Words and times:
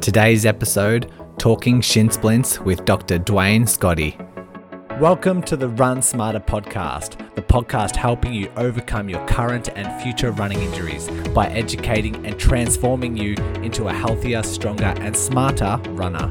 Today's 0.00 0.44
episode 0.44 1.10
Talking 1.38 1.80
Shin 1.80 2.10
Splints 2.10 2.60
with 2.60 2.84
Dr. 2.84 3.18
Duane 3.18 3.64
Scotti. 3.64 4.14
Welcome 5.00 5.42
to 5.44 5.56
the 5.56 5.68
Run 5.68 6.02
Smarter 6.02 6.38
podcast, 6.38 7.34
the 7.34 7.42
podcast 7.42 7.96
helping 7.96 8.32
you 8.32 8.50
overcome 8.56 9.08
your 9.08 9.26
current 9.26 9.70
and 9.74 10.02
future 10.02 10.32
running 10.32 10.60
injuries 10.60 11.08
by 11.34 11.46
educating 11.48 12.24
and 12.26 12.38
transforming 12.38 13.16
you 13.16 13.34
into 13.62 13.88
a 13.88 13.92
healthier, 13.92 14.42
stronger, 14.42 14.94
and 14.98 15.16
smarter 15.16 15.80
runner. 15.90 16.28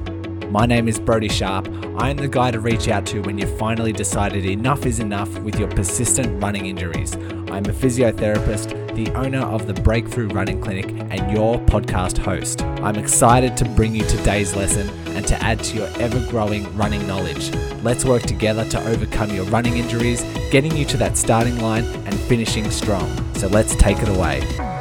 My 0.49 0.65
name 0.65 0.87
is 0.87 0.99
Brodie 0.99 1.27
Sharp. 1.27 1.67
I 1.97 2.11
am 2.11 2.17
the 2.17 2.27
guy 2.27 2.51
to 2.51 2.59
reach 2.59 2.87
out 2.87 3.05
to 3.07 3.21
when 3.21 3.37
you've 3.37 3.57
finally 3.57 3.91
decided 3.91 4.45
enough 4.45 4.85
is 4.85 4.99
enough 4.99 5.37
with 5.39 5.59
your 5.59 5.69
persistent 5.69 6.41
running 6.41 6.67
injuries. 6.67 7.15
I'm 7.15 7.65
a 7.65 7.73
physiotherapist, 7.73 8.95
the 8.95 9.11
owner 9.15 9.41
of 9.41 9.67
the 9.67 9.73
Breakthrough 9.73 10.27
Running 10.29 10.61
Clinic, 10.61 10.87
and 11.09 11.35
your 11.35 11.57
podcast 11.65 12.17
host. 12.19 12.54
I'm 12.85 12.97
excited 12.97 13.57
to 13.57 13.65
bring 13.65 13.95
you 13.95 14.03
today's 14.03 14.55
lesson 14.55 14.87
and 15.17 15.25
to 15.25 15.43
add 15.43 15.63
to 15.63 15.75
your 15.75 15.87
ever 15.99 16.19
growing 16.29 16.71
running 16.77 17.07
knowledge. 17.07 17.51
Let's 17.81 18.05
work 18.05 18.21
together 18.21 18.63
to 18.69 18.87
overcome 18.87 19.33
your 19.33 19.45
running 19.45 19.77
injuries, 19.77 20.21
getting 20.51 20.77
you 20.77 20.85
to 20.85 20.97
that 20.97 21.17
starting 21.17 21.59
line 21.61 21.85
and 22.05 22.13
finishing 22.13 22.69
strong. 22.69 23.09
So 23.33 23.47
let's 23.47 23.75
take 23.75 23.97
it 23.97 24.07
away. 24.07 24.74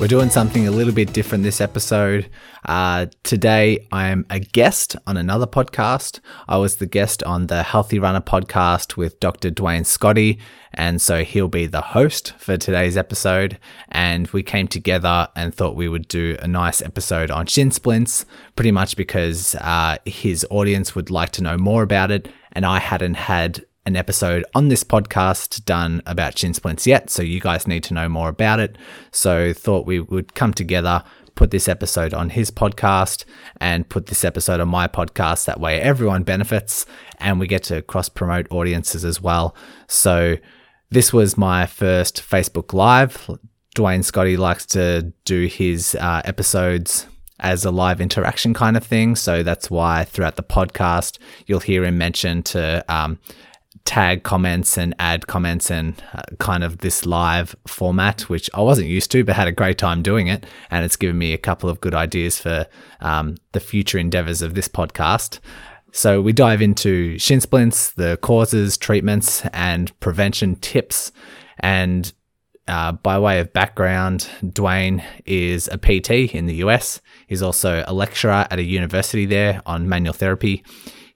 We're 0.00 0.06
doing 0.06 0.30
something 0.30 0.68
a 0.68 0.70
little 0.70 0.94
bit 0.94 1.12
different 1.12 1.42
this 1.42 1.60
episode. 1.60 2.30
Uh, 2.64 3.06
today, 3.24 3.84
I 3.90 4.06
am 4.06 4.26
a 4.30 4.38
guest 4.38 4.94
on 5.08 5.16
another 5.16 5.46
podcast. 5.46 6.20
I 6.46 6.56
was 6.58 6.76
the 6.76 6.86
guest 6.86 7.24
on 7.24 7.48
the 7.48 7.64
Healthy 7.64 7.98
Runner 7.98 8.20
podcast 8.20 8.96
with 8.96 9.18
Dr. 9.18 9.50
Duane 9.50 9.82
Scotti, 9.82 10.38
and 10.72 11.02
so 11.02 11.24
he'll 11.24 11.48
be 11.48 11.66
the 11.66 11.80
host 11.80 12.32
for 12.38 12.56
today's 12.56 12.96
episode. 12.96 13.58
And 13.88 14.28
we 14.28 14.44
came 14.44 14.68
together 14.68 15.26
and 15.34 15.52
thought 15.52 15.74
we 15.74 15.88
would 15.88 16.06
do 16.06 16.36
a 16.40 16.46
nice 16.46 16.80
episode 16.80 17.32
on 17.32 17.46
shin 17.46 17.72
splints, 17.72 18.24
pretty 18.54 18.70
much 18.70 18.96
because 18.96 19.56
uh, 19.56 19.96
his 20.04 20.46
audience 20.48 20.94
would 20.94 21.10
like 21.10 21.30
to 21.30 21.42
know 21.42 21.58
more 21.58 21.82
about 21.82 22.12
it, 22.12 22.28
and 22.52 22.64
I 22.64 22.78
hadn't 22.78 23.14
had 23.14 23.64
an 23.88 23.96
episode 23.96 24.44
on 24.54 24.68
this 24.68 24.84
podcast 24.84 25.64
done 25.64 26.02
about 26.04 26.38
shin 26.38 26.52
splints 26.52 26.86
yet, 26.86 27.08
so 27.08 27.22
you 27.22 27.40
guys 27.40 27.66
need 27.66 27.82
to 27.82 27.94
know 27.94 28.06
more 28.06 28.28
about 28.28 28.60
it. 28.60 28.76
So 29.12 29.54
thought 29.54 29.86
we 29.86 29.98
would 29.98 30.34
come 30.34 30.52
together, 30.52 31.02
put 31.34 31.50
this 31.50 31.68
episode 31.68 32.12
on 32.12 32.28
his 32.28 32.50
podcast, 32.50 33.24
and 33.62 33.88
put 33.88 34.06
this 34.06 34.24
episode 34.26 34.60
on 34.60 34.68
my 34.68 34.88
podcast. 34.88 35.46
That 35.46 35.58
way, 35.58 35.80
everyone 35.80 36.22
benefits, 36.22 36.84
and 37.18 37.40
we 37.40 37.46
get 37.46 37.62
to 37.64 37.80
cross 37.80 38.10
promote 38.10 38.46
audiences 38.50 39.06
as 39.06 39.22
well. 39.22 39.56
So 39.88 40.36
this 40.90 41.10
was 41.14 41.38
my 41.38 41.64
first 41.64 42.22
Facebook 42.22 42.74
Live. 42.74 43.30
Duane 43.74 44.02
Scotti 44.02 44.36
likes 44.36 44.66
to 44.66 45.14
do 45.24 45.46
his 45.46 45.94
uh, 45.94 46.20
episodes 46.26 47.06
as 47.40 47.64
a 47.64 47.70
live 47.70 48.02
interaction 48.02 48.52
kind 48.52 48.76
of 48.76 48.84
thing. 48.84 49.16
So 49.16 49.42
that's 49.42 49.70
why 49.70 50.04
throughout 50.04 50.36
the 50.36 50.42
podcast, 50.42 51.18
you'll 51.46 51.60
hear 51.60 51.84
him 51.84 51.96
mention 51.96 52.42
to 52.42 52.84
um, 52.92 53.18
tag 53.88 54.22
comments 54.22 54.76
and 54.76 54.94
add 54.98 55.26
comments 55.28 55.70
and 55.70 56.02
uh, 56.12 56.20
kind 56.38 56.62
of 56.62 56.78
this 56.78 57.06
live 57.06 57.56
format, 57.66 58.20
which 58.28 58.50
I 58.52 58.60
wasn't 58.60 58.88
used 58.88 59.10
to, 59.12 59.24
but 59.24 59.34
had 59.34 59.48
a 59.48 59.52
great 59.52 59.78
time 59.78 60.02
doing 60.02 60.26
it. 60.26 60.44
And 60.70 60.84
it's 60.84 60.94
given 60.94 61.16
me 61.16 61.32
a 61.32 61.38
couple 61.38 61.70
of 61.70 61.80
good 61.80 61.94
ideas 61.94 62.38
for 62.38 62.66
um, 63.00 63.38
the 63.52 63.60
future 63.60 63.96
endeavors 63.96 64.42
of 64.42 64.54
this 64.54 64.68
podcast. 64.68 65.40
So 65.90 66.20
we 66.20 66.34
dive 66.34 66.60
into 66.60 67.18
shin 67.18 67.40
splints, 67.40 67.92
the 67.92 68.18
causes, 68.20 68.76
treatments, 68.76 69.42
and 69.54 69.98
prevention 70.00 70.56
tips. 70.56 71.10
And 71.60 72.12
uh, 72.68 72.92
by 72.92 73.18
way 73.18 73.40
of 73.40 73.54
background, 73.54 74.28
Duane 74.52 75.02
is 75.24 75.66
a 75.72 75.78
PT 75.78 76.34
in 76.34 76.44
the 76.44 76.56
US. 76.56 77.00
He's 77.26 77.40
also 77.40 77.84
a 77.86 77.94
lecturer 77.94 78.46
at 78.50 78.58
a 78.58 78.62
university 78.62 79.24
there 79.24 79.62
on 79.64 79.88
manual 79.88 80.12
therapy 80.12 80.62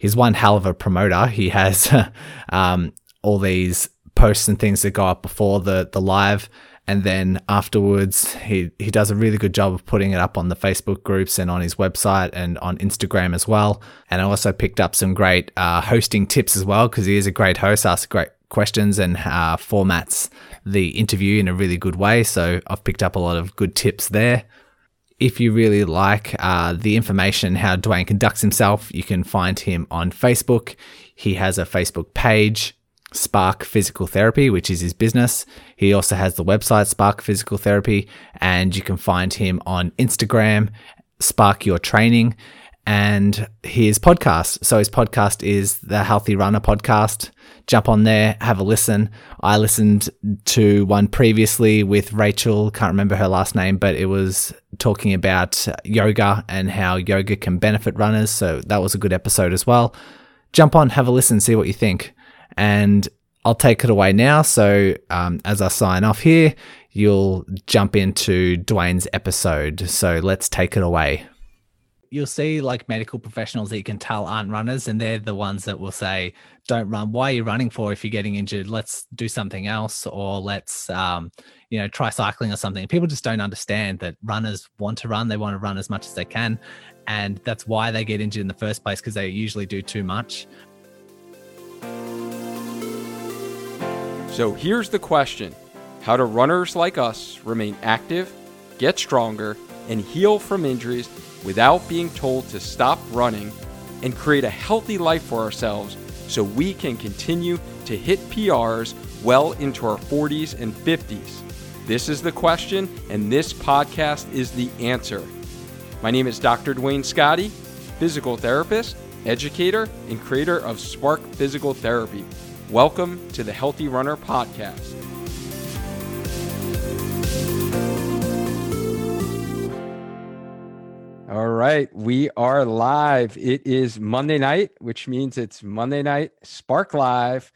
he's 0.02 0.16
one 0.16 0.34
hell 0.34 0.56
of 0.56 0.66
a 0.66 0.74
promoter. 0.74 1.26
He 1.26 1.50
has 1.50 1.88
um, 2.50 2.92
all 3.22 3.38
these 3.38 3.88
posts 4.16 4.48
and 4.48 4.58
things 4.58 4.82
that 4.82 4.90
go 4.90 5.06
up 5.06 5.22
before 5.22 5.60
the 5.60 5.88
the 5.90 6.00
live, 6.00 6.50
and 6.88 7.04
then 7.04 7.40
afterwards 7.48 8.34
he 8.34 8.72
he 8.80 8.90
does 8.90 9.12
a 9.12 9.16
really 9.16 9.38
good 9.38 9.54
job 9.54 9.72
of 9.72 9.86
putting 9.86 10.10
it 10.10 10.18
up 10.18 10.36
on 10.36 10.48
the 10.48 10.56
Facebook 10.56 11.04
groups 11.04 11.38
and 11.38 11.50
on 11.50 11.60
his 11.60 11.76
website 11.76 12.30
and 12.32 12.58
on 12.58 12.76
Instagram 12.78 13.32
as 13.32 13.46
well. 13.46 13.80
And 14.10 14.20
I 14.20 14.24
also 14.24 14.52
picked 14.52 14.80
up 14.80 14.96
some 14.96 15.14
great 15.14 15.52
uh, 15.56 15.80
hosting 15.80 16.26
tips 16.26 16.56
as 16.56 16.64
well 16.64 16.88
because 16.88 17.06
he 17.06 17.16
is 17.16 17.28
a 17.28 17.30
great 17.30 17.58
host, 17.58 17.86
asks 17.86 18.06
great 18.06 18.28
questions 18.48 18.98
and 18.98 19.16
uh, 19.16 19.56
formats 19.56 20.28
the 20.66 20.88
interview 20.98 21.38
in 21.38 21.48
a 21.48 21.54
really 21.54 21.78
good 21.78 21.96
way. 21.96 22.24
So 22.24 22.60
I've 22.66 22.84
picked 22.84 23.02
up 23.02 23.14
a 23.14 23.20
lot 23.20 23.36
of 23.36 23.54
good 23.56 23.74
tips 23.76 24.08
there 24.08 24.44
if 25.22 25.38
you 25.38 25.52
really 25.52 25.84
like 25.84 26.34
uh, 26.40 26.72
the 26.72 26.96
information 26.96 27.54
how 27.54 27.76
Duane 27.76 28.04
conducts 28.04 28.40
himself, 28.40 28.92
you 28.92 29.04
can 29.04 29.22
find 29.22 29.56
him 29.56 29.86
on 29.88 30.10
Facebook. 30.10 30.74
He 31.14 31.34
has 31.34 31.58
a 31.58 31.64
Facebook 31.64 32.12
page, 32.12 32.76
Spark 33.12 33.62
Physical 33.62 34.08
Therapy, 34.08 34.50
which 34.50 34.68
is 34.68 34.80
his 34.80 34.92
business. 34.92 35.46
He 35.76 35.92
also 35.92 36.16
has 36.16 36.34
the 36.34 36.44
website 36.44 36.88
Spark 36.88 37.22
Physical 37.22 37.56
Therapy, 37.56 38.08
and 38.40 38.74
you 38.74 38.82
can 38.82 38.96
find 38.96 39.32
him 39.32 39.62
on 39.64 39.92
Instagram, 39.92 40.70
Spark 41.20 41.66
Your 41.66 41.78
Training, 41.78 42.34
and 42.86 43.48
his 43.62 43.98
podcast. 43.98 44.64
So 44.64 44.78
his 44.78 44.88
podcast 44.88 45.42
is 45.42 45.78
the 45.80 46.04
Healthy 46.04 46.36
Runner 46.36 46.60
podcast 46.60 47.30
jump 47.66 47.88
on 47.88 48.04
there, 48.04 48.36
have 48.40 48.58
a 48.58 48.62
listen. 48.62 49.10
I 49.40 49.56
listened 49.58 50.10
to 50.46 50.84
one 50.86 51.08
previously 51.08 51.82
with 51.82 52.12
Rachel, 52.12 52.70
can't 52.70 52.92
remember 52.92 53.16
her 53.16 53.28
last 53.28 53.54
name, 53.54 53.76
but 53.76 53.94
it 53.94 54.06
was 54.06 54.52
talking 54.78 55.14
about 55.14 55.66
yoga 55.84 56.44
and 56.48 56.70
how 56.70 56.96
yoga 56.96 57.36
can 57.36 57.58
benefit 57.58 57.96
runners. 57.96 58.30
So 58.30 58.60
that 58.66 58.78
was 58.78 58.94
a 58.94 58.98
good 58.98 59.12
episode 59.12 59.52
as 59.52 59.66
well. 59.66 59.94
Jump 60.52 60.76
on, 60.76 60.90
have 60.90 61.06
a 61.06 61.10
listen, 61.10 61.40
see 61.40 61.56
what 61.56 61.66
you 61.66 61.72
think. 61.72 62.14
And 62.56 63.08
I'll 63.44 63.54
take 63.54 63.82
it 63.84 63.90
away 63.90 64.12
now. 64.12 64.42
So 64.42 64.94
um, 65.10 65.40
as 65.44 65.62
I 65.62 65.68
sign 65.68 66.04
off 66.04 66.20
here, 66.20 66.54
you'll 66.90 67.46
jump 67.66 67.96
into 67.96 68.58
Duane's 68.58 69.08
episode. 69.12 69.88
So 69.88 70.20
let's 70.22 70.48
take 70.48 70.76
it 70.76 70.82
away 70.82 71.26
you'll 72.12 72.26
see 72.26 72.60
like 72.60 72.86
medical 72.90 73.18
professionals 73.18 73.70
that 73.70 73.78
you 73.78 73.82
can 73.82 73.98
tell 73.98 74.26
aren't 74.26 74.50
runners, 74.50 74.86
and 74.86 75.00
they're 75.00 75.18
the 75.18 75.34
ones 75.34 75.64
that 75.64 75.80
will 75.80 75.90
say, 75.90 76.34
"Don't 76.68 76.88
run. 76.90 77.10
Why 77.10 77.30
are 77.30 77.34
you 77.34 77.42
running 77.42 77.70
for? 77.70 77.90
If 77.90 78.04
you're 78.04 78.10
getting 78.10 78.34
injured, 78.34 78.68
let's 78.68 79.06
do 79.14 79.28
something 79.28 79.66
else, 79.66 80.06
or 80.06 80.38
let's, 80.38 80.90
um, 80.90 81.32
you 81.70 81.78
know, 81.78 81.88
try 81.88 82.10
cycling 82.10 82.52
or 82.52 82.56
something." 82.56 82.86
People 82.86 83.08
just 83.08 83.24
don't 83.24 83.40
understand 83.40 83.98
that 84.00 84.16
runners 84.22 84.68
want 84.78 84.98
to 84.98 85.08
run. 85.08 85.28
They 85.28 85.38
want 85.38 85.54
to 85.54 85.58
run 85.58 85.78
as 85.78 85.88
much 85.88 86.06
as 86.06 86.12
they 86.12 86.26
can, 86.26 86.58
and 87.06 87.38
that's 87.44 87.66
why 87.66 87.90
they 87.90 88.04
get 88.04 88.20
injured 88.20 88.42
in 88.42 88.46
the 88.48 88.54
first 88.54 88.84
place 88.84 89.00
because 89.00 89.14
they 89.14 89.28
usually 89.28 89.66
do 89.66 89.80
too 89.80 90.04
much. 90.04 90.46
So 94.32 94.52
here's 94.52 94.90
the 94.90 94.98
question: 94.98 95.54
How 96.02 96.18
do 96.18 96.24
runners 96.24 96.76
like 96.76 96.98
us 96.98 97.40
remain 97.42 97.74
active, 97.82 98.30
get 98.76 98.98
stronger, 98.98 99.56
and 99.88 100.02
heal 100.02 100.38
from 100.38 100.66
injuries? 100.66 101.08
Without 101.44 101.88
being 101.88 102.08
told 102.10 102.48
to 102.48 102.60
stop 102.60 102.98
running 103.10 103.52
and 104.02 104.14
create 104.14 104.44
a 104.44 104.50
healthy 104.50 104.98
life 104.98 105.22
for 105.22 105.40
ourselves 105.40 105.96
so 106.28 106.42
we 106.42 106.72
can 106.74 106.96
continue 106.96 107.58
to 107.84 107.96
hit 107.96 108.18
PRs 108.30 108.94
well 109.22 109.52
into 109.52 109.86
our 109.86 109.98
40s 109.98 110.58
and 110.60 110.72
50s? 110.72 111.40
This 111.86 112.08
is 112.08 112.22
the 112.22 112.30
question, 112.30 112.88
and 113.10 113.30
this 113.30 113.52
podcast 113.52 114.32
is 114.32 114.52
the 114.52 114.70
answer. 114.78 115.22
My 116.00 116.12
name 116.12 116.28
is 116.28 116.38
Dr. 116.38 116.74
Duane 116.74 117.02
Scotti, 117.02 117.50
physical 117.98 118.36
therapist, 118.36 118.96
educator, 119.26 119.88
and 120.08 120.20
creator 120.20 120.58
of 120.58 120.78
Spark 120.78 121.20
Physical 121.34 121.74
Therapy. 121.74 122.24
Welcome 122.70 123.28
to 123.30 123.42
the 123.42 123.52
Healthy 123.52 123.88
Runner 123.88 124.16
Podcast. 124.16 125.11
All 131.32 131.48
right, 131.48 131.88
we 131.94 132.28
are 132.36 132.66
live. 132.66 133.38
It 133.38 133.66
is 133.66 133.98
Monday 133.98 134.36
night, 134.36 134.72
which 134.80 135.08
means 135.08 135.38
it's 135.38 135.62
Monday 135.62 136.02
night 136.02 136.32
Spark 136.42 136.92
Live. 136.92 137.50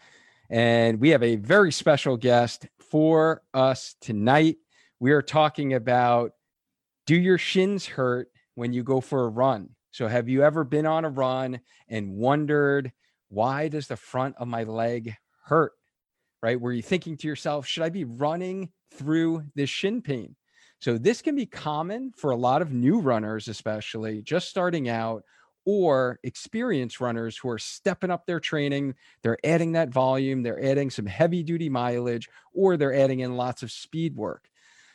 And 0.48 0.98
we 0.98 1.10
have 1.10 1.22
a 1.22 1.36
very 1.36 1.70
special 1.72 2.16
guest 2.16 2.66
for 2.78 3.42
us 3.52 3.94
tonight. 4.00 4.56
We 4.98 5.12
are 5.12 5.20
talking 5.20 5.74
about 5.74 6.30
do 7.04 7.14
your 7.14 7.36
shins 7.36 7.84
hurt 7.84 8.30
when 8.54 8.72
you 8.72 8.82
go 8.82 9.02
for 9.02 9.26
a 9.26 9.28
run? 9.28 9.68
So, 9.90 10.08
have 10.08 10.26
you 10.26 10.42
ever 10.42 10.64
been 10.64 10.86
on 10.86 11.04
a 11.04 11.10
run 11.10 11.60
and 11.86 12.16
wondered, 12.16 12.92
why 13.28 13.68
does 13.68 13.88
the 13.88 13.96
front 13.98 14.36
of 14.38 14.48
my 14.48 14.62
leg 14.62 15.14
hurt? 15.44 15.72
Right? 16.42 16.58
Were 16.58 16.72
you 16.72 16.80
thinking 16.80 17.18
to 17.18 17.28
yourself, 17.28 17.66
should 17.66 17.82
I 17.82 17.90
be 17.90 18.04
running 18.04 18.70
through 18.94 19.44
this 19.54 19.68
shin 19.68 20.00
pain? 20.00 20.34
So 20.80 20.98
this 20.98 21.22
can 21.22 21.34
be 21.34 21.46
common 21.46 22.12
for 22.16 22.30
a 22.30 22.36
lot 22.36 22.62
of 22.62 22.72
new 22.72 23.00
runners, 23.00 23.48
especially 23.48 24.22
just 24.22 24.48
starting 24.48 24.88
out, 24.88 25.24
or 25.64 26.20
experienced 26.22 27.00
runners 27.00 27.36
who 27.36 27.48
are 27.48 27.58
stepping 27.58 28.10
up 28.10 28.24
their 28.24 28.40
training. 28.40 28.94
They're 29.22 29.38
adding 29.44 29.72
that 29.72 29.90
volume, 29.90 30.42
they're 30.42 30.64
adding 30.64 30.90
some 30.90 31.06
heavy 31.06 31.42
duty 31.42 31.68
mileage, 31.68 32.28
or 32.52 32.76
they're 32.76 32.94
adding 32.94 33.20
in 33.20 33.36
lots 33.36 33.62
of 33.62 33.72
speed 33.72 34.16
work. 34.16 34.48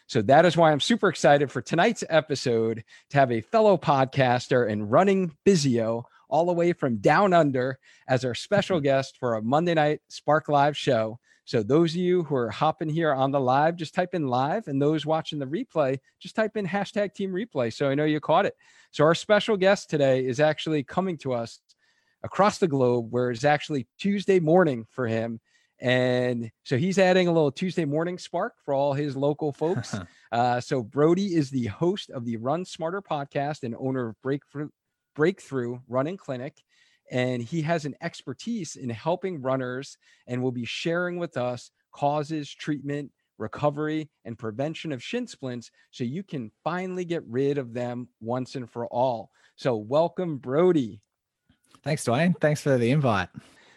So 0.08 0.22
that 0.24 0.46
is 0.46 0.58
why 0.58 0.72
I'm 0.72 0.80
super 0.80 1.10
excited 1.10 1.52
for 1.52 1.62
tonight's 1.62 2.04
episode 2.10 2.84
to 3.12 3.18
have 3.18 3.32
a 3.32 3.42
fellow 3.42 3.78
podcaster 3.78 4.70
and 4.70 4.92
running 4.92 5.32
physio 5.46 6.06
all 6.30 6.46
the 6.46 6.54
way 6.54 6.74
from 6.74 6.98
down 6.98 7.34
under 7.34 7.80
as 8.08 8.26
our 8.26 8.36
special 8.36 8.80
guest 8.82 9.18
for 9.20 9.36
a 9.36 9.42
Monday 9.42 9.74
night 9.74 10.02
Spark 10.10 10.50
Live 10.50 10.78
show. 10.78 11.20
So 11.46 11.64
those 11.64 11.92
of 11.92 11.98
you 11.98 12.24
who 12.24 12.36
are 12.36 12.50
hopping 12.50 12.90
here 12.90 13.14
on 13.14 13.32
the 13.32 13.40
live, 13.40 13.76
just 13.76 13.94
type 13.94 14.14
in 14.14 14.28
live, 14.28 14.68
and 14.68 14.82
those 14.82 15.06
watching 15.06 15.40
the 15.40 15.46
replay, 15.46 16.00
just 16.20 16.36
type 16.36 16.56
in 16.56 16.68
hashtag 16.68 17.14
team 17.14 17.32
replay. 17.32 17.74
So 17.74 17.90
I 17.90 17.96
know 17.96 18.06
you 18.06 18.20
caught 18.20 18.46
it. 18.46 18.56
So 18.92 19.04
our 19.04 19.16
special 19.16 19.58
guest 19.58 19.90
today 19.90 20.26
is 20.26 20.40
actually 20.40 20.84
coming 20.84 21.18
to 21.20 21.34
us 21.34 21.60
across 22.24 22.60
the 22.60 22.68
globe, 22.68 23.08
where 23.10 23.32
it's 23.32 23.44
actually 23.44 23.88
Tuesday 23.98 24.40
morning 24.40 24.86
for 24.92 25.08
him. 25.08 25.40
And 25.80 26.52
so 26.64 26.78
he's 26.78 27.00
adding 27.00 27.28
a 27.28 27.32
little 27.32 27.52
Tuesday 27.52 27.86
morning 27.86 28.20
spark 28.20 28.54
for 28.64 28.76
all 28.76 28.94
his 28.94 29.16
local 29.16 29.52
folks. 29.52 29.96
uh, 30.32 30.62
so 30.62 30.84
Brodie 30.84 31.36
is 31.36 31.50
the 31.50 31.68
host 31.68 32.12
of 32.12 32.24
the 32.24 32.38
Run 32.38 32.66
Smarter 32.66 33.02
podcast 33.02 33.64
and 33.64 33.76
owner 33.80 34.10
of 34.10 34.22
Breakthrough, 34.22 34.70
Breakthrough 35.16 35.80
Running 35.88 36.18
Clinic 36.18 36.54
and 37.12 37.44
he 37.44 37.62
has 37.62 37.86
an 37.86 37.96
expertise 38.02 38.78
in 38.78 38.90
helping 38.90 39.42
runners 39.42 39.98
and 40.28 40.42
will 40.42 40.52
be 40.52 40.66
sharing 40.66 41.18
with 41.20 41.38
us 41.38 41.70
causes, 41.92 42.50
treatment, 42.50 43.12
recovery, 43.38 44.10
and 44.24 44.40
prevention 44.40 44.94
of 44.94 45.04
shin 45.04 45.28
splints 45.28 45.72
so 45.92 46.06
you 46.06 46.24
can 46.24 46.52
finally 46.64 47.04
get 47.04 47.24
rid 47.28 47.58
of 47.58 47.74
them 47.74 48.08
once 48.22 48.56
and 48.56 48.70
for 48.70 48.88
all. 48.88 49.30
So, 49.58 49.76
welcome, 49.76 50.38
Brodie. 50.38 51.02
Thanks, 51.84 52.06
Duane. 52.06 52.34
Thanks 52.40 52.62
for 52.62 52.78
the 52.78 52.92
invite. 52.92 53.30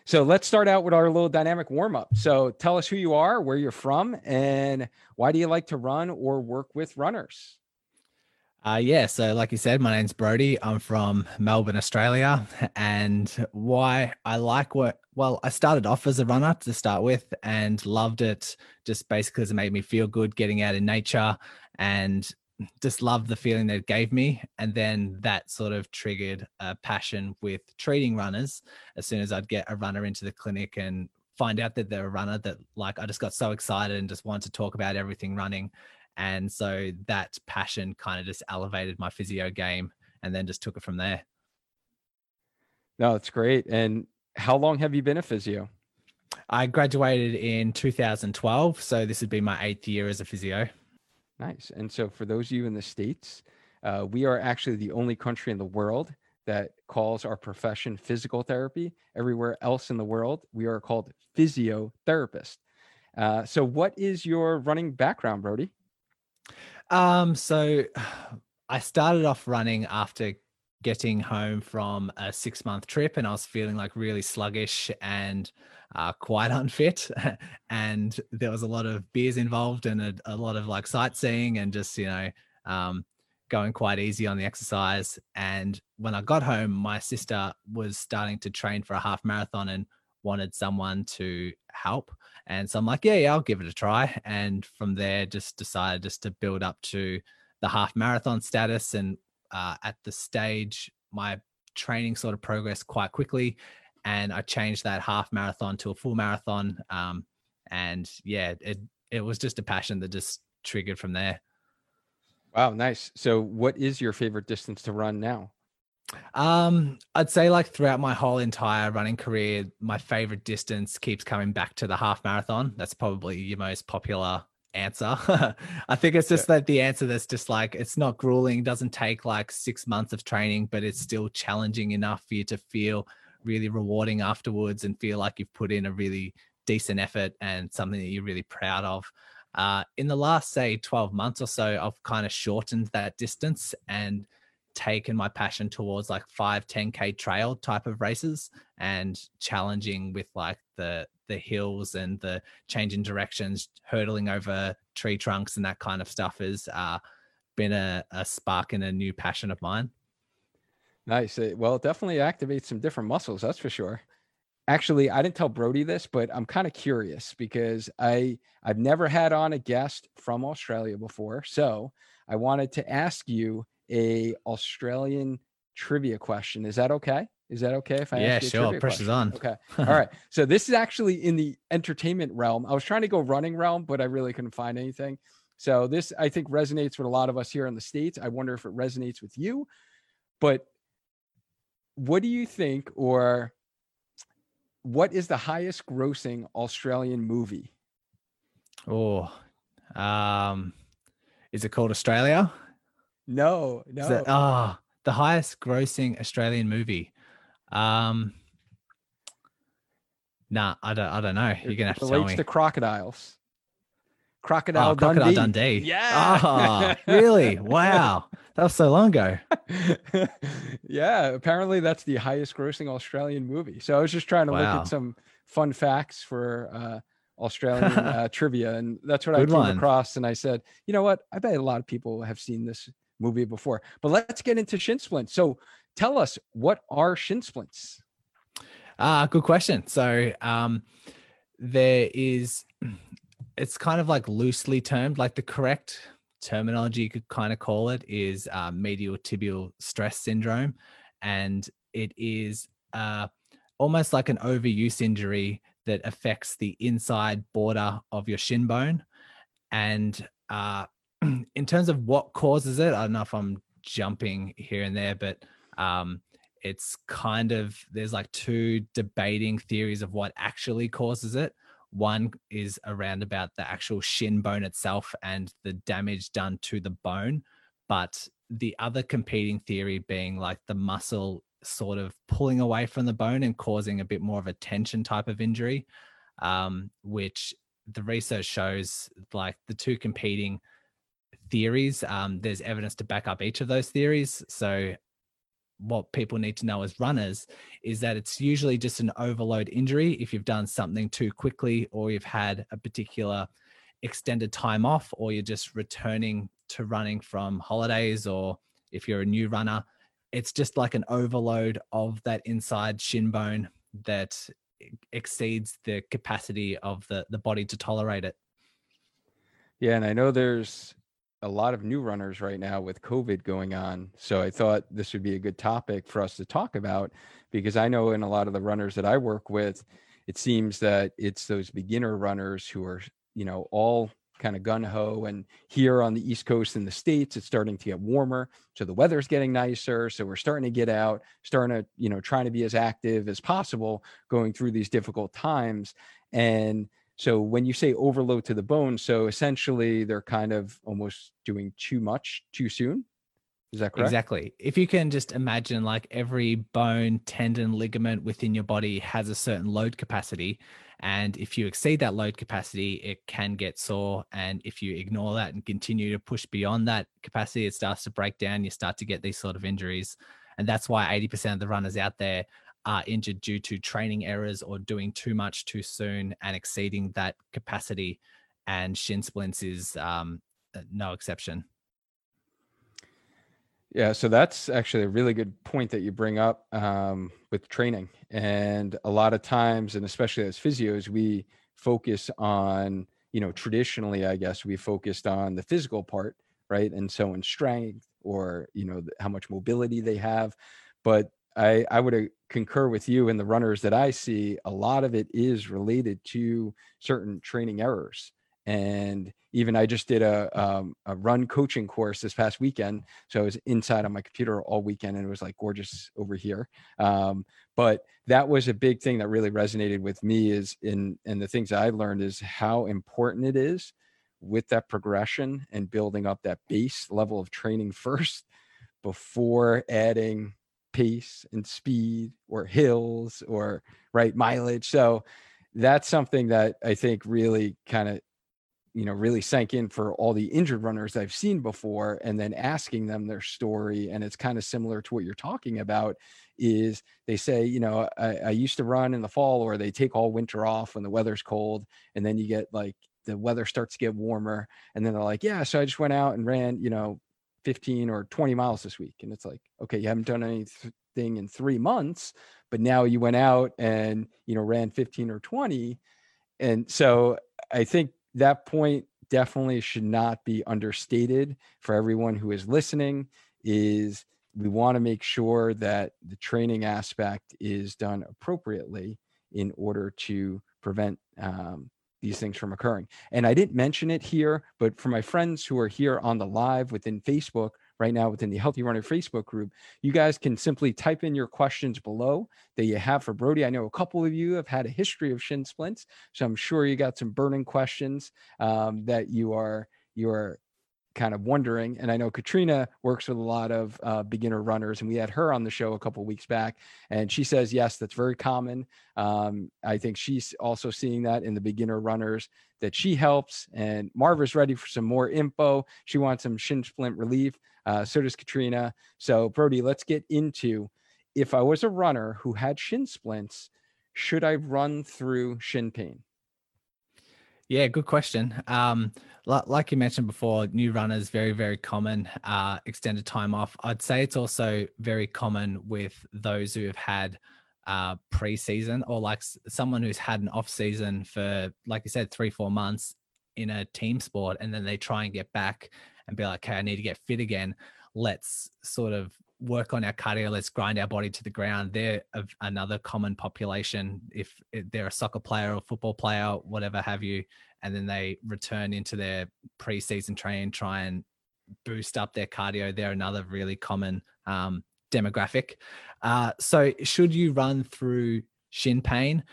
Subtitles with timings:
[0.05, 2.09] So, let's start out with our little dynamic warm up.
[2.15, 5.77] So, tell us who you are, where you're from, and why do you like to
[5.77, 7.59] run or work with runners?
[8.67, 10.57] Uh, yeah, so like you said, my name's Brodie.
[10.63, 12.47] I'm from Melbourne, Australia.
[12.77, 17.33] And why I like what, well, I started off as a runner to start with
[17.43, 18.57] and loved it
[18.87, 21.37] just basically because it made me feel good getting out in nature
[21.79, 22.29] and
[22.83, 24.43] just loved the feeling that it gave me.
[24.59, 28.63] And then that sort of triggered a passion with treating runners
[28.97, 32.07] as soon as I'd get a runner into the clinic and find out that they're
[32.07, 34.97] a runner that like I just got so excited and just wanted to talk about
[34.97, 35.71] everything running
[36.17, 39.91] and so that passion kind of just elevated my physio game
[40.23, 41.23] and then just took it from there.
[42.99, 43.67] No, it's great.
[43.67, 44.07] And
[44.37, 45.69] how long have you been a physio?
[46.49, 48.81] I graduated in 2012.
[48.81, 50.69] So this would be my eighth year as a physio.
[51.39, 51.73] Nice.
[51.75, 53.43] And so for those of you in the States,
[53.83, 56.15] uh, we are actually the only country in the world
[56.47, 58.93] that calls our profession physical therapy.
[59.17, 62.59] Everywhere else in the world, we are called physiotherapist.
[63.17, 65.71] Uh, so, what is your running background, Brodie?
[66.91, 67.85] Um, so
[68.69, 70.35] I started off running after
[70.83, 75.51] getting home from a six month trip and I was feeling like really sluggish and
[75.97, 77.11] uh, quite unfit.
[77.71, 81.59] and there was a lot of beers involved and a, a lot of like sightseeing
[81.59, 82.31] and just, you know,
[82.67, 83.05] um,
[83.49, 85.19] going quite easy on the exercise.
[85.35, 89.69] And when I got home, my sister was starting to train for a half marathon
[89.69, 89.87] and
[90.25, 92.11] wanted someone to help.
[92.47, 94.21] And so I'm like, yeah, yeah, I'll give it a try.
[94.25, 97.21] And from there, just decided just to build up to
[97.61, 98.95] the half marathon status.
[98.95, 99.17] And
[99.51, 101.41] uh, at the stage, my
[101.75, 103.57] training sort of progressed quite quickly.
[104.05, 106.79] And I changed that half marathon to a full marathon.
[106.91, 107.25] Um,
[107.71, 108.79] and yeah, it,
[109.11, 111.41] it was just a passion that just triggered from there.
[112.55, 113.11] Wow, nice.
[113.17, 115.51] So, what is your favorite distance to run now?
[116.35, 121.53] Um, I'd say like throughout my whole entire running career, my favorite distance keeps coming
[121.53, 122.75] back to the half marathon.
[122.77, 125.17] That's probably your most popular answer.
[125.89, 126.57] I think it's just yeah.
[126.57, 130.25] that the answer that's just like it's not grueling, doesn't take like six months of
[130.25, 133.07] training, but it's still challenging enough for you to feel
[133.45, 136.35] really rewarding afterwards and feel like you've put in a really
[136.67, 139.05] decent effort and something that you're really proud of.
[139.55, 143.75] Uh, in the last, say, 12 months or so, I've kind of shortened that distance
[143.87, 144.27] and
[144.75, 150.59] taken my passion towards like 5 10k trail type of races and challenging with like
[150.77, 156.09] the the hills and the changing directions hurdling over tree trunks and that kind of
[156.09, 156.99] stuff has uh,
[157.57, 159.91] been a, a spark and a new passion of mine.
[161.07, 161.39] Nice.
[161.39, 164.01] Well it definitely activates some different muscles that's for sure.
[164.67, 169.07] Actually i didn't tell brodie this but i'm kind of curious because i i've never
[169.07, 171.93] had on a guest from australia before so
[172.29, 175.39] i wanted to ask you a Australian
[175.75, 176.65] trivia question.
[176.65, 177.27] Is that okay?
[177.51, 178.81] Is that okay if I yeah, sure.
[178.81, 179.33] Pressure's on.
[179.35, 179.55] Okay.
[179.79, 180.09] All right.
[180.31, 182.65] So this is actually in the entertainment realm.
[182.67, 185.19] I was trying to go running realm, but I really couldn't find anything.
[185.57, 188.19] So this I think resonates with a lot of us here in the States.
[188.21, 189.67] I wonder if it resonates with you.
[190.41, 190.67] But
[191.97, 193.53] what do you think, or
[194.83, 197.73] what is the highest grossing Australian movie?
[198.89, 199.33] Oh,
[199.95, 200.73] um,
[201.53, 202.53] is it called Australia?
[203.27, 204.25] No, no.
[204.27, 207.13] Ah, oh, the highest grossing Australian movie.
[207.73, 208.35] Um,
[210.51, 211.07] nah, I don't.
[211.07, 211.55] I don't know.
[211.65, 212.37] You're gonna have to tell me.
[212.37, 213.37] to crocodiles.
[214.43, 215.81] Crocodile, oh, Crocodile Dundee.
[215.81, 215.87] Dundee.
[215.89, 216.39] Yeah.
[216.43, 217.59] Oh, really?
[217.59, 218.27] Wow.
[218.57, 219.39] That was so long ago.
[220.87, 221.29] yeah.
[221.29, 223.81] Apparently, that's the highest grossing Australian movie.
[223.81, 224.59] So I was just trying to wow.
[224.59, 225.17] look at some
[225.47, 227.01] fun facts for uh,
[227.43, 229.77] Australian uh, trivia, and that's what Good I came one.
[229.79, 230.17] across.
[230.17, 231.21] And I said, you know what?
[231.33, 232.91] I bet a lot of people have seen this
[233.21, 233.83] movie before.
[234.01, 235.33] But let's get into shin splints.
[235.33, 235.59] So
[235.97, 238.03] tell us what are shin splints?
[238.99, 239.87] Ah, uh, good question.
[239.87, 240.83] So, um,
[241.59, 242.65] there is,
[243.57, 245.99] it's kind of like loosely termed, like the correct
[246.41, 250.75] terminology you could kind of call it is uh, medial tibial stress syndrome,
[251.23, 253.27] and it is uh,
[253.79, 259.05] almost like an overuse injury that affects the inside border of your shin bone.
[259.73, 260.87] And uh,
[261.55, 265.15] in terms of what causes it, I don't know if I'm jumping here and there,
[265.15, 265.45] but
[265.79, 266.21] um,
[266.63, 271.55] it's kind of there's like two debating theories of what actually causes it.
[271.91, 276.91] One is around about the actual shin bone itself and the damage done to the
[276.91, 277.45] bone,
[277.89, 283.13] but the other competing theory being like the muscle sort of pulling away from the
[283.13, 285.87] bone and causing a bit more of a tension type of injury,
[286.43, 287.55] um, which
[287.93, 290.61] the research shows like the two competing
[291.51, 292.05] theories.
[292.05, 294.43] Um, there's evidence to back up each of those theories.
[294.49, 294.95] So,
[295.79, 297.47] what people need to know as runners
[297.83, 302.13] is that it's usually just an overload injury if you've done something too quickly or
[302.13, 303.47] you've had a particular
[304.03, 308.57] extended time off or you're just returning to running from holidays or
[308.93, 309.83] if you're a new runner
[310.35, 313.69] it's just like an overload of that inside shin bone
[314.05, 314.37] that
[315.13, 318.35] exceeds the capacity of the the body to tolerate it.
[319.79, 320.93] Yeah, and I know there's
[321.45, 324.09] a lot of new runners right now with COVID going on.
[324.17, 327.13] So I thought this would be a good topic for us to talk about
[327.53, 329.85] because I know in a lot of the runners that I work with,
[330.27, 333.03] it seems that it's those beginner runners who are,
[333.35, 335.27] you know, all kind of gun ho.
[335.27, 338.49] And here on the East Coast in the States, it's starting to get warmer.
[338.75, 340.09] So the weather's getting nicer.
[340.09, 343.29] So we're starting to get out, starting to, you know, trying to be as active
[343.29, 345.93] as possible going through these difficult times.
[346.33, 351.33] And so when you say overload to the bone, so essentially they're kind of almost
[351.45, 353.05] doing too much too soon.
[353.73, 354.09] Is that correct?
[354.09, 354.55] Exactly.
[354.59, 359.35] If you can just imagine like every bone, tendon, ligament within your body has a
[359.35, 360.61] certain load capacity.
[361.01, 364.25] And if you exceed that load capacity, it can get sore.
[364.33, 368.11] And if you ignore that and continue to push beyond that capacity, it starts to
[368.11, 368.65] break down.
[368.65, 370.17] You start to get these sort of injuries.
[370.57, 372.45] And that's why 80% of the runners out there
[372.87, 377.37] are injured due to training errors or doing too much too soon and exceeding that
[377.53, 378.21] capacity.
[378.67, 380.41] And shin splints is um,
[380.93, 381.65] no exception.
[383.95, 388.09] Yeah, so that's actually a really good point that you bring up um, with training.
[388.31, 394.27] And a lot of times, and especially as physios, we focus on, you know, traditionally,
[394.27, 396.37] I guess we focused on the physical part,
[396.69, 396.91] right?
[396.91, 400.57] And so in strength or, you know, how much mobility they have.
[401.05, 405.05] But I, I would concur with you and the runners that I see, a lot
[405.05, 408.33] of it is related to certain training errors
[408.67, 413.03] and even I just did a um, a run coaching course this past weekend.
[413.29, 416.35] So I was inside on my computer all weekend, and it was like gorgeous over
[416.35, 416.69] here.
[416.99, 417.45] Um,
[417.77, 420.51] but that was a big thing that really resonated with me.
[420.51, 423.93] Is in and the things I learned is how important it is
[424.41, 428.45] with that progression and building up that base level of training first
[429.03, 430.55] before adding
[430.95, 433.83] pace and speed or hills or
[434.15, 434.89] right mileage.
[434.89, 435.25] So
[435.75, 438.21] that's something that I think really kind of
[438.95, 442.55] you know really sank in for all the injured runners I've seen before and then
[442.55, 446.15] asking them their story and it's kind of similar to what you're talking about
[446.59, 449.91] is they say you know I, I, used to run in the fall or they
[449.91, 451.85] take all winter off when the weather's cold
[452.15, 452.95] and then you get like
[453.27, 456.13] the weather starts to get warmer and then they're like yeah so I just went
[456.13, 457.19] out and ran you know
[457.65, 460.93] 15 or 20 miles this week and it's like okay you haven't done anything
[461.37, 462.33] in three months
[462.71, 465.99] but now you went out and you know ran 15 or 20
[466.61, 467.39] and so
[467.71, 473.29] I think that point definitely should not be understated for everyone who is listening
[473.65, 474.25] is
[474.57, 479.19] we want to make sure that the training aspect is done appropriately
[479.53, 481.91] in order to prevent um,
[482.25, 483.07] these things from occurring.
[483.31, 486.47] And I didn't mention it here, but for my friends who are here on the
[486.47, 489.71] live within Facebook, right now within the Healthy Runner Facebook group.
[490.03, 493.65] You guys can simply type in your questions below that you have for Brodie.
[493.65, 496.57] I know a couple of you have had a history of shin splints, so I'm
[496.57, 500.59] sure you got some burning questions um, that you are you are
[501.15, 501.97] kind of wondering.
[502.01, 505.31] And I know Katrina works with a lot of uh, beginner runners, and we had
[505.31, 506.77] her on the show a couple weeks back,
[507.11, 508.87] and she says yes, that's very common.
[509.17, 512.49] Um, I think she's also seeing that in the beginner runners
[512.81, 513.67] that she helps.
[513.73, 515.87] And Marva's ready for some more info.
[516.05, 517.59] She wants some shin splint relief.
[517.87, 518.93] Uh, so does Katrina.
[519.19, 520.91] So Brodie, let's get into
[521.35, 523.71] if I was a runner who had shin splints,
[524.13, 526.23] should I run through shin pain?
[527.69, 528.55] Yeah, good question.
[528.67, 529.13] Um,
[529.47, 532.29] like you mentioned before, new runners very very common.
[532.43, 533.77] Uh, extended time off.
[533.83, 537.39] I'd say it's also very common with those who have had
[537.87, 542.51] uh, pre-season or like someone who's had an off season for, like you said, three
[542.51, 543.15] four months
[543.57, 545.91] in a team sport, and then they try and get back
[546.27, 547.75] and be like, okay, I need to get fit again.
[548.15, 550.51] Let's sort of work on our cardio.
[550.51, 551.93] Let's grind our body to the ground.
[551.93, 552.23] They're
[552.61, 554.21] another common population.
[554.33, 554.55] If
[554.93, 557.45] they're a soccer player or football player, whatever have you,
[557.83, 559.47] and then they return into their
[559.79, 561.25] preseason train, try and
[561.85, 562.95] boost up their cardio.
[562.95, 564.83] They're another really common um,
[565.13, 565.75] demographic.
[566.23, 569.45] Uh, so, should you run through shin pain?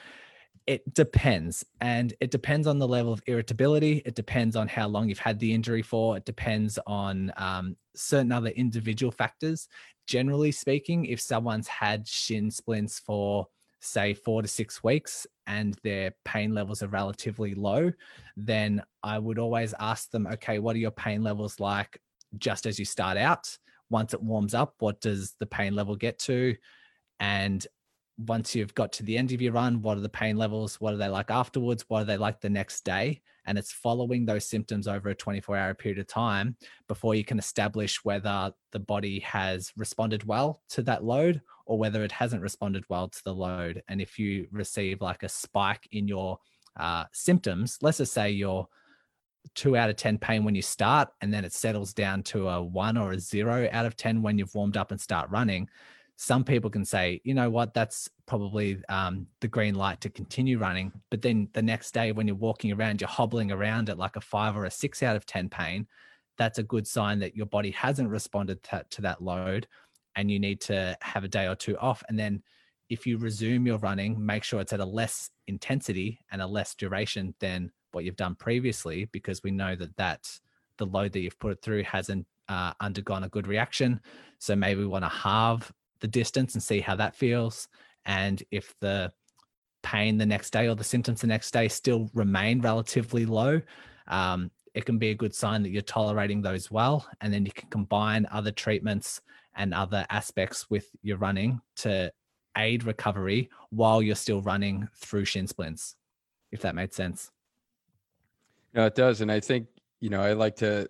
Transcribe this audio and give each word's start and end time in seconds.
It 0.71 0.93
depends 0.93 1.65
and 1.81 2.13
it 2.19 2.31
depends 2.31 2.67
on 2.67 2.79
the 2.79 2.87
level 2.87 3.13
of 3.13 3.21
irritability. 3.27 4.01
It 4.05 4.15
depends 4.15 4.55
on 4.55 4.67
how 4.67 4.87
long 4.87 5.09
you've 5.09 5.19
had 5.19 5.39
the 5.39 5.53
injury 5.53 5.81
for. 5.81 6.17
It 6.17 6.25
depends 6.25 6.79
on 6.87 7.31
um, 7.37 7.75
certain 7.95 8.31
other 8.31 8.49
individual 8.49 9.11
factors. 9.11 9.67
Generally 10.07 10.53
speaking 10.53 11.05
if 11.05 11.19
someone's 11.19 11.67
had 11.67 12.07
shin 12.07 12.49
splints 12.49 12.99
for 12.99 13.47
say 13.83 14.13
four 14.13 14.41
to 14.41 14.47
six 14.47 14.83
weeks 14.83 15.25
and 15.47 15.75
their 15.83 16.13
pain 16.23 16.53
levels 16.53 16.83
are 16.83 16.87
relatively 16.87 17.55
low 17.55 17.91
then 18.37 18.79
i 19.01 19.17
would 19.17 19.39
always 19.39 19.73
ask 19.79 20.11
them 20.11 20.27
okay 20.27 20.59
what 20.59 20.75
are 20.75 20.79
your 20.79 20.91
pain 20.91 21.23
levels 21.23 21.59
like 21.59 21.99
just 22.37 22.65
as 22.65 22.79
you 22.79 22.85
start 22.85 23.17
out? 23.17 23.57
Once 23.89 24.13
it 24.13 24.21
warms 24.21 24.53
up 24.53 24.75
what 24.79 25.01
does 25.01 25.35
the 25.39 25.45
pain 25.45 25.75
level 25.75 25.95
get 25.95 26.19
to? 26.19 26.55
And 27.19 27.65
once 28.17 28.55
you've 28.55 28.75
got 28.75 28.91
to 28.93 29.03
the 29.03 29.17
end 29.17 29.31
of 29.31 29.41
your 29.41 29.53
run, 29.53 29.81
what 29.81 29.97
are 29.97 30.01
the 30.01 30.09
pain 30.09 30.37
levels? 30.37 30.79
What 30.79 30.93
are 30.93 30.97
they 30.97 31.07
like 31.07 31.31
afterwards? 31.31 31.85
What 31.87 32.01
are 32.01 32.05
they 32.05 32.17
like 32.17 32.41
the 32.41 32.49
next 32.49 32.83
day? 32.83 33.21
And 33.45 33.57
it's 33.57 33.71
following 33.71 34.25
those 34.25 34.45
symptoms 34.45 34.87
over 34.87 35.09
a 35.09 35.15
24 35.15 35.57
hour 35.57 35.73
period 35.73 35.99
of 35.99 36.07
time 36.07 36.55
before 36.87 37.15
you 37.15 37.23
can 37.23 37.39
establish 37.39 38.03
whether 38.03 38.53
the 38.71 38.79
body 38.79 39.19
has 39.21 39.71
responded 39.75 40.23
well 40.23 40.61
to 40.69 40.83
that 40.83 41.03
load 41.03 41.41
or 41.65 41.77
whether 41.77 42.03
it 42.03 42.11
hasn't 42.11 42.41
responded 42.41 42.83
well 42.89 43.07
to 43.07 43.23
the 43.23 43.33
load. 43.33 43.81
And 43.87 44.01
if 44.01 44.19
you 44.19 44.47
receive 44.51 45.01
like 45.01 45.23
a 45.23 45.29
spike 45.29 45.87
in 45.91 46.07
your 46.07 46.37
uh, 46.79 47.05
symptoms, 47.13 47.77
let's 47.81 47.97
just 47.97 48.13
say 48.13 48.31
you're 48.31 48.67
two 49.55 49.75
out 49.75 49.89
of 49.89 49.95
10 49.95 50.19
pain 50.19 50.43
when 50.43 50.53
you 50.53 50.61
start, 50.61 51.09
and 51.21 51.33
then 51.33 51.43
it 51.43 51.53
settles 51.53 51.93
down 51.93 52.21
to 52.23 52.47
a 52.47 52.61
one 52.61 52.97
or 52.97 53.13
a 53.13 53.19
zero 53.19 53.67
out 53.71 53.85
of 53.85 53.95
10 53.95 54.21
when 54.21 54.37
you've 54.37 54.53
warmed 54.53 54.77
up 54.77 54.91
and 54.91 55.01
start 55.01 55.29
running 55.31 55.67
some 56.17 56.43
people 56.43 56.69
can 56.69 56.85
say, 56.85 57.19
you 57.23 57.33
know 57.33 57.49
what, 57.49 57.73
that's 57.73 58.07
probably 58.27 58.81
um, 58.89 59.25
the 59.39 59.47
green 59.47 59.75
light 59.75 60.01
to 60.01 60.09
continue 60.09 60.59
running. 60.59 60.91
But 61.09 61.21
then 61.21 61.49
the 61.53 61.61
next 61.61 61.93
day, 61.93 62.11
when 62.11 62.27
you're 62.27 62.35
walking 62.35 62.71
around, 62.71 63.01
you're 63.01 63.07
hobbling 63.07 63.51
around 63.51 63.89
at 63.89 63.97
like 63.97 64.15
a 64.15 64.21
five 64.21 64.55
or 64.55 64.65
a 64.65 64.71
six 64.71 65.01
out 65.01 65.15
of 65.15 65.25
10 65.25 65.49
pain. 65.49 65.87
That's 66.37 66.59
a 66.59 66.63
good 66.63 66.85
sign 66.85 67.19
that 67.19 67.35
your 67.35 67.47
body 67.47 67.71
hasn't 67.71 68.09
responded 68.09 68.61
to, 68.63 68.85
to 68.91 69.01
that 69.01 69.23
load 69.23 69.67
and 70.15 70.29
you 70.29 70.39
need 70.39 70.61
to 70.61 70.97
have 71.01 71.23
a 71.23 71.27
day 71.27 71.47
or 71.47 71.55
two 71.55 71.77
off. 71.77 72.03
And 72.07 72.19
then 72.19 72.43
if 72.89 73.07
you 73.07 73.17
resume 73.17 73.65
your 73.65 73.77
running, 73.79 74.23
make 74.23 74.43
sure 74.43 74.59
it's 74.59 74.73
at 74.73 74.79
a 74.79 74.85
less 74.85 75.29
intensity 75.47 76.19
and 76.31 76.41
a 76.41 76.47
less 76.47 76.75
duration 76.75 77.33
than 77.39 77.71
what 77.93 78.03
you've 78.03 78.15
done 78.15 78.35
previously, 78.35 79.05
because 79.11 79.43
we 79.43 79.51
know 79.51 79.75
that 79.75 79.95
that 79.97 80.39
the 80.77 80.85
load 80.85 81.13
that 81.13 81.21
you've 81.21 81.39
put 81.39 81.53
it 81.53 81.61
through 81.61 81.83
hasn't 81.83 82.25
uh, 82.49 82.73
undergone 82.79 83.23
a 83.23 83.29
good 83.29 83.47
reaction. 83.47 84.01
So 84.39 84.55
maybe 84.55 84.81
we 84.81 84.87
want 84.87 85.05
to 85.05 85.09
halve 85.09 85.71
the 86.01 86.07
distance 86.07 86.53
and 86.53 86.61
see 86.61 86.79
how 86.79 86.95
that 86.95 87.15
feels. 87.15 87.67
And 88.05 88.43
if 88.51 88.75
the 88.79 89.11
pain 89.83 90.17
the 90.17 90.25
next 90.25 90.51
day 90.51 90.67
or 90.67 90.75
the 90.75 90.83
symptoms 90.83 91.21
the 91.21 91.27
next 91.27 91.51
day 91.51 91.67
still 91.67 92.09
remain 92.13 92.61
relatively 92.61 93.25
low, 93.25 93.61
um, 94.07 94.51
it 94.73 94.85
can 94.85 94.97
be 94.97 95.09
a 95.09 95.15
good 95.15 95.33
sign 95.33 95.63
that 95.63 95.69
you're 95.69 95.81
tolerating 95.81 96.41
those 96.41 96.71
well. 96.71 97.07
And 97.21 97.33
then 97.33 97.45
you 97.45 97.51
can 97.51 97.69
combine 97.69 98.27
other 98.31 98.51
treatments 98.51 99.21
and 99.55 99.73
other 99.73 100.05
aspects 100.09 100.69
with 100.69 100.89
your 101.01 101.17
running 101.17 101.61
to 101.77 102.11
aid 102.57 102.83
recovery 102.83 103.49
while 103.69 104.01
you're 104.01 104.15
still 104.15 104.41
running 104.41 104.87
through 104.95 105.25
shin 105.25 105.47
splints, 105.47 105.95
if 106.51 106.61
that 106.61 106.75
made 106.75 106.93
sense. 106.93 107.31
No, 108.73 108.85
it 108.85 108.95
does. 108.95 109.21
And 109.21 109.31
I 109.31 109.39
think, 109.39 109.67
you 109.99 110.09
know, 110.09 110.21
I 110.21 110.33
like 110.33 110.55
to 110.57 110.89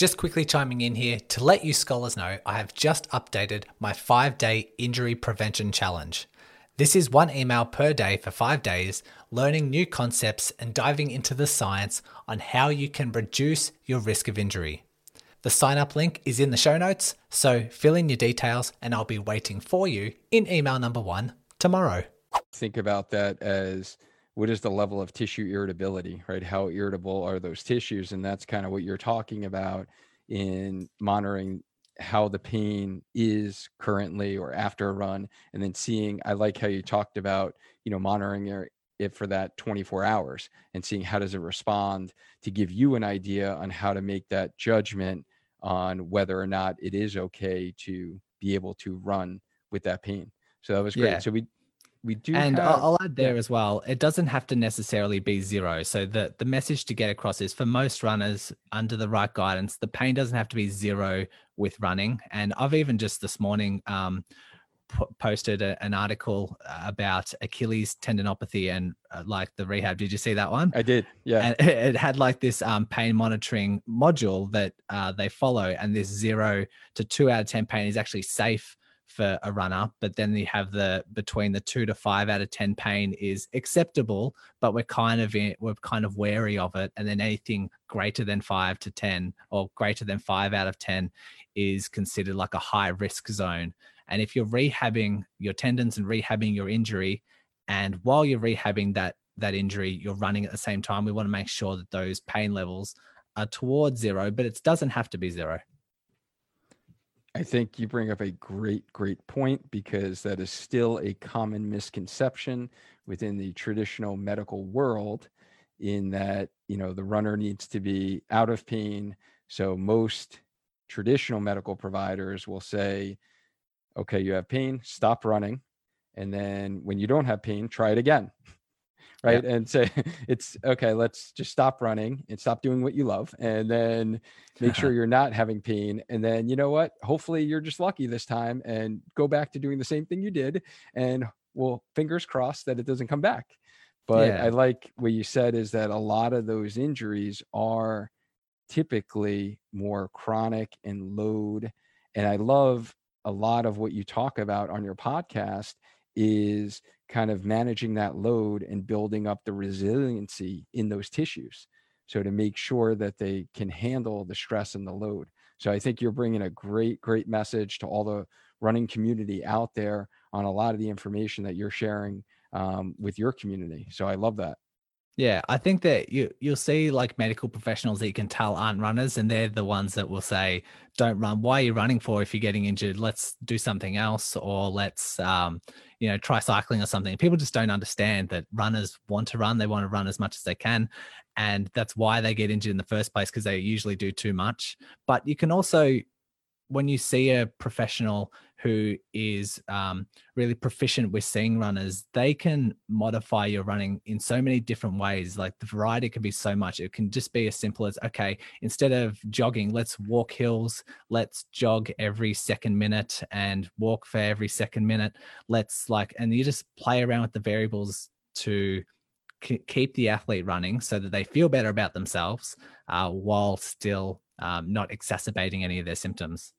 just 0.00 0.16
quickly 0.16 0.46
chiming 0.46 0.80
in 0.80 0.94
here 0.94 1.20
to 1.28 1.44
let 1.44 1.62
you 1.62 1.74
scholars 1.74 2.16
know 2.16 2.38
I 2.46 2.54
have 2.54 2.72
just 2.72 3.10
updated 3.10 3.64
my 3.78 3.92
five 3.92 4.38
day 4.38 4.70
injury 4.78 5.14
prevention 5.14 5.72
challenge. 5.72 6.26
This 6.78 6.96
is 6.96 7.10
one 7.10 7.28
email 7.28 7.66
per 7.66 7.92
day 7.92 8.16
for 8.16 8.30
five 8.30 8.62
days, 8.62 9.02
learning 9.30 9.68
new 9.68 9.84
concepts 9.84 10.54
and 10.58 10.72
diving 10.72 11.10
into 11.10 11.34
the 11.34 11.46
science 11.46 12.00
on 12.26 12.38
how 12.38 12.70
you 12.70 12.88
can 12.88 13.12
reduce 13.12 13.72
your 13.84 14.00
risk 14.00 14.26
of 14.26 14.38
injury. 14.38 14.84
The 15.42 15.50
sign 15.50 15.76
up 15.76 15.94
link 15.94 16.22
is 16.24 16.40
in 16.40 16.50
the 16.50 16.56
show 16.56 16.78
notes, 16.78 17.14
so 17.28 17.64
fill 17.64 17.94
in 17.94 18.08
your 18.08 18.16
details 18.16 18.72
and 18.80 18.94
I'll 18.94 19.04
be 19.04 19.18
waiting 19.18 19.60
for 19.60 19.86
you 19.86 20.14
in 20.30 20.50
email 20.50 20.78
number 20.78 21.00
one 21.00 21.34
tomorrow. 21.58 22.04
Think 22.54 22.78
about 22.78 23.10
that 23.10 23.42
as 23.42 23.98
what 24.40 24.48
is 24.48 24.62
the 24.62 24.70
level 24.70 25.02
of 25.02 25.12
tissue 25.12 25.44
irritability, 25.52 26.22
right? 26.26 26.42
How 26.42 26.70
irritable 26.70 27.22
are 27.24 27.38
those 27.38 27.62
tissues? 27.62 28.12
And 28.12 28.24
that's 28.24 28.46
kind 28.46 28.64
of 28.64 28.72
what 28.72 28.82
you're 28.82 28.96
talking 28.96 29.44
about 29.44 29.86
in 30.30 30.88
monitoring 30.98 31.62
how 31.98 32.26
the 32.26 32.38
pain 32.38 33.02
is 33.14 33.68
currently 33.78 34.38
or 34.38 34.54
after 34.54 34.88
a 34.88 34.92
run 34.94 35.28
and 35.52 35.62
then 35.62 35.74
seeing 35.74 36.18
i 36.24 36.32
like 36.32 36.56
how 36.56 36.66
you 36.66 36.80
talked 36.80 37.18
about 37.18 37.52
you 37.84 37.90
know 37.90 37.98
monitoring 37.98 38.64
it 38.98 39.14
for 39.14 39.26
that 39.26 39.54
24 39.58 40.04
hours 40.04 40.48
and 40.72 40.82
seeing 40.82 41.02
how 41.02 41.18
does 41.18 41.34
it 41.34 41.40
respond 41.40 42.14
to 42.40 42.50
give 42.50 42.70
you 42.70 42.94
an 42.94 43.04
idea 43.04 43.52
on 43.56 43.68
how 43.68 43.92
to 43.92 44.00
make 44.00 44.26
that 44.30 44.56
judgment 44.56 45.26
on 45.62 46.08
whether 46.08 46.40
or 46.40 46.46
not 46.46 46.74
it 46.80 46.94
is 46.94 47.18
okay 47.18 47.74
to 47.76 48.18
be 48.40 48.54
able 48.54 48.72
to 48.72 48.96
run 49.04 49.38
with 49.70 49.82
that 49.82 50.02
pain 50.02 50.32
so 50.62 50.72
that 50.72 50.82
was 50.82 50.96
great 50.96 51.10
yeah. 51.10 51.18
so 51.18 51.30
we 51.30 51.44
we 52.02 52.14
do 52.14 52.34
and 52.34 52.58
have, 52.58 52.80
I'll, 52.80 52.98
add 53.00 53.16
there 53.16 53.34
yeah. 53.34 53.38
as 53.38 53.50
well 53.50 53.82
it 53.86 53.98
doesn't 53.98 54.26
have 54.26 54.46
to 54.48 54.56
necessarily 54.56 55.18
be 55.18 55.40
zero. 55.40 55.82
So 55.82 56.06
the 56.06 56.34
the 56.38 56.44
message 56.44 56.84
to 56.86 56.94
get 56.94 57.10
across 57.10 57.40
is 57.40 57.52
for 57.52 57.66
most 57.66 58.02
runners 58.02 58.52
under 58.72 58.96
the 58.96 59.08
right 59.08 59.32
guidance 59.32 59.76
the 59.76 59.86
pain 59.86 60.14
doesn't 60.14 60.36
have 60.36 60.48
to 60.48 60.56
be 60.56 60.68
zero 60.68 61.26
with 61.56 61.78
running. 61.80 62.20
And 62.30 62.54
i've 62.56 62.74
even 62.74 62.98
just 62.98 63.20
this 63.20 63.38
morning 63.38 63.82
um, 63.86 64.24
p- 64.96 65.04
posted 65.18 65.60
a, 65.60 65.82
an 65.84 65.92
article 65.92 66.56
about 66.84 67.32
achilles 67.42 67.96
tendinopathy 67.96 68.72
and 68.72 68.94
uh, 69.10 69.22
like 69.26 69.54
the 69.56 69.66
rehab. 69.66 69.98
Did 69.98 70.10
you 70.10 70.18
see 70.18 70.34
that 70.34 70.50
one? 70.50 70.72
I 70.74 70.82
did 70.82 71.06
yeah. 71.24 71.54
And 71.58 71.68
it, 71.68 71.96
had 71.96 72.18
like 72.18 72.40
this 72.40 72.62
um, 72.62 72.86
pain 72.86 73.14
monitoring 73.14 73.82
module 73.88 74.50
that 74.52 74.72
uh, 74.88 75.12
they 75.12 75.28
follow 75.28 75.76
and 75.78 75.94
this 75.94 76.08
zero 76.08 76.64
to 76.94 77.04
two 77.04 77.30
out 77.30 77.40
of 77.40 77.46
ten 77.46 77.66
pain 77.66 77.86
is 77.86 77.98
actually 77.98 78.22
safe 78.22 78.76
for 79.10 79.38
a 79.42 79.52
runner, 79.52 79.90
but 80.00 80.14
then 80.16 80.34
you 80.34 80.46
have 80.46 80.70
the 80.70 81.04
between 81.12 81.52
the 81.52 81.60
two 81.60 81.84
to 81.84 81.94
five 81.94 82.28
out 82.28 82.40
of 82.40 82.50
ten 82.50 82.74
pain 82.74 83.12
is 83.14 83.48
acceptable, 83.54 84.34
but 84.60 84.72
we're 84.72 84.84
kind 84.84 85.20
of 85.20 85.34
in, 85.34 85.54
we're 85.60 85.74
kind 85.82 86.04
of 86.04 86.16
wary 86.16 86.56
of 86.56 86.74
it, 86.76 86.92
and 86.96 87.06
then 87.06 87.20
anything 87.20 87.68
greater 87.88 88.24
than 88.24 88.40
five 88.40 88.78
to 88.78 88.90
ten 88.90 89.34
or 89.50 89.68
greater 89.74 90.04
than 90.04 90.18
five 90.18 90.54
out 90.54 90.68
of 90.68 90.78
ten 90.78 91.10
is 91.54 91.88
considered 91.88 92.36
like 92.36 92.54
a 92.54 92.58
high 92.58 92.88
risk 92.88 93.28
zone. 93.28 93.74
And 94.08 94.22
if 94.22 94.34
you're 94.34 94.46
rehabbing 94.46 95.24
your 95.38 95.54
tendons 95.54 95.98
and 95.98 96.06
rehabbing 96.06 96.54
your 96.54 96.68
injury, 96.68 97.22
and 97.68 97.98
while 98.02 98.24
you're 98.24 98.40
rehabbing 98.40 98.94
that 98.94 99.16
that 99.36 99.54
injury, 99.54 99.90
you're 99.90 100.14
running 100.14 100.44
at 100.44 100.52
the 100.52 100.58
same 100.58 100.82
time, 100.82 101.04
we 101.04 101.12
want 101.12 101.26
to 101.26 101.30
make 101.30 101.48
sure 101.48 101.76
that 101.76 101.90
those 101.90 102.20
pain 102.20 102.54
levels 102.54 102.94
are 103.36 103.46
towards 103.46 104.00
zero, 104.00 104.30
but 104.30 104.46
it 104.46 104.60
doesn't 104.62 104.90
have 104.90 105.10
to 105.10 105.18
be 105.18 105.30
zero. 105.30 105.58
I 107.34 107.42
think 107.44 107.78
you 107.78 107.86
bring 107.86 108.10
up 108.10 108.20
a 108.20 108.32
great, 108.32 108.92
great 108.92 109.24
point 109.26 109.70
because 109.70 110.22
that 110.22 110.40
is 110.40 110.50
still 110.50 110.98
a 111.02 111.14
common 111.14 111.70
misconception 111.70 112.70
within 113.06 113.36
the 113.36 113.52
traditional 113.52 114.16
medical 114.16 114.64
world 114.64 115.28
in 115.78 116.10
that, 116.10 116.48
you 116.66 116.76
know, 116.76 116.92
the 116.92 117.04
runner 117.04 117.36
needs 117.36 117.68
to 117.68 117.80
be 117.80 118.22
out 118.30 118.50
of 118.50 118.66
pain. 118.66 119.14
So 119.48 119.76
most 119.76 120.40
traditional 120.88 121.40
medical 121.40 121.76
providers 121.76 122.48
will 122.48 122.60
say, 122.60 123.16
okay, 123.96 124.20
you 124.20 124.32
have 124.32 124.48
pain, 124.48 124.80
stop 124.82 125.24
running. 125.24 125.60
And 126.16 126.34
then 126.34 126.80
when 126.82 126.98
you 126.98 127.06
don't 127.06 127.26
have 127.26 127.42
pain, 127.42 127.68
try 127.68 127.90
it 127.90 127.98
again 127.98 128.32
right 129.22 129.44
and 129.44 129.68
say 129.68 129.90
it's 130.28 130.56
okay 130.64 130.92
let's 130.92 131.32
just 131.32 131.50
stop 131.50 131.80
running 131.82 132.24
and 132.28 132.40
stop 132.40 132.62
doing 132.62 132.82
what 132.82 132.94
you 132.94 133.04
love 133.04 133.34
and 133.38 133.70
then 133.70 134.20
make 134.60 134.74
sure 134.74 134.92
you're 134.94 135.06
not 135.06 135.32
having 135.32 135.60
pain 135.60 136.02
and 136.08 136.24
then 136.24 136.48
you 136.48 136.56
know 136.56 136.70
what 136.70 136.92
hopefully 137.02 137.42
you're 137.42 137.60
just 137.60 137.80
lucky 137.80 138.06
this 138.06 138.24
time 138.24 138.62
and 138.64 139.00
go 139.16 139.28
back 139.28 139.52
to 139.52 139.58
doing 139.58 139.78
the 139.78 139.84
same 139.84 140.06
thing 140.06 140.22
you 140.22 140.30
did 140.30 140.62
and 140.94 141.24
well 141.54 141.82
fingers 141.94 142.24
crossed 142.26 142.66
that 142.66 142.78
it 142.78 142.86
doesn't 142.86 143.08
come 143.08 143.20
back 143.20 143.46
But 144.06 144.28
Yeah. 144.28 144.44
I 144.44 144.48
like 144.48 144.90
what 144.96 145.12
you 145.12 145.22
said 145.22 145.54
is 145.54 145.70
that 145.72 145.90
a 145.90 145.96
lot 145.96 146.32
of 146.32 146.46
those 146.46 146.76
injuries 146.76 147.42
are 147.52 148.10
typically 148.68 149.58
more 149.72 150.08
chronic 150.14 150.72
and 150.84 151.16
load. 151.16 151.72
And 152.14 152.26
I 152.26 152.36
love 152.36 152.94
a 153.24 153.30
lot 153.30 153.66
of 153.66 153.78
what 153.78 153.92
you 153.92 154.04
talk 154.04 154.38
about 154.38 154.70
on 154.70 154.84
your 154.84 154.94
podcast 154.94 155.74
is 156.16 156.80
kind 157.10 157.30
of 157.30 157.44
managing 157.44 157.94
that 157.94 158.16
load 158.16 158.62
and 158.62 158.86
building 158.86 159.26
up 159.26 159.40
the 159.44 159.52
resiliency 159.52 160.66
in 160.72 160.88
those 160.88 161.10
tissues. 161.10 161.66
So 162.06 162.22
to 162.22 162.30
make 162.30 162.56
sure 162.56 162.94
that 162.94 163.18
they 163.18 163.46
can 163.54 163.68
handle 163.68 164.24
the 164.24 164.34
stress 164.34 164.74
and 164.74 164.86
the 164.86 164.92
load. 164.92 165.28
So 165.58 165.70
I 165.70 165.78
think 165.78 166.00
you're 166.00 166.12
bringing 166.12 166.42
a 166.42 166.50
great, 166.50 167.00
great 167.00 167.28
message 167.28 167.78
to 167.80 167.86
all 167.86 168.04
the 168.04 168.26
running 168.60 168.86
community 168.86 169.44
out 169.44 169.70
there 169.74 170.08
on 170.32 170.44
a 170.44 170.52
lot 170.52 170.74
of 170.74 170.80
the 170.80 170.88
information 170.88 171.44
that 171.44 171.56
you're 171.56 171.70
sharing 171.70 172.24
um, 172.52 172.94
with 172.98 173.18
your 173.18 173.32
community. 173.32 173.88
So 173.90 174.06
I 174.06 174.14
love 174.14 174.36
that. 174.36 174.58
Yeah, 175.16 175.42
I 175.48 175.58
think 175.58 175.82
that 175.82 176.10
you 176.10 176.30
you'll 176.40 176.56
see 176.56 176.90
like 176.90 177.18
medical 177.18 177.48
professionals 177.48 177.98
that 177.98 178.06
you 178.06 178.12
can 178.12 178.28
tell 178.28 178.56
aren't 178.56 178.80
runners, 178.80 179.18
and 179.18 179.30
they're 179.30 179.48
the 179.48 179.64
ones 179.64 179.92
that 179.94 180.08
will 180.08 180.22
say, 180.22 180.62
"Don't 180.96 181.18
run. 181.18 181.42
Why 181.42 181.60
are 181.60 181.64
you 181.64 181.72
running 181.74 182.00
for? 182.00 182.22
If 182.22 182.32
you're 182.32 182.40
getting 182.40 182.64
injured, 182.64 182.98
let's 182.98 183.36
do 183.44 183.58
something 183.58 183.96
else, 183.96 184.34
or 184.36 184.70
let's 184.70 185.18
um, 185.20 185.60
you 185.98 186.08
know 186.08 186.16
try 186.16 186.38
cycling 186.38 186.82
or 186.82 186.86
something." 186.86 187.18
People 187.18 187.36
just 187.36 187.52
don't 187.52 187.70
understand 187.70 188.30
that 188.30 188.46
runners 188.54 188.98
want 189.08 189.28
to 189.28 189.38
run. 189.38 189.58
They 189.58 189.66
want 189.66 189.84
to 189.84 189.88
run 189.88 190.06
as 190.06 190.18
much 190.18 190.36
as 190.36 190.42
they 190.42 190.54
can, 190.54 190.88
and 191.36 191.68
that's 191.74 191.96
why 191.96 192.20
they 192.22 192.34
get 192.34 192.50
injured 192.50 192.70
in 192.70 192.78
the 192.78 192.84
first 192.84 193.12
place 193.12 193.30
because 193.30 193.44
they 193.44 193.58
usually 193.58 193.96
do 193.96 194.12
too 194.12 194.32
much. 194.32 194.78
But 195.06 195.26
you 195.28 195.36
can 195.36 195.50
also 195.50 195.98
when 196.68 196.88
you 196.88 196.96
see 196.98 197.30
a 197.30 197.46
professional 197.46 198.32
who 198.62 198.96
is 199.14 199.62
um, 199.68 200.06
really 200.36 200.54
proficient 200.54 201.10
with 201.12 201.24
seeing 201.24 201.58
runners, 201.58 202.04
they 202.12 202.34
can 202.34 202.74
modify 202.88 203.46
your 203.46 203.62
running 203.62 204.00
in 204.06 204.20
so 204.20 204.42
many 204.42 204.60
different 204.60 204.98
ways. 204.98 205.38
Like 205.38 205.58
the 205.58 205.66
variety 205.66 206.08
can 206.08 206.22
be 206.22 206.30
so 206.30 206.54
much. 206.54 206.80
It 206.80 206.92
can 206.92 207.10
just 207.10 207.32
be 207.32 207.46
as 207.46 207.56
simple 207.56 207.86
as 207.86 207.98
okay, 208.04 208.38
instead 208.62 208.92
of 208.92 209.18
jogging, 209.30 209.72
let's 209.72 209.98
walk 210.00 210.32
hills, 210.32 210.84
let's 211.08 211.44
jog 211.52 211.90
every 211.98 212.34
second 212.34 212.76
minute 212.76 213.22
and 213.30 213.70
walk 213.78 214.04
for 214.06 214.18
every 214.18 214.48
second 214.48 214.86
minute. 214.86 215.14
Let's 215.48 215.88
like, 215.88 216.14
and 216.18 216.34
you 216.34 216.44
just 216.44 216.64
play 216.76 217.02
around 217.02 217.22
with 217.22 217.32
the 217.32 217.40
variables 217.40 218.10
to 218.36 218.82
k- 219.40 219.62
keep 219.66 219.94
the 219.94 220.10
athlete 220.10 220.44
running 220.46 220.80
so 220.80 220.98
that 220.98 221.12
they 221.12 221.24
feel 221.24 221.48
better 221.48 221.68
about 221.70 221.94
themselves 221.94 222.56
uh, 222.88 223.08
while 223.10 223.56
still 223.56 224.20
um, 224.38 224.72
not 224.72 224.90
exacerbating 224.92 225.64
any 225.64 225.78
of 225.78 225.86
their 225.86 225.94
symptoms. 225.94 226.52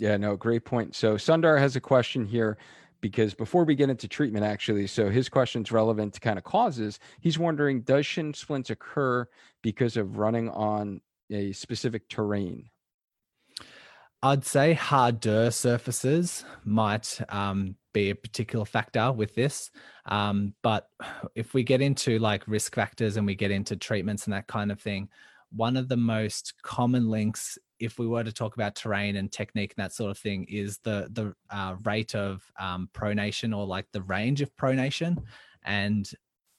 Yeah, 0.00 0.16
no, 0.16 0.34
great 0.34 0.64
point. 0.64 0.96
So 0.96 1.16
Sundar 1.16 1.58
has 1.58 1.76
a 1.76 1.80
question 1.80 2.24
here 2.24 2.56
because 3.02 3.34
before 3.34 3.64
we 3.64 3.74
get 3.74 3.90
into 3.90 4.08
treatment, 4.08 4.46
actually, 4.46 4.86
so 4.86 5.10
his 5.10 5.28
question's 5.28 5.70
relevant 5.70 6.14
to 6.14 6.20
kind 6.20 6.38
of 6.38 6.44
causes. 6.44 6.98
He's 7.20 7.38
wondering, 7.38 7.82
does 7.82 8.06
shin 8.06 8.32
splints 8.32 8.70
occur 8.70 9.28
because 9.60 9.98
of 9.98 10.16
running 10.16 10.48
on 10.48 11.02
a 11.30 11.52
specific 11.52 12.08
terrain? 12.08 12.70
I'd 14.22 14.46
say 14.46 14.72
harder 14.72 15.50
surfaces 15.50 16.46
might 16.64 17.20
um, 17.28 17.76
be 17.92 18.08
a 18.08 18.14
particular 18.14 18.64
factor 18.64 19.12
with 19.12 19.34
this. 19.34 19.70
Um, 20.06 20.54
but 20.62 20.88
if 21.34 21.52
we 21.52 21.62
get 21.62 21.82
into 21.82 22.18
like 22.18 22.48
risk 22.48 22.74
factors 22.74 23.18
and 23.18 23.26
we 23.26 23.34
get 23.34 23.50
into 23.50 23.76
treatments 23.76 24.24
and 24.24 24.32
that 24.32 24.46
kind 24.46 24.72
of 24.72 24.80
thing, 24.80 25.10
one 25.54 25.76
of 25.76 25.88
the 25.88 25.96
most 25.96 26.54
common 26.62 27.08
links, 27.08 27.58
if 27.78 27.98
we 27.98 28.06
were 28.06 28.24
to 28.24 28.32
talk 28.32 28.54
about 28.54 28.74
terrain 28.74 29.16
and 29.16 29.32
technique 29.32 29.74
and 29.76 29.84
that 29.84 29.92
sort 29.92 30.10
of 30.10 30.18
thing, 30.18 30.46
is 30.48 30.78
the 30.78 31.08
the 31.12 31.34
uh, 31.50 31.76
rate 31.84 32.14
of 32.14 32.42
um, 32.58 32.88
pronation 32.92 33.56
or 33.56 33.66
like 33.66 33.86
the 33.92 34.02
range 34.02 34.40
of 34.42 34.54
pronation. 34.56 35.22
And 35.64 36.10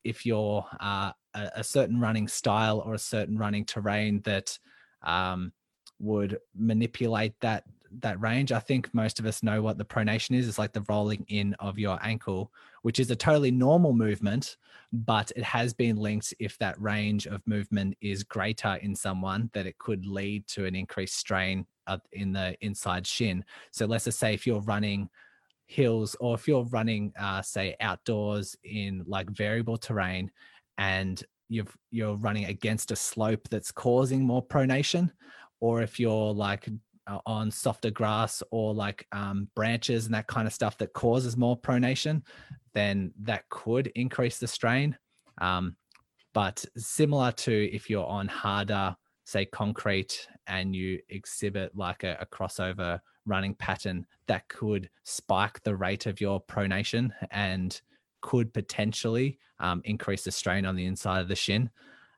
if 0.04 0.26
you're 0.26 0.66
uh, 0.80 1.12
a, 1.34 1.52
a 1.58 1.64
certain 1.64 2.00
running 2.00 2.28
style 2.28 2.80
or 2.80 2.94
a 2.94 3.00
certain 3.00 3.38
running 3.38 3.66
terrain 3.66 4.22
that 4.22 4.58
um, 5.04 5.52
would 6.00 6.40
manipulate 6.56 7.34
that 7.42 7.64
that 8.00 8.20
range. 8.22 8.52
I 8.52 8.60
think 8.60 8.94
most 8.94 9.20
of 9.20 9.26
us 9.26 9.44
know 9.44 9.62
what 9.62 9.78
the 9.78 9.86
pronation 9.86 10.38
is. 10.38 10.48
It's 10.48 10.58
like 10.58 10.72
the 10.72 10.86
rolling 10.88 11.26
in 11.28 11.54
of 11.56 11.78
your 11.78 12.00
ankle, 12.02 12.52
which 12.84 13.00
is 13.00 13.12
a 13.12 13.16
totally 13.16 13.52
normal 13.52 13.94
movement, 13.94 14.56
but 14.94 15.32
it 15.36 15.44
has 15.44 15.74
been 15.74 15.96
linked 15.96 16.34
if 16.40 16.58
that 16.58 16.80
range 16.82 17.26
of 17.26 17.42
movement 17.48 17.96
is 18.02 18.24
greater 18.24 18.76
in 18.82 18.96
someone 18.96 19.50
that 19.54 19.66
it 19.66 19.78
could 19.78 20.06
lead 20.06 20.46
to 20.48 20.66
an 20.66 20.76
increased 20.76 21.16
strain 21.16 21.66
in 22.12 22.34
the 22.34 22.56
inside 22.62 23.08
shin. 23.08 23.44
So 23.72 23.86
let's 23.86 24.06
just 24.06 24.20
say 24.20 24.34
if 24.34 24.46
you're 24.46 24.62
running 24.62 25.10
hills 25.66 26.16
or 26.20 26.36
if 26.36 26.48
you're 26.48 26.66
running 26.66 27.14
uh, 27.18 27.42
say 27.42 27.76
outdoors 27.80 28.58
in 28.66 29.04
like 29.08 29.30
variable 29.30 29.78
terrain 29.78 30.30
and 30.78 31.24
you've 31.48 31.76
you're 31.92 32.16
running 32.18 32.46
against 32.46 32.92
a 32.92 32.96
slope 32.96 33.48
that's 33.50 33.72
causing 33.72 34.22
more 34.22 34.46
pronation 34.46 35.10
or 35.62 35.82
if 35.82 36.00
you're 36.00 36.34
like 36.34 36.68
on 37.26 37.52
softer 37.52 37.92
grass 37.92 38.44
or 38.52 38.74
like 38.74 39.08
um, 39.12 39.48
branches 39.56 40.06
and 40.06 40.16
that 40.16 40.28
kind 40.28 40.48
of 40.48 40.54
stuff 40.54 40.78
that 40.78 40.94
causes 40.94 41.38
more 41.38 41.60
pronation, 41.60 42.22
then 42.74 43.12
that 43.22 43.48
could 43.50 43.88
increase 43.96 44.38
the 44.38 44.48
strain. 44.48 44.98
Um, 45.40 45.76
but 46.34 46.64
similar 46.78 47.32
to 47.32 47.76
if 47.76 47.90
you're 47.90 48.06
on 48.06 48.28
harder, 48.28 48.96
say 49.26 49.46
concrete, 49.46 50.28
and 50.48 50.76
you 50.76 51.00
exhibit 51.10 51.76
like 51.76 52.04
a, 52.04 52.18
a 52.20 52.26
crossover 52.26 53.00
running 53.26 53.56
pattern, 53.56 54.06
that 54.28 54.48
could 54.48 54.90
spike 55.04 55.62
the 55.64 55.76
rate 55.76 56.06
of 56.06 56.22
your 56.22 56.42
pronation 56.42 57.12
and 57.32 57.82
could 58.22 58.54
potentially 58.54 59.38
um, 59.60 59.82
increase 59.86 60.24
the 60.24 60.32
strain 60.32 60.66
on 60.66 60.76
the 60.76 60.86
inside 60.86 61.22
of 61.22 61.28
the 61.28 61.36
shin. 61.36 61.70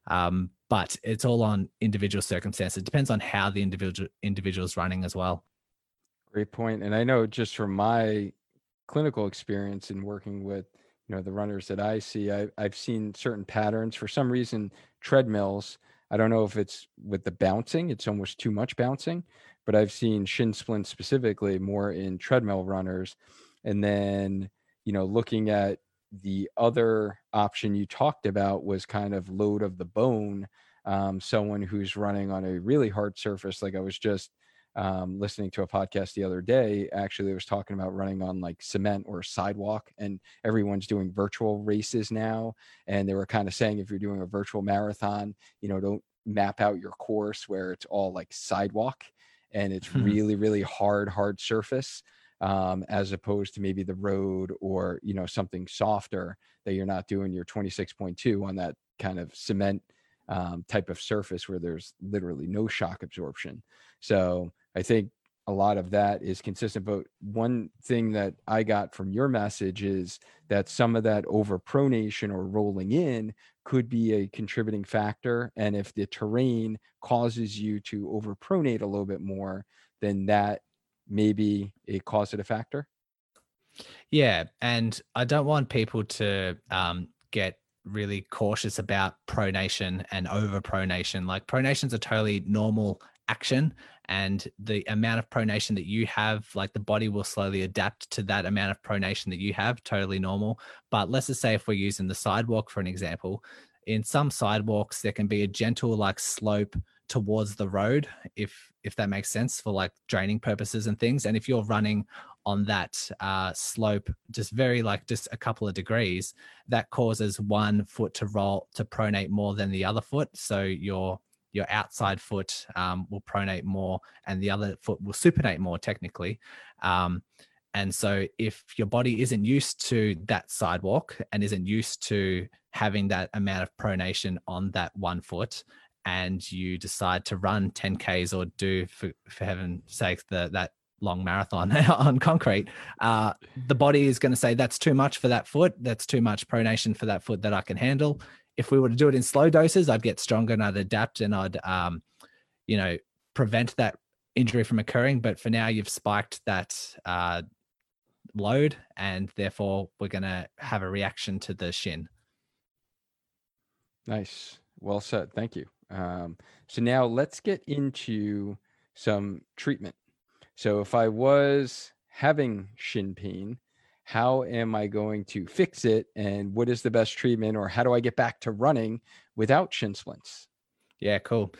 Um, 0.07 0.49
but 0.69 0.95
it's 1.03 1.25
all 1.25 1.43
on 1.43 1.69
individual 1.81 2.21
circumstances. 2.21 2.77
It 2.77 2.85
depends 2.85 3.09
on 3.09 3.19
how 3.19 3.49
the 3.49 3.61
individual 3.61 4.09
individual 4.21 4.65
is 4.65 4.75
running 4.75 5.03
as 5.03 5.15
well. 5.15 5.43
Great 6.31 6.51
point. 6.51 6.81
And 6.81 6.95
I 6.95 7.03
know 7.03 7.27
just 7.27 7.55
from 7.55 7.75
my 7.75 8.33
clinical 8.87 9.27
experience 9.27 9.91
in 9.91 10.03
working 10.03 10.43
with 10.43 10.65
you 11.07 11.15
know 11.15 11.21
the 11.21 11.31
runners 11.31 11.67
that 11.67 11.79
I 11.79 11.99
see, 11.99 12.31
I, 12.31 12.47
I've 12.57 12.75
seen 12.75 13.13
certain 13.13 13.45
patterns. 13.45 13.95
For 13.95 14.07
some 14.07 14.31
reason, 14.31 14.71
treadmills. 15.01 15.77
I 16.09 16.17
don't 16.17 16.29
know 16.29 16.43
if 16.43 16.57
it's 16.57 16.87
with 17.03 17.23
the 17.23 17.31
bouncing; 17.31 17.89
it's 17.89 18.07
almost 18.07 18.39
too 18.39 18.51
much 18.51 18.75
bouncing. 18.75 19.23
But 19.65 19.75
I've 19.75 19.91
seen 19.91 20.25
shin 20.25 20.53
splints 20.53 20.89
specifically 20.89 21.59
more 21.59 21.91
in 21.91 22.17
treadmill 22.17 22.65
runners, 22.65 23.15
and 23.63 23.83
then 23.83 24.49
you 24.85 24.93
know 24.93 25.05
looking 25.05 25.49
at 25.49 25.79
the 26.21 26.49
other 26.57 27.19
option 27.33 27.75
you 27.75 27.85
talked 27.85 28.25
about 28.25 28.63
was 28.63 28.85
kind 28.85 29.13
of 29.13 29.29
load 29.29 29.61
of 29.63 29.77
the 29.77 29.85
bone 29.85 30.47
um, 30.85 31.19
someone 31.19 31.61
who's 31.61 31.95
running 31.95 32.31
on 32.31 32.45
a 32.45 32.59
really 32.59 32.89
hard 32.89 33.17
surface 33.17 33.61
like 33.61 33.75
i 33.75 33.79
was 33.79 33.97
just 33.97 34.31
um, 34.75 35.19
listening 35.19 35.51
to 35.51 35.61
a 35.61 35.67
podcast 35.67 36.13
the 36.13 36.23
other 36.23 36.41
day 36.41 36.89
actually 36.93 37.29
I 37.31 37.35
was 37.35 37.45
talking 37.45 37.75
about 37.79 37.93
running 37.93 38.23
on 38.23 38.41
like 38.41 38.61
cement 38.61 39.05
or 39.07 39.21
sidewalk 39.21 39.91
and 39.99 40.19
everyone's 40.43 40.87
doing 40.87 41.11
virtual 41.13 41.59
races 41.59 42.11
now 42.11 42.55
and 42.87 43.07
they 43.07 43.13
were 43.13 43.27
kind 43.27 43.47
of 43.47 43.53
saying 43.53 43.77
if 43.77 43.91
you're 43.91 43.99
doing 43.99 44.21
a 44.21 44.25
virtual 44.25 44.63
marathon 44.63 45.35
you 45.61 45.69
know 45.69 45.79
don't 45.79 46.03
map 46.25 46.59
out 46.59 46.79
your 46.79 46.91
course 46.93 47.47
where 47.47 47.71
it's 47.71 47.85
all 47.85 48.11
like 48.13 48.33
sidewalk 48.33 49.03
and 49.51 49.73
it's 49.73 49.93
Hmm. 49.93 49.99
really 49.99 50.35
really 50.35 50.63
hard 50.63 51.07
hard 51.09 51.39
surface 51.39 52.01
um, 52.43 52.83
as 52.89 53.13
opposed 53.13 53.55
to 53.55 53.61
maybe 53.61 53.83
the 53.83 53.95
road 53.95 54.51
or 54.59 54.99
you 55.01 55.13
know 55.13 55.25
something 55.25 55.65
softer 55.65 56.37
that 56.65 56.73
you're 56.73 56.85
not 56.85 57.07
doing 57.07 57.33
your 57.33 57.45
26.2 57.45 58.45
on 58.45 58.57
that 58.57 58.75
kind 58.99 59.17
of 59.17 59.33
cement 59.33 59.81
um, 60.27 60.63
type 60.67 60.89
of 60.89 61.01
surface 61.01 61.47
where 61.47 61.59
there's 61.59 61.93
literally 62.01 62.45
no 62.45 62.67
shock 62.67 63.01
absorption. 63.01 63.63
So 64.01 64.51
i 64.75 64.81
think 64.81 65.09
a 65.47 65.51
lot 65.51 65.77
of 65.77 65.89
that 65.91 66.23
is 66.23 66.41
consistent 66.41 66.85
but 66.85 67.05
one 67.19 67.69
thing 67.83 68.11
that 68.13 68.33
i 68.47 68.63
got 68.63 68.95
from 68.95 69.11
your 69.11 69.27
message 69.27 69.83
is 69.83 70.19
that 70.49 70.69
some 70.69 70.95
of 70.95 71.03
that 71.03 71.25
overpronation 71.25 72.31
or 72.31 72.45
rolling 72.47 72.91
in 72.91 73.33
could 73.65 73.89
be 73.89 74.13
a 74.13 74.27
contributing 74.27 74.83
factor 74.85 75.51
and 75.57 75.75
if 75.75 75.93
the 75.93 76.05
terrain 76.07 76.77
causes 77.01 77.59
you 77.59 77.79
to 77.79 78.05
overpronate 78.07 78.81
a 78.81 78.85
little 78.85 79.05
bit 79.05 79.21
more 79.21 79.65
then 80.01 80.25
that 80.25 80.61
maybe 81.09 81.73
a 81.87 81.99
causative 81.99 82.47
factor. 82.47 82.87
Yeah, 84.11 84.45
and 84.61 84.99
I 85.15 85.25
don't 85.25 85.45
want 85.45 85.69
people 85.69 86.03
to 86.03 86.57
um, 86.69 87.07
get 87.31 87.57
really 87.85 88.21
cautious 88.29 88.79
about 88.79 89.15
pronation 89.27 90.05
and 90.11 90.27
overpronation. 90.27 91.27
Like 91.27 91.47
pronation's 91.47 91.93
a 91.93 91.99
totally 91.99 92.43
normal 92.45 93.01
action, 93.27 93.73
and 94.05 94.47
the 94.59 94.83
amount 94.87 95.19
of 95.19 95.29
pronation 95.29 95.75
that 95.75 95.85
you 95.85 96.05
have, 96.07 96.47
like 96.55 96.73
the 96.73 96.79
body 96.79 97.09
will 97.09 97.23
slowly 97.23 97.63
adapt 97.63 98.09
to 98.11 98.23
that 98.23 98.45
amount 98.45 98.71
of 98.71 98.81
pronation 98.81 99.27
that 99.27 99.39
you 99.39 99.53
have. 99.53 99.83
Totally 99.83 100.19
normal. 100.19 100.59
But 100.91 101.09
let's 101.09 101.27
just 101.27 101.41
say 101.41 101.53
if 101.53 101.67
we're 101.67 101.73
using 101.73 102.07
the 102.07 102.15
sidewalk 102.15 102.69
for 102.69 102.79
an 102.79 102.87
example, 102.87 103.43
in 103.87 104.03
some 104.03 104.29
sidewalks 104.29 105.01
there 105.01 105.11
can 105.11 105.27
be 105.27 105.43
a 105.43 105.47
gentle 105.47 105.95
like 105.95 106.19
slope 106.19 106.75
towards 107.13 107.55
the 107.55 107.69
road 107.69 108.07
if 108.35 108.71
if 108.83 108.95
that 108.95 109.07
makes 109.07 109.29
sense 109.29 109.61
for 109.61 109.71
like 109.71 109.91
draining 110.07 110.39
purposes 110.39 110.87
and 110.87 110.99
things. 110.99 111.27
And 111.27 111.37
if 111.37 111.47
you're 111.47 111.63
running 111.65 112.07
on 112.43 112.65
that 112.65 113.07
uh, 113.19 113.53
slope 113.53 114.09
just 114.31 114.49
very 114.51 114.81
like 114.81 115.05
just 115.05 115.27
a 115.31 115.37
couple 115.37 115.67
of 115.67 115.75
degrees 115.75 116.33
that 116.69 116.89
causes 116.89 117.39
one 117.39 117.85
foot 117.85 118.15
to 118.15 118.25
roll 118.25 118.67
to 118.73 118.83
pronate 118.83 119.29
more 119.29 119.53
than 119.53 119.69
the 119.69 119.85
other 119.85 120.01
foot. 120.01 120.27
So 120.33 120.63
your 120.63 121.19
your 121.51 121.67
outside 121.69 122.19
foot 122.19 122.65
um, 122.75 123.05
will 123.11 123.21
pronate 123.21 123.63
more 123.63 123.99
and 124.25 124.41
the 124.41 124.49
other 124.49 124.75
foot 124.81 124.99
will 124.99 125.13
supinate 125.13 125.59
more 125.59 125.77
technically. 125.77 126.39
Um, 126.81 127.21
and 127.75 127.93
so 127.93 128.25
if 128.39 128.63
your 128.75 128.87
body 128.87 129.21
isn't 129.21 129.45
used 129.45 129.87
to 129.89 130.15
that 130.25 130.49
sidewalk 130.49 131.15
and 131.31 131.43
isn't 131.43 131.67
used 131.67 132.07
to 132.07 132.47
having 132.71 133.07
that 133.09 133.29
amount 133.35 133.61
of 133.61 133.69
pronation 133.77 134.37
on 134.47 134.71
that 134.71 134.91
one 134.95 135.21
foot, 135.21 135.63
and 136.05 136.51
you 136.51 136.77
decide 136.77 137.25
to 137.25 137.37
run 137.37 137.71
10Ks 137.71 138.37
or 138.37 138.45
do, 138.57 138.85
for, 138.87 139.11
for 139.27 139.45
heaven's 139.45 139.81
sake, 139.87 140.21
the, 140.29 140.49
that 140.53 140.71
long 141.01 141.23
marathon 141.23 141.71
on 141.91 142.19
concrete, 142.19 142.69
uh, 142.99 143.33
the 143.67 143.75
body 143.75 144.07
is 144.07 144.19
going 144.19 144.31
to 144.31 144.37
say 144.37 144.53
that's 144.53 144.79
too 144.79 144.93
much 144.93 145.17
for 145.17 145.27
that 145.27 145.47
foot. 145.47 145.73
That's 145.79 146.05
too 146.05 146.21
much 146.21 146.47
pronation 146.47 146.95
for 146.95 147.05
that 147.05 147.23
foot 147.23 147.41
that 147.43 147.53
I 147.53 147.61
can 147.61 147.77
handle. 147.77 148.21
If 148.57 148.71
we 148.71 148.79
were 148.79 148.89
to 148.89 148.95
do 148.95 149.07
it 149.07 149.15
in 149.15 149.23
slow 149.23 149.49
doses, 149.49 149.89
I'd 149.89 150.03
get 150.03 150.19
stronger 150.19 150.53
and 150.53 150.63
I'd 150.63 150.77
adapt 150.77 151.21
and 151.21 151.33
I'd, 151.33 151.57
um, 151.63 152.03
you 152.67 152.77
know, 152.77 152.97
prevent 153.33 153.75
that 153.77 153.97
injury 154.35 154.63
from 154.63 154.79
occurring. 154.79 155.21
But 155.21 155.39
for 155.39 155.49
now, 155.49 155.67
you've 155.67 155.89
spiked 155.89 156.41
that 156.45 156.75
uh, 157.05 157.43
load, 158.35 158.75
and 158.95 159.31
therefore 159.35 159.89
we're 159.99 160.07
going 160.07 160.23
to 160.23 160.47
have 160.57 160.83
a 160.83 160.89
reaction 160.89 161.39
to 161.39 161.53
the 161.53 161.71
shin. 161.71 162.07
Nice. 164.05 164.59
Well 164.79 164.99
said. 164.99 165.33
Thank 165.33 165.55
you. 165.55 165.65
Um, 165.93 166.37
so 166.67 166.81
now 166.81 167.05
let's 167.05 167.39
get 167.39 167.63
into 167.67 168.57
some 168.95 169.41
treatment. 169.55 169.95
So 170.55 170.81
if 170.81 170.93
I 170.93 171.07
was 171.07 171.91
having 172.07 172.69
shin 172.75 173.15
pain, 173.15 173.57
how 174.03 174.43
am 174.43 174.75
I 174.75 174.87
going 174.87 175.25
to 175.25 175.47
fix 175.47 175.85
it? 175.85 176.07
And 176.15 176.53
what 176.53 176.69
is 176.69 176.81
the 176.81 176.91
best 176.91 177.17
treatment? 177.17 177.57
Or 177.57 177.67
how 177.67 177.83
do 177.83 177.93
I 177.93 177.99
get 177.99 178.15
back 178.15 178.41
to 178.41 178.51
running 178.51 179.01
without 179.35 179.73
shin 179.73 179.93
splints? 179.93 180.47
Yeah, 180.99 181.19
cool. 181.19 181.53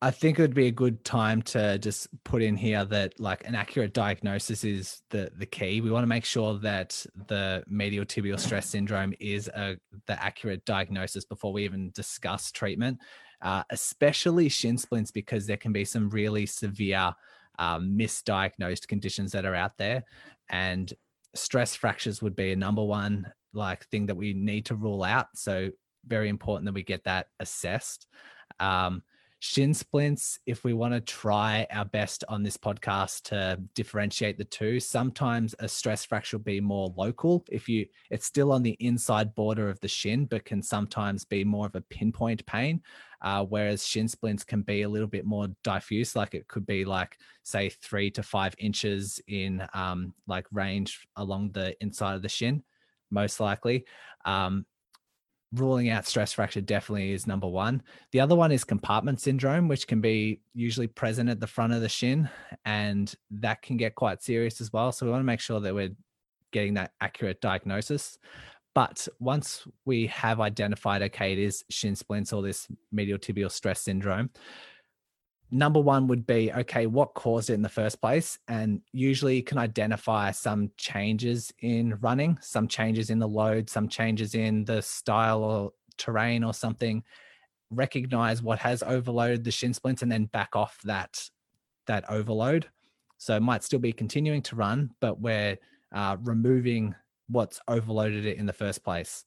I 0.00 0.12
think 0.12 0.38
it 0.38 0.42
would 0.42 0.54
be 0.54 0.68
a 0.68 0.72
good 0.72 1.04
time 1.04 1.42
to 1.42 1.76
just 1.78 2.06
put 2.22 2.40
in 2.40 2.56
here 2.56 2.84
that 2.84 3.18
like 3.18 3.46
an 3.48 3.56
accurate 3.56 3.92
diagnosis 3.92 4.62
is 4.62 5.02
the 5.10 5.32
the 5.36 5.46
key. 5.46 5.80
We 5.80 5.90
want 5.90 6.04
to 6.04 6.08
make 6.08 6.24
sure 6.24 6.56
that 6.60 7.04
the 7.26 7.64
medial 7.66 8.04
tibial 8.04 8.38
stress 8.38 8.68
syndrome 8.68 9.12
is 9.18 9.48
a 9.48 9.76
the 10.06 10.22
accurate 10.22 10.64
diagnosis 10.64 11.24
before 11.24 11.52
we 11.52 11.64
even 11.64 11.90
discuss 11.96 12.52
treatment, 12.52 13.00
uh, 13.42 13.62
especially 13.70 14.48
shin 14.48 14.78
splints 14.78 15.10
because 15.10 15.46
there 15.46 15.56
can 15.56 15.72
be 15.72 15.84
some 15.84 16.10
really 16.10 16.46
severe 16.46 17.14
um, 17.58 17.96
misdiagnosed 17.96 18.88
conditions 18.88 19.32
that 19.32 19.44
are 19.44 19.54
out 19.54 19.76
there, 19.78 20.04
and 20.50 20.92
stress 21.34 21.74
fractures 21.74 22.22
would 22.22 22.36
be 22.36 22.52
a 22.52 22.56
number 22.56 22.84
one 22.84 23.30
like 23.52 23.86
thing 23.86 24.06
that 24.06 24.16
we 24.16 24.32
need 24.34 24.66
to 24.66 24.74
rule 24.74 25.02
out. 25.02 25.26
So 25.34 25.70
very 26.06 26.28
important 26.28 26.66
that 26.66 26.74
we 26.74 26.82
get 26.82 27.04
that 27.04 27.28
assessed. 27.40 28.06
Um, 28.60 29.02
shin 29.40 29.72
splints, 29.72 30.40
if 30.46 30.64
we 30.64 30.72
want 30.72 30.94
to 30.94 31.00
try 31.00 31.66
our 31.70 31.84
best 31.84 32.24
on 32.28 32.42
this 32.42 32.56
podcast 32.56 33.22
to 33.24 33.60
differentiate 33.74 34.36
the 34.36 34.44
two, 34.44 34.80
sometimes 34.80 35.54
a 35.60 35.68
stress 35.68 36.04
fracture 36.04 36.38
will 36.38 36.44
be 36.44 36.60
more 36.60 36.92
local. 36.96 37.44
If 37.50 37.68
you, 37.68 37.86
it's 38.10 38.26
still 38.26 38.52
on 38.52 38.62
the 38.62 38.76
inside 38.80 39.34
border 39.34 39.68
of 39.68 39.80
the 39.80 39.88
shin, 39.88 40.26
but 40.26 40.44
can 40.44 40.62
sometimes 40.62 41.24
be 41.24 41.44
more 41.44 41.66
of 41.66 41.76
a 41.76 41.82
pinpoint 41.82 42.44
pain. 42.46 42.82
Uh, 43.20 43.44
whereas 43.44 43.86
shin 43.86 44.08
splints 44.08 44.44
can 44.44 44.62
be 44.62 44.82
a 44.82 44.88
little 44.88 45.08
bit 45.08 45.24
more 45.24 45.48
diffuse, 45.64 46.14
like 46.14 46.34
it 46.34 46.46
could 46.48 46.66
be 46.66 46.84
like 46.84 47.16
say 47.42 47.68
three 47.68 48.10
to 48.12 48.22
five 48.22 48.54
inches 48.58 49.20
in 49.26 49.66
um, 49.74 50.14
like 50.26 50.46
range 50.52 51.08
along 51.16 51.50
the 51.52 51.74
inside 51.82 52.14
of 52.14 52.22
the 52.22 52.28
shin, 52.28 52.62
most 53.10 53.40
likely. 53.40 53.84
Um, 54.24 54.66
ruling 55.54 55.88
out 55.88 56.06
stress 56.06 56.32
fracture 56.32 56.60
definitely 56.60 57.12
is 57.12 57.26
number 57.26 57.48
one. 57.48 57.82
The 58.12 58.20
other 58.20 58.36
one 58.36 58.52
is 58.52 58.64
compartment 58.64 59.20
syndrome, 59.20 59.66
which 59.66 59.86
can 59.86 60.00
be 60.00 60.40
usually 60.54 60.86
present 60.86 61.30
at 61.30 61.40
the 61.40 61.46
front 61.46 61.72
of 61.72 61.80
the 61.80 61.88
shin, 61.88 62.28
and 62.64 63.12
that 63.30 63.62
can 63.62 63.76
get 63.76 63.94
quite 63.94 64.22
serious 64.22 64.60
as 64.60 64.72
well. 64.72 64.92
So 64.92 65.06
we 65.06 65.12
want 65.12 65.22
to 65.22 65.26
make 65.26 65.40
sure 65.40 65.60
that 65.60 65.74
we're 65.74 65.94
getting 66.52 66.74
that 66.74 66.92
accurate 67.00 67.40
diagnosis. 67.40 68.18
But 68.78 69.08
once 69.18 69.66
we 69.86 70.06
have 70.06 70.38
identified, 70.38 71.02
okay, 71.02 71.32
it 71.32 71.38
is 71.40 71.64
shin 71.68 71.96
splints 71.96 72.32
or 72.32 72.42
this 72.42 72.68
medial 72.92 73.18
tibial 73.18 73.50
stress 73.50 73.80
syndrome, 73.80 74.30
number 75.50 75.80
one 75.80 76.06
would 76.06 76.28
be 76.28 76.52
okay 76.52 76.86
what 76.86 77.14
caused 77.14 77.50
it 77.50 77.54
in 77.54 77.62
the 77.62 77.68
first 77.68 78.00
place? 78.00 78.38
And 78.46 78.80
usually 78.92 79.34
you 79.34 79.42
can 79.42 79.58
identify 79.58 80.30
some 80.30 80.70
changes 80.76 81.52
in 81.58 81.98
running 82.00 82.38
some 82.40 82.68
changes 82.68 83.10
in 83.10 83.18
the 83.18 83.26
load 83.26 83.68
some 83.68 83.88
changes 83.88 84.36
in 84.36 84.64
the 84.64 84.80
style 84.80 85.42
or 85.42 85.72
terrain 85.96 86.44
or 86.44 86.54
something. 86.54 87.02
Recognize 87.72 88.44
what 88.44 88.60
has 88.60 88.84
overloaded 88.84 89.42
the 89.42 89.50
shin 89.50 89.74
splints 89.74 90.02
and 90.02 90.12
then 90.12 90.26
back 90.26 90.54
off 90.54 90.78
that 90.84 91.28
that 91.88 92.08
overload. 92.08 92.68
So 93.16 93.34
it 93.34 93.42
might 93.42 93.64
still 93.64 93.80
be 93.80 93.92
continuing 93.92 94.42
to 94.42 94.54
run 94.54 94.90
but 95.00 95.20
we're 95.20 95.58
uh, 95.92 96.16
removing 96.22 96.94
what's 97.28 97.60
overloaded 97.68 98.26
it 98.26 98.38
in 98.38 98.46
the 98.46 98.52
first 98.52 98.82
place 98.82 99.24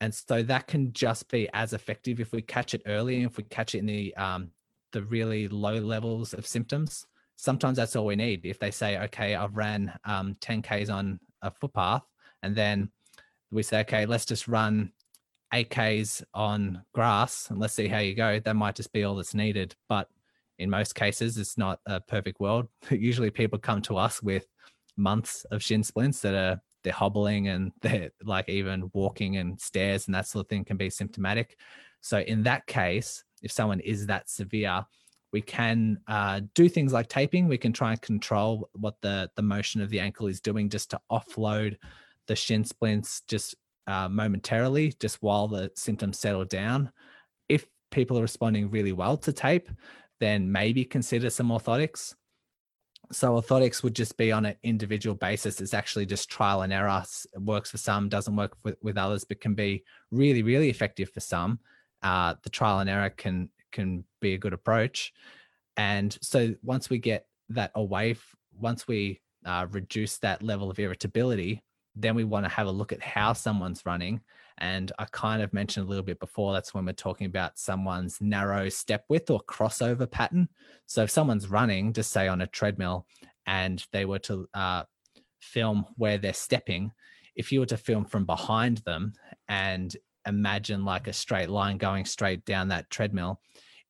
and 0.00 0.14
so 0.14 0.42
that 0.42 0.66
can 0.66 0.92
just 0.92 1.30
be 1.30 1.48
as 1.54 1.72
effective 1.72 2.20
if 2.20 2.32
we 2.32 2.42
catch 2.42 2.74
it 2.74 2.82
early 2.86 3.16
and 3.16 3.26
if 3.26 3.36
we 3.36 3.44
catch 3.44 3.74
it 3.74 3.78
in 3.78 3.86
the 3.86 4.14
um, 4.16 4.50
the 4.92 5.02
really 5.02 5.48
low 5.48 5.74
levels 5.74 6.32
of 6.32 6.46
symptoms. 6.46 7.06
Sometimes 7.36 7.76
that's 7.76 7.96
all 7.96 8.06
we 8.06 8.16
need. 8.16 8.46
If 8.46 8.58
they 8.58 8.70
say, 8.70 8.98
okay, 8.98 9.34
I've 9.34 9.56
ran 9.56 9.92
um, 10.04 10.36
10Ks 10.40 10.90
on 10.90 11.20
a 11.42 11.50
footpath, 11.50 12.02
and 12.42 12.56
then 12.56 12.90
we 13.50 13.62
say, 13.62 13.80
okay, 13.80 14.06
let's 14.06 14.24
just 14.24 14.48
run 14.48 14.92
8Ks 15.52 16.24
on 16.32 16.82
grass 16.94 17.50
and 17.50 17.58
let's 17.58 17.74
see 17.74 17.88
how 17.88 17.98
you 17.98 18.14
go, 18.14 18.40
that 18.40 18.56
might 18.56 18.74
just 18.74 18.92
be 18.92 19.04
all 19.04 19.16
that's 19.16 19.34
needed. 19.34 19.74
But 19.88 20.08
in 20.58 20.70
most 20.70 20.94
cases, 20.94 21.36
it's 21.36 21.58
not 21.58 21.80
a 21.86 22.00
perfect 22.00 22.40
world. 22.40 22.68
Usually 22.90 23.30
people 23.30 23.58
come 23.58 23.82
to 23.82 23.98
us 23.98 24.22
with 24.22 24.46
months 24.96 25.44
of 25.50 25.62
shin 25.62 25.82
splints 25.82 26.20
that 26.20 26.34
are 26.34 26.62
they're 26.86 26.92
hobbling 26.92 27.48
and 27.48 27.72
they're 27.82 28.10
like 28.22 28.48
even 28.48 28.88
walking 28.94 29.36
and 29.38 29.60
stairs 29.60 30.06
and 30.06 30.14
that 30.14 30.28
sort 30.28 30.46
of 30.46 30.48
thing 30.48 30.64
can 30.64 30.76
be 30.76 30.88
symptomatic. 30.88 31.58
So 32.00 32.20
in 32.20 32.44
that 32.44 32.66
case, 32.66 33.24
if 33.42 33.50
someone 33.50 33.80
is 33.80 34.06
that 34.06 34.30
severe, 34.30 34.86
we 35.32 35.42
can 35.42 35.98
uh, 36.06 36.42
do 36.54 36.68
things 36.68 36.92
like 36.92 37.08
taping. 37.08 37.48
We 37.48 37.58
can 37.58 37.72
try 37.72 37.90
and 37.90 38.00
control 38.00 38.70
what 38.74 38.94
the 39.02 39.28
the 39.34 39.42
motion 39.42 39.80
of 39.82 39.90
the 39.90 39.98
ankle 39.98 40.28
is 40.28 40.40
doing, 40.40 40.70
just 40.70 40.90
to 40.90 41.00
offload 41.10 41.76
the 42.28 42.36
shin 42.36 42.64
splints 42.64 43.22
just 43.26 43.56
uh, 43.88 44.08
momentarily, 44.08 44.94
just 45.00 45.20
while 45.22 45.48
the 45.48 45.72
symptoms 45.74 46.18
settle 46.18 46.44
down. 46.44 46.92
If 47.48 47.66
people 47.90 48.16
are 48.18 48.22
responding 48.22 48.70
really 48.70 48.92
well 48.92 49.16
to 49.18 49.32
tape, 49.32 49.68
then 50.20 50.50
maybe 50.50 50.84
consider 50.84 51.28
some 51.28 51.48
orthotics. 51.48 52.14
So 53.12 53.40
orthotics 53.40 53.82
would 53.82 53.94
just 53.94 54.16
be 54.16 54.32
on 54.32 54.46
an 54.46 54.56
individual 54.62 55.14
basis. 55.14 55.60
It's 55.60 55.74
actually 55.74 56.06
just 56.06 56.28
trial 56.28 56.62
and 56.62 56.72
error. 56.72 57.02
It 57.32 57.40
works 57.40 57.70
for 57.70 57.78
some, 57.78 58.08
doesn't 58.08 58.34
work 58.34 58.56
with, 58.64 58.76
with 58.82 58.98
others, 58.98 59.24
but 59.24 59.40
can 59.40 59.54
be 59.54 59.84
really, 60.10 60.42
really 60.42 60.70
effective 60.70 61.10
for 61.10 61.20
some 61.20 61.60
uh, 62.02 62.34
the 62.42 62.50
trial 62.50 62.78
and 62.78 62.90
error 62.90 63.10
can 63.10 63.50
can 63.72 64.04
be 64.20 64.34
a 64.34 64.38
good 64.38 64.52
approach. 64.52 65.12
And 65.76 66.16
so 66.22 66.54
once 66.62 66.88
we 66.88 66.98
get 66.98 67.26
that 67.50 67.72
away, 67.74 68.16
once 68.58 68.88
we 68.88 69.20
uh, 69.44 69.66
reduce 69.70 70.18
that 70.18 70.42
level 70.42 70.70
of 70.70 70.78
irritability, 70.78 71.62
then 71.94 72.14
we 72.14 72.24
want 72.24 72.44
to 72.44 72.50
have 72.50 72.66
a 72.66 72.70
look 72.70 72.92
at 72.92 73.02
how 73.02 73.32
someone's 73.32 73.84
running. 73.84 74.20
And 74.58 74.90
I 74.98 75.06
kind 75.10 75.42
of 75.42 75.52
mentioned 75.52 75.86
a 75.86 75.88
little 75.88 76.04
bit 76.04 76.18
before 76.18 76.52
that's 76.52 76.72
when 76.72 76.86
we're 76.86 76.92
talking 76.92 77.26
about 77.26 77.58
someone's 77.58 78.18
narrow 78.20 78.68
step 78.68 79.04
width 79.08 79.30
or 79.30 79.40
crossover 79.40 80.10
pattern. 80.10 80.48
So 80.86 81.02
if 81.02 81.10
someone's 81.10 81.48
running, 81.48 81.92
just 81.92 82.10
say 82.10 82.26
on 82.28 82.40
a 82.40 82.46
treadmill, 82.46 83.06
and 83.46 83.84
they 83.92 84.04
were 84.04 84.18
to 84.20 84.48
uh, 84.54 84.84
film 85.40 85.86
where 85.96 86.18
they're 86.18 86.32
stepping, 86.32 86.92
if 87.34 87.52
you 87.52 87.60
were 87.60 87.66
to 87.66 87.76
film 87.76 88.06
from 88.06 88.24
behind 88.24 88.78
them 88.78 89.12
and 89.48 89.94
imagine 90.26 90.84
like 90.84 91.06
a 91.06 91.12
straight 91.12 91.50
line 91.50 91.78
going 91.78 92.04
straight 92.04 92.44
down 92.44 92.68
that 92.68 92.90
treadmill. 92.90 93.40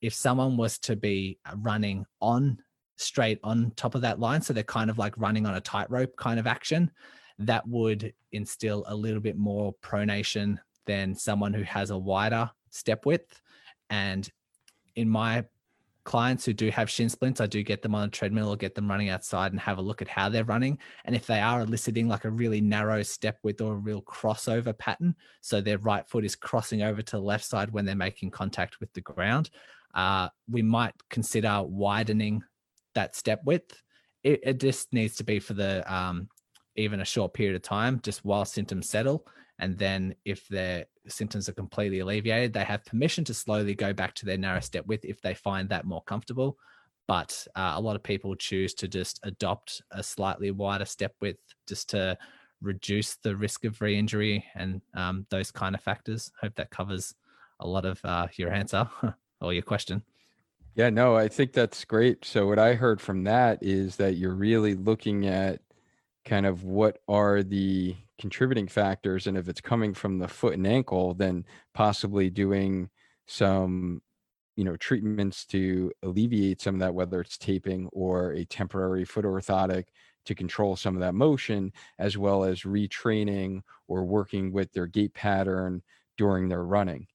If 0.02 0.12
someone 0.12 0.56
was 0.56 0.78
to 0.80 0.96
be 0.96 1.38
running 1.56 2.04
on 2.20 2.58
straight 2.96 3.38
on 3.42 3.72
top 3.76 3.94
of 3.94 4.02
that 4.02 4.20
line, 4.20 4.42
so 4.42 4.52
they're 4.52 4.62
kind 4.62 4.90
of 4.90 4.98
like 4.98 5.16
running 5.16 5.46
on 5.46 5.54
a 5.54 5.60
tightrope 5.60 6.16
kind 6.16 6.38
of 6.38 6.46
action, 6.46 6.90
that 7.38 7.66
would 7.68 8.12
instill 8.32 8.84
a 8.86 8.94
little 8.94 9.20
bit 9.20 9.36
more 9.36 9.74
pronation 9.82 10.58
than 10.86 11.14
someone 11.14 11.52
who 11.52 11.62
has 11.62 11.90
a 11.90 11.98
wider 11.98 12.50
step 12.70 13.04
width. 13.06 13.40
And 13.90 14.28
in 14.94 15.08
my 15.08 15.44
clients 16.04 16.44
who 16.44 16.52
do 16.52 16.70
have 16.70 16.88
shin 16.88 17.08
splints, 17.08 17.40
I 17.40 17.46
do 17.46 17.62
get 17.62 17.82
them 17.82 17.94
on 17.94 18.08
a 18.08 18.10
treadmill 18.10 18.50
or 18.50 18.56
get 18.56 18.74
them 18.74 18.88
running 18.88 19.08
outside 19.08 19.52
and 19.52 19.60
have 19.60 19.78
a 19.78 19.82
look 19.82 20.00
at 20.00 20.08
how 20.08 20.28
they're 20.28 20.44
running. 20.44 20.78
And 21.04 21.14
if 21.14 21.26
they 21.26 21.40
are 21.40 21.60
eliciting 21.60 22.08
like 22.08 22.24
a 22.24 22.30
really 22.30 22.60
narrow 22.60 23.02
step 23.02 23.38
width 23.42 23.60
or 23.60 23.74
a 23.74 23.76
real 23.76 24.02
crossover 24.02 24.76
pattern, 24.76 25.16
so 25.42 25.60
their 25.60 25.78
right 25.78 26.08
foot 26.08 26.24
is 26.24 26.36
crossing 26.36 26.82
over 26.82 27.02
to 27.02 27.16
the 27.16 27.22
left 27.22 27.44
side 27.44 27.72
when 27.72 27.84
they're 27.84 27.96
making 27.96 28.30
contact 28.30 28.80
with 28.80 28.92
the 28.94 29.00
ground, 29.00 29.50
uh, 29.94 30.28
we 30.48 30.62
might 30.62 30.94
consider 31.10 31.62
widening 31.64 32.42
that 32.94 33.16
step 33.16 33.40
width. 33.44 33.82
It, 34.22 34.40
it 34.42 34.60
just 34.60 34.92
needs 34.92 35.16
to 35.16 35.24
be 35.24 35.40
for 35.40 35.54
the 35.54 35.92
um, 35.92 36.28
even 36.76 37.00
a 37.00 37.04
short 37.04 37.34
period 37.34 37.56
of 37.56 37.62
time, 37.62 38.00
just 38.02 38.24
while 38.24 38.44
symptoms 38.44 38.88
settle. 38.88 39.26
And 39.58 39.78
then 39.78 40.14
if 40.24 40.46
their 40.48 40.86
symptoms 41.08 41.48
are 41.48 41.54
completely 41.54 42.00
alleviated, 42.00 42.52
they 42.52 42.64
have 42.64 42.84
permission 42.84 43.24
to 43.24 43.34
slowly 43.34 43.74
go 43.74 43.92
back 43.92 44.14
to 44.14 44.26
their 44.26 44.36
narrow 44.36 44.60
step 44.60 44.86
width 44.86 45.04
if 45.04 45.20
they 45.22 45.34
find 45.34 45.68
that 45.68 45.86
more 45.86 46.02
comfortable. 46.02 46.58
But 47.08 47.46
uh, 47.54 47.74
a 47.76 47.80
lot 47.80 47.96
of 47.96 48.02
people 48.02 48.34
choose 48.34 48.74
to 48.74 48.88
just 48.88 49.20
adopt 49.22 49.80
a 49.92 50.02
slightly 50.02 50.50
wider 50.50 50.84
step 50.84 51.14
width 51.20 51.40
just 51.66 51.88
to 51.90 52.18
reduce 52.60 53.16
the 53.16 53.36
risk 53.36 53.64
of 53.64 53.80
re 53.80 53.96
injury 53.96 54.44
and 54.54 54.80
um, 54.94 55.26
those 55.30 55.50
kind 55.50 55.74
of 55.74 55.80
factors. 55.80 56.32
Hope 56.40 56.54
that 56.56 56.70
covers 56.70 57.14
a 57.60 57.66
lot 57.66 57.86
of 57.86 58.00
uh, 58.04 58.26
your 58.36 58.52
answer 58.52 58.88
or 59.40 59.52
your 59.52 59.62
question. 59.62 60.02
Yeah, 60.74 60.90
no, 60.90 61.16
I 61.16 61.28
think 61.28 61.52
that's 61.52 61.84
great. 61.86 62.24
So, 62.24 62.46
what 62.46 62.58
I 62.58 62.74
heard 62.74 63.00
from 63.00 63.24
that 63.24 63.62
is 63.62 63.96
that 63.96 64.16
you're 64.16 64.34
really 64.34 64.74
looking 64.74 65.26
at 65.26 65.60
kind 66.26 66.44
of 66.44 66.64
what 66.64 66.98
are 67.08 67.42
the 67.42 67.96
contributing 68.18 68.66
factors 68.66 69.26
and 69.26 69.38
if 69.38 69.48
it's 69.48 69.60
coming 69.60 69.94
from 69.94 70.18
the 70.18 70.28
foot 70.28 70.54
and 70.54 70.66
ankle 70.66 71.14
then 71.14 71.44
possibly 71.72 72.28
doing 72.28 72.90
some 73.26 74.02
you 74.56 74.64
know 74.64 74.76
treatments 74.76 75.46
to 75.46 75.92
alleviate 76.02 76.60
some 76.60 76.74
of 76.74 76.80
that 76.80 76.94
whether 76.94 77.20
it's 77.20 77.38
taping 77.38 77.88
or 77.92 78.32
a 78.32 78.44
temporary 78.44 79.04
foot 79.04 79.24
orthotic 79.24 79.84
to 80.24 80.34
control 80.34 80.74
some 80.74 80.96
of 80.96 81.00
that 81.00 81.14
motion 81.14 81.72
as 81.98 82.18
well 82.18 82.42
as 82.42 82.62
retraining 82.62 83.60
or 83.86 84.04
working 84.04 84.52
with 84.52 84.72
their 84.72 84.86
gait 84.86 85.14
pattern 85.14 85.80
during 86.18 86.48
their 86.48 86.64
running 86.64 87.06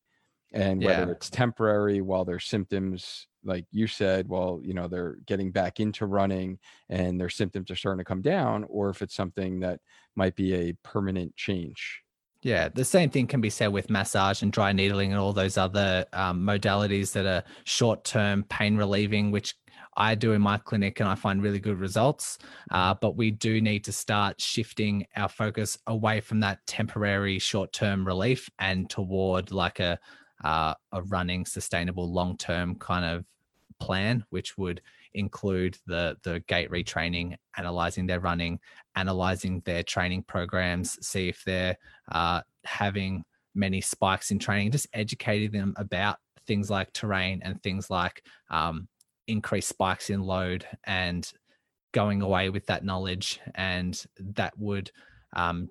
and 0.53 0.83
whether 0.83 1.05
yeah. 1.05 1.11
it's 1.11 1.29
temporary 1.29 2.01
while 2.01 2.25
their 2.25 2.39
symptoms 2.39 3.27
like 3.43 3.65
you 3.71 3.87
said, 3.87 4.27
well, 4.27 4.59
you 4.63 4.73
know, 4.73 4.87
they're 4.87 5.17
getting 5.25 5.51
back 5.51 5.79
into 5.79 6.05
running 6.05 6.59
and 6.89 7.19
their 7.19 7.29
symptoms 7.29 7.71
are 7.71 7.75
starting 7.75 7.99
to 7.99 8.07
come 8.07 8.21
down, 8.21 8.65
or 8.69 8.89
if 8.89 9.01
it's 9.01 9.15
something 9.15 9.59
that 9.61 9.79
might 10.15 10.35
be 10.35 10.53
a 10.53 10.73
permanent 10.83 11.35
change. 11.35 12.01
Yeah, 12.43 12.69
the 12.69 12.85
same 12.85 13.09
thing 13.11 13.27
can 13.27 13.39
be 13.39 13.51
said 13.51 13.67
with 13.67 13.89
massage 13.91 14.41
and 14.41 14.51
dry 14.51 14.71
needling 14.71 15.11
and 15.11 15.19
all 15.19 15.33
those 15.33 15.57
other 15.57 16.05
um, 16.13 16.41
modalities 16.41 17.13
that 17.13 17.25
are 17.25 17.43
short 17.65 18.03
term 18.03 18.43
pain 18.43 18.77
relieving, 18.77 19.29
which 19.29 19.53
I 19.95 20.15
do 20.15 20.31
in 20.31 20.41
my 20.41 20.57
clinic 20.57 20.99
and 20.99 21.09
I 21.09 21.15
find 21.15 21.43
really 21.43 21.59
good 21.59 21.79
results. 21.79 22.39
Uh, 22.71 22.95
but 22.99 23.15
we 23.15 23.29
do 23.29 23.61
need 23.61 23.83
to 23.83 23.91
start 23.91 24.41
shifting 24.41 25.05
our 25.15 25.29
focus 25.29 25.77
away 25.85 26.21
from 26.21 26.39
that 26.39 26.65
temporary 26.65 27.37
short 27.37 27.73
term 27.73 28.07
relief 28.07 28.49
and 28.57 28.89
toward 28.89 29.51
like 29.51 29.79
a 29.79 29.99
uh, 30.43 30.73
a 30.91 31.01
running 31.03 31.45
sustainable 31.45 32.11
long 32.11 32.37
term 32.37 32.75
kind 32.75 33.05
of 33.05 33.25
plan, 33.79 34.23
which 34.29 34.57
would 34.57 34.81
include 35.13 35.77
the 35.87 36.17
the 36.23 36.39
gait 36.47 36.71
retraining, 36.71 37.35
analyzing 37.57 38.07
their 38.07 38.19
running, 38.19 38.59
analyzing 38.95 39.61
their 39.65 39.83
training 39.83 40.23
programs, 40.23 41.05
see 41.05 41.29
if 41.29 41.43
they're 41.43 41.77
uh, 42.11 42.41
having 42.63 43.23
many 43.53 43.81
spikes 43.81 44.31
in 44.31 44.39
training, 44.39 44.71
just 44.71 44.87
educating 44.93 45.51
them 45.51 45.73
about 45.77 46.17
things 46.47 46.69
like 46.69 46.91
terrain 46.93 47.41
and 47.43 47.61
things 47.61 47.89
like 47.89 48.23
um, 48.49 48.87
increased 49.27 49.69
spikes 49.69 50.09
in 50.09 50.21
load 50.21 50.65
and 50.85 51.31
going 51.91 52.21
away 52.21 52.49
with 52.49 52.65
that 52.67 52.85
knowledge. 52.85 53.39
And 53.55 54.01
that 54.17 54.57
would 54.57 54.91
um, 55.33 55.69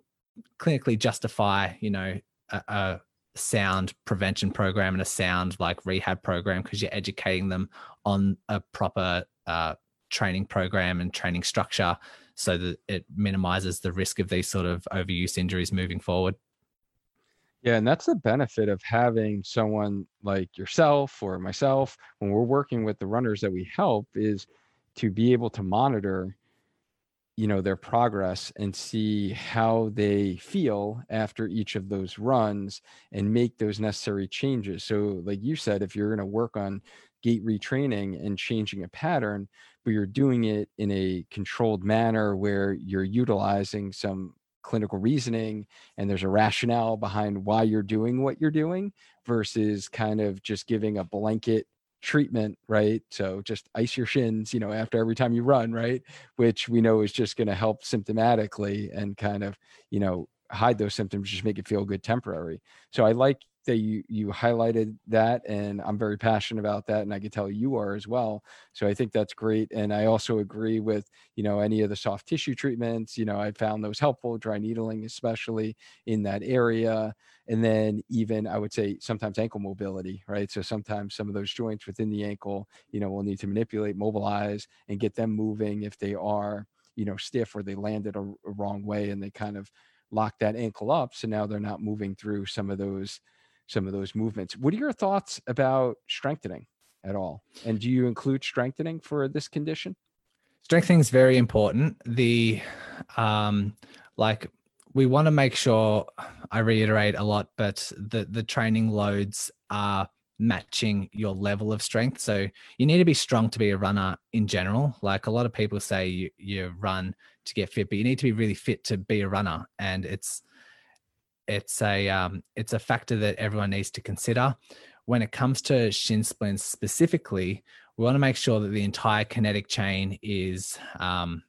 clinically 0.59 0.99
justify 0.99 1.75
you 1.81 1.91
know 1.91 2.19
a, 2.51 2.63
a, 2.69 3.01
sound 3.41 3.93
prevention 4.05 4.51
program 4.51 4.95
and 4.95 5.03
a 5.03 5.07
sound 5.07 5.57
like 5.59 5.85
rehab 5.87 6.23
program 6.23 6.63
because 6.63 6.81
you're 6.81 6.95
educating 6.95 7.49
them 7.49 7.69
on 8.05 8.37
a 8.49 8.61
proper 8.73 9.25
uh, 9.47 9.75
training 10.11 10.47
program 10.47 11.01
and 11.01 11.13
training 11.13 11.43
structure 11.43 11.97
so 12.35 12.57
that 12.57 12.79
it 12.89 13.05
minimizes 13.15 13.81
the 13.81 13.93
risk 13.93 14.19
of 14.19 14.29
these 14.29 14.49
sort 14.49 14.67
of 14.67 14.87
overuse 14.93 15.37
injuries 15.39 15.73
moving 15.73 16.01
forward. 16.01 16.35
Yeah, 17.63 17.77
and 17.77 17.87
that's 17.87 18.07
the 18.07 18.15
benefit 18.15 18.71
of 18.71 18.81
having 18.83 19.43
someone 19.45 20.07
like 20.23 20.57
yourself 20.57 21.23
or 21.23 21.39
myself 21.39 21.97
when 22.19 22.31
we're 22.31 22.43
working 22.43 22.85
with 22.85 22.99
the 22.99 23.07
runners 23.07 23.43
that 23.43 23.53
we 23.53 23.71
help 23.75 24.07
is 24.15 24.47
to 24.97 25.11
be 25.11 25.33
able 25.33 25.51
to 25.51 25.63
monitor 25.63 26.37
you 27.41 27.47
know 27.47 27.63
their 27.63 27.77
progress 27.77 28.53
and 28.59 28.77
see 28.77 29.31
how 29.31 29.91
they 29.95 30.37
feel 30.37 31.03
after 31.09 31.49
each 31.49 31.75
of 31.75 31.89
those 31.89 32.19
runs 32.19 32.83
and 33.13 33.33
make 33.33 33.57
those 33.57 33.81
necessary 33.81 34.29
changes. 34.29 34.85
So 34.85 35.23
like 35.25 35.43
you 35.43 35.57
said 35.57 35.83
if 35.83 35.97
you're 35.97 36.15
going 36.15 36.19
to 36.19 36.27
work 36.27 36.59
on 36.59 36.83
gait 37.23 37.43
retraining 37.43 38.25
and 38.25 38.37
changing 38.37 38.85
a 38.85 38.89
pattern 38.89 39.49
but 39.85 39.93
you're 39.93 40.05
doing 40.05 40.45
it 40.45 40.69
in 40.77 40.91
a 40.91 41.25
controlled 41.31 41.83
manner 41.83 42.37
where 42.37 42.75
you're 42.75 43.05
utilizing 43.05 43.91
some 43.91 44.35
clinical 44.63 44.99
reasoning 44.99 45.67
and 45.97 46.09
there's 46.11 46.23
a 46.23 46.29
rationale 46.29 46.99
behind 46.99 47.43
why 47.47 47.63
you're 47.63 47.83
doing 47.83 48.23
what 48.23 48.39
you're 48.39 48.51
doing 48.51 48.93
versus 49.27 49.89
kind 49.89 50.21
of 50.21 50.43
just 50.43 50.67
giving 50.67 50.99
a 50.99 51.05
blanket 51.05 51.67
treatment, 52.01 52.59
right? 52.69 53.03
So 53.11 53.43
just 53.43 53.69
ice 53.75 53.97
your 53.97 54.07
shins, 54.07 54.53
you 54.55 54.61
know, 54.61 54.73
after 54.73 54.99
every 54.99 55.15
time 55.15 55.33
you 55.33 55.43
run, 55.43 55.73
right? 55.73 56.03
Which 56.37 56.69
we 56.69 56.81
know 56.81 57.03
is 57.03 57.13
just 57.13 57.37
going 57.37 57.49
to 57.49 57.55
help 57.55 57.83
symptomatically 57.83 58.91
and 58.97 59.17
kind 59.17 59.43
of, 59.43 59.59
you 59.91 60.01
know, 60.01 60.29
hide 60.51 60.79
those 60.79 60.95
symptoms, 60.95 61.31
just 61.31 61.45
make 61.45 61.59
it 61.59 61.69
feel 61.69 61.85
good 61.85 62.03
temporary. 62.03 62.61
So 62.93 63.05
I 63.05 63.13
like 63.13 63.39
that 63.67 63.77
you 63.77 64.03
you 64.09 64.29
highlighted 64.29 64.97
that 65.07 65.43
and 65.47 65.81
i'm 65.83 65.99
very 65.99 66.17
passionate 66.17 66.61
about 66.61 66.87
that 66.87 67.03
and 67.03 67.13
i 67.13 67.21
can 67.21 67.31
tell 67.31 67.51
you 67.51 67.77
are 67.77 67.95
as 67.95 68.09
well. 68.09 68.43
So 68.73 68.87
i 68.87 68.95
think 68.95 69.13
that's 69.13 69.35
great 69.35 69.71
and 69.73 69.93
i 69.93 70.07
also 70.07 70.39
agree 70.39 70.81
with 70.81 71.09
you 71.37 71.43
know 71.43 71.61
any 71.61 71.83
of 71.83 71.91
the 71.91 71.97
soft 71.97 72.27
tissue 72.27 72.55
treatments 72.55 73.17
you 73.19 73.25
know 73.25 73.39
i 73.39 73.53
found 73.53 73.85
those 73.85 73.99
helpful 73.99 74.39
dry 74.39 74.59
needling 74.59 75.05
especially 75.05 75.77
in 76.07 76.23
that 76.23 76.43
area 76.45 77.15
and 77.49 77.63
then 77.65 78.01
even 78.09 78.47
i 78.47 78.59
would 78.59 78.73
say 78.73 78.97
sometimes 79.01 79.39
ankle 79.39 79.61
mobility 79.61 80.23
right? 80.29 80.51
So 80.51 80.63
sometimes 80.63 81.15
some 81.15 81.29
of 81.29 81.35
those 81.35 81.53
joints 81.53 81.87
within 81.87 82.11
the 82.11 82.25
ankle 82.25 82.69
you 82.91 83.01
know 83.01 83.11
will 83.11 83.23
need 83.23 83.41
to 83.41 83.47
manipulate 83.47 83.97
mobilize 83.97 84.67
and 84.89 85.01
get 85.01 85.15
them 85.15 85.31
moving 85.31 85.83
if 85.83 85.99
they 85.99 86.15
are 86.15 86.67
you 86.97 87.05
know 87.05 87.17
stiff 87.17 87.55
or 87.55 87.63
they 87.63 87.75
landed 87.75 88.17
a, 88.17 88.21
a 88.21 88.51
wrong 88.57 88.85
way 88.85 89.11
and 89.11 89.23
they 89.23 89.31
kind 89.31 89.57
of 89.57 89.71
lock 90.11 90.35
that 90.41 90.57
ankle 90.57 90.91
up 90.91 91.15
so 91.15 91.29
now 91.29 91.47
they're 91.47 91.61
not 91.61 91.81
moving 91.81 92.15
through 92.17 92.45
some 92.47 92.69
of 92.71 92.79
those 92.79 93.21
some 93.71 93.87
of 93.87 93.93
those 93.93 94.15
movements. 94.15 94.57
What 94.57 94.75
are 94.75 94.79
your 94.79 94.93
thoughts 94.93 95.41
about 95.47 95.97
strengthening 96.09 96.67
at 97.05 97.15
all? 97.15 97.43
And 97.65 97.79
do 97.79 97.89
you 97.89 98.07
include 98.07 98.45
strengthening 98.45 99.01
for 99.01 99.29
this 99.29 99.49
condition? 99.49 99.97
Strengthening 100.63 101.01
is 101.01 101.11
very 101.11 101.37
important. 101.37 101.97
The 102.05 102.61
um, 103.17 103.75
like 104.17 104.51
we 104.93 105.07
want 105.07 105.27
to 105.27 105.31
make 105.31 105.55
sure 105.55 106.07
I 106.51 106.59
reiterate 106.59 107.15
a 107.15 107.23
lot, 107.23 107.49
but 107.57 107.91
the 107.97 108.27
the 108.29 108.43
training 108.43 108.91
loads 108.91 109.51
are 109.71 110.09
matching 110.39 111.09
your 111.13 111.35
level 111.35 111.73
of 111.73 111.83
strength. 111.83 112.19
So 112.19 112.49
you 112.79 112.87
need 112.87 112.99
to 112.99 113.05
be 113.05 113.15
strong 113.15 113.51
to 113.51 113.59
be 113.59 113.71
a 113.71 113.77
runner 113.77 114.17
in 114.33 114.47
general. 114.47 114.97
Like 115.03 115.27
a 115.27 115.31
lot 115.31 115.45
of 115.45 115.53
people 115.53 115.79
say 115.81 116.09
you, 116.09 116.31
you 116.39 116.73
run 116.79 117.15
to 117.45 117.55
get 117.55 117.71
fit, 117.71 117.91
but 117.91 117.99
you 117.99 118.05
need 118.05 118.19
to 118.21 118.25
be 118.25 118.33
really 118.33 118.55
fit 118.55 118.83
to 118.85 118.97
be 118.97 119.21
a 119.21 119.29
runner. 119.29 119.67
And 119.79 120.07
it's 120.07 120.43
it's 121.51 121.83
a 121.83 122.09
um, 122.09 122.43
it's 122.57 122.73
a 122.73 122.79
factor 122.79 123.17
that 123.17 123.37
everyone 123.37 123.71
needs 123.71 123.91
to 123.93 124.01
consider 124.01 124.57
when 125.07 125.23
it 125.23 125.33
comes 125.33 125.61
to 125.63 125.91
shin 125.91 126.23
splints 126.23 126.65
specifically. 126.65 127.65
We 127.97 128.05
want 128.05 128.15
to 128.15 128.21
make 128.21 128.37
sure 128.37 128.61
that 128.61 128.69
the 128.69 128.85
entire 128.85 129.25
kinetic 129.25 129.69
chain 129.69 130.19
is 130.23 130.79
um, 130.99 131.43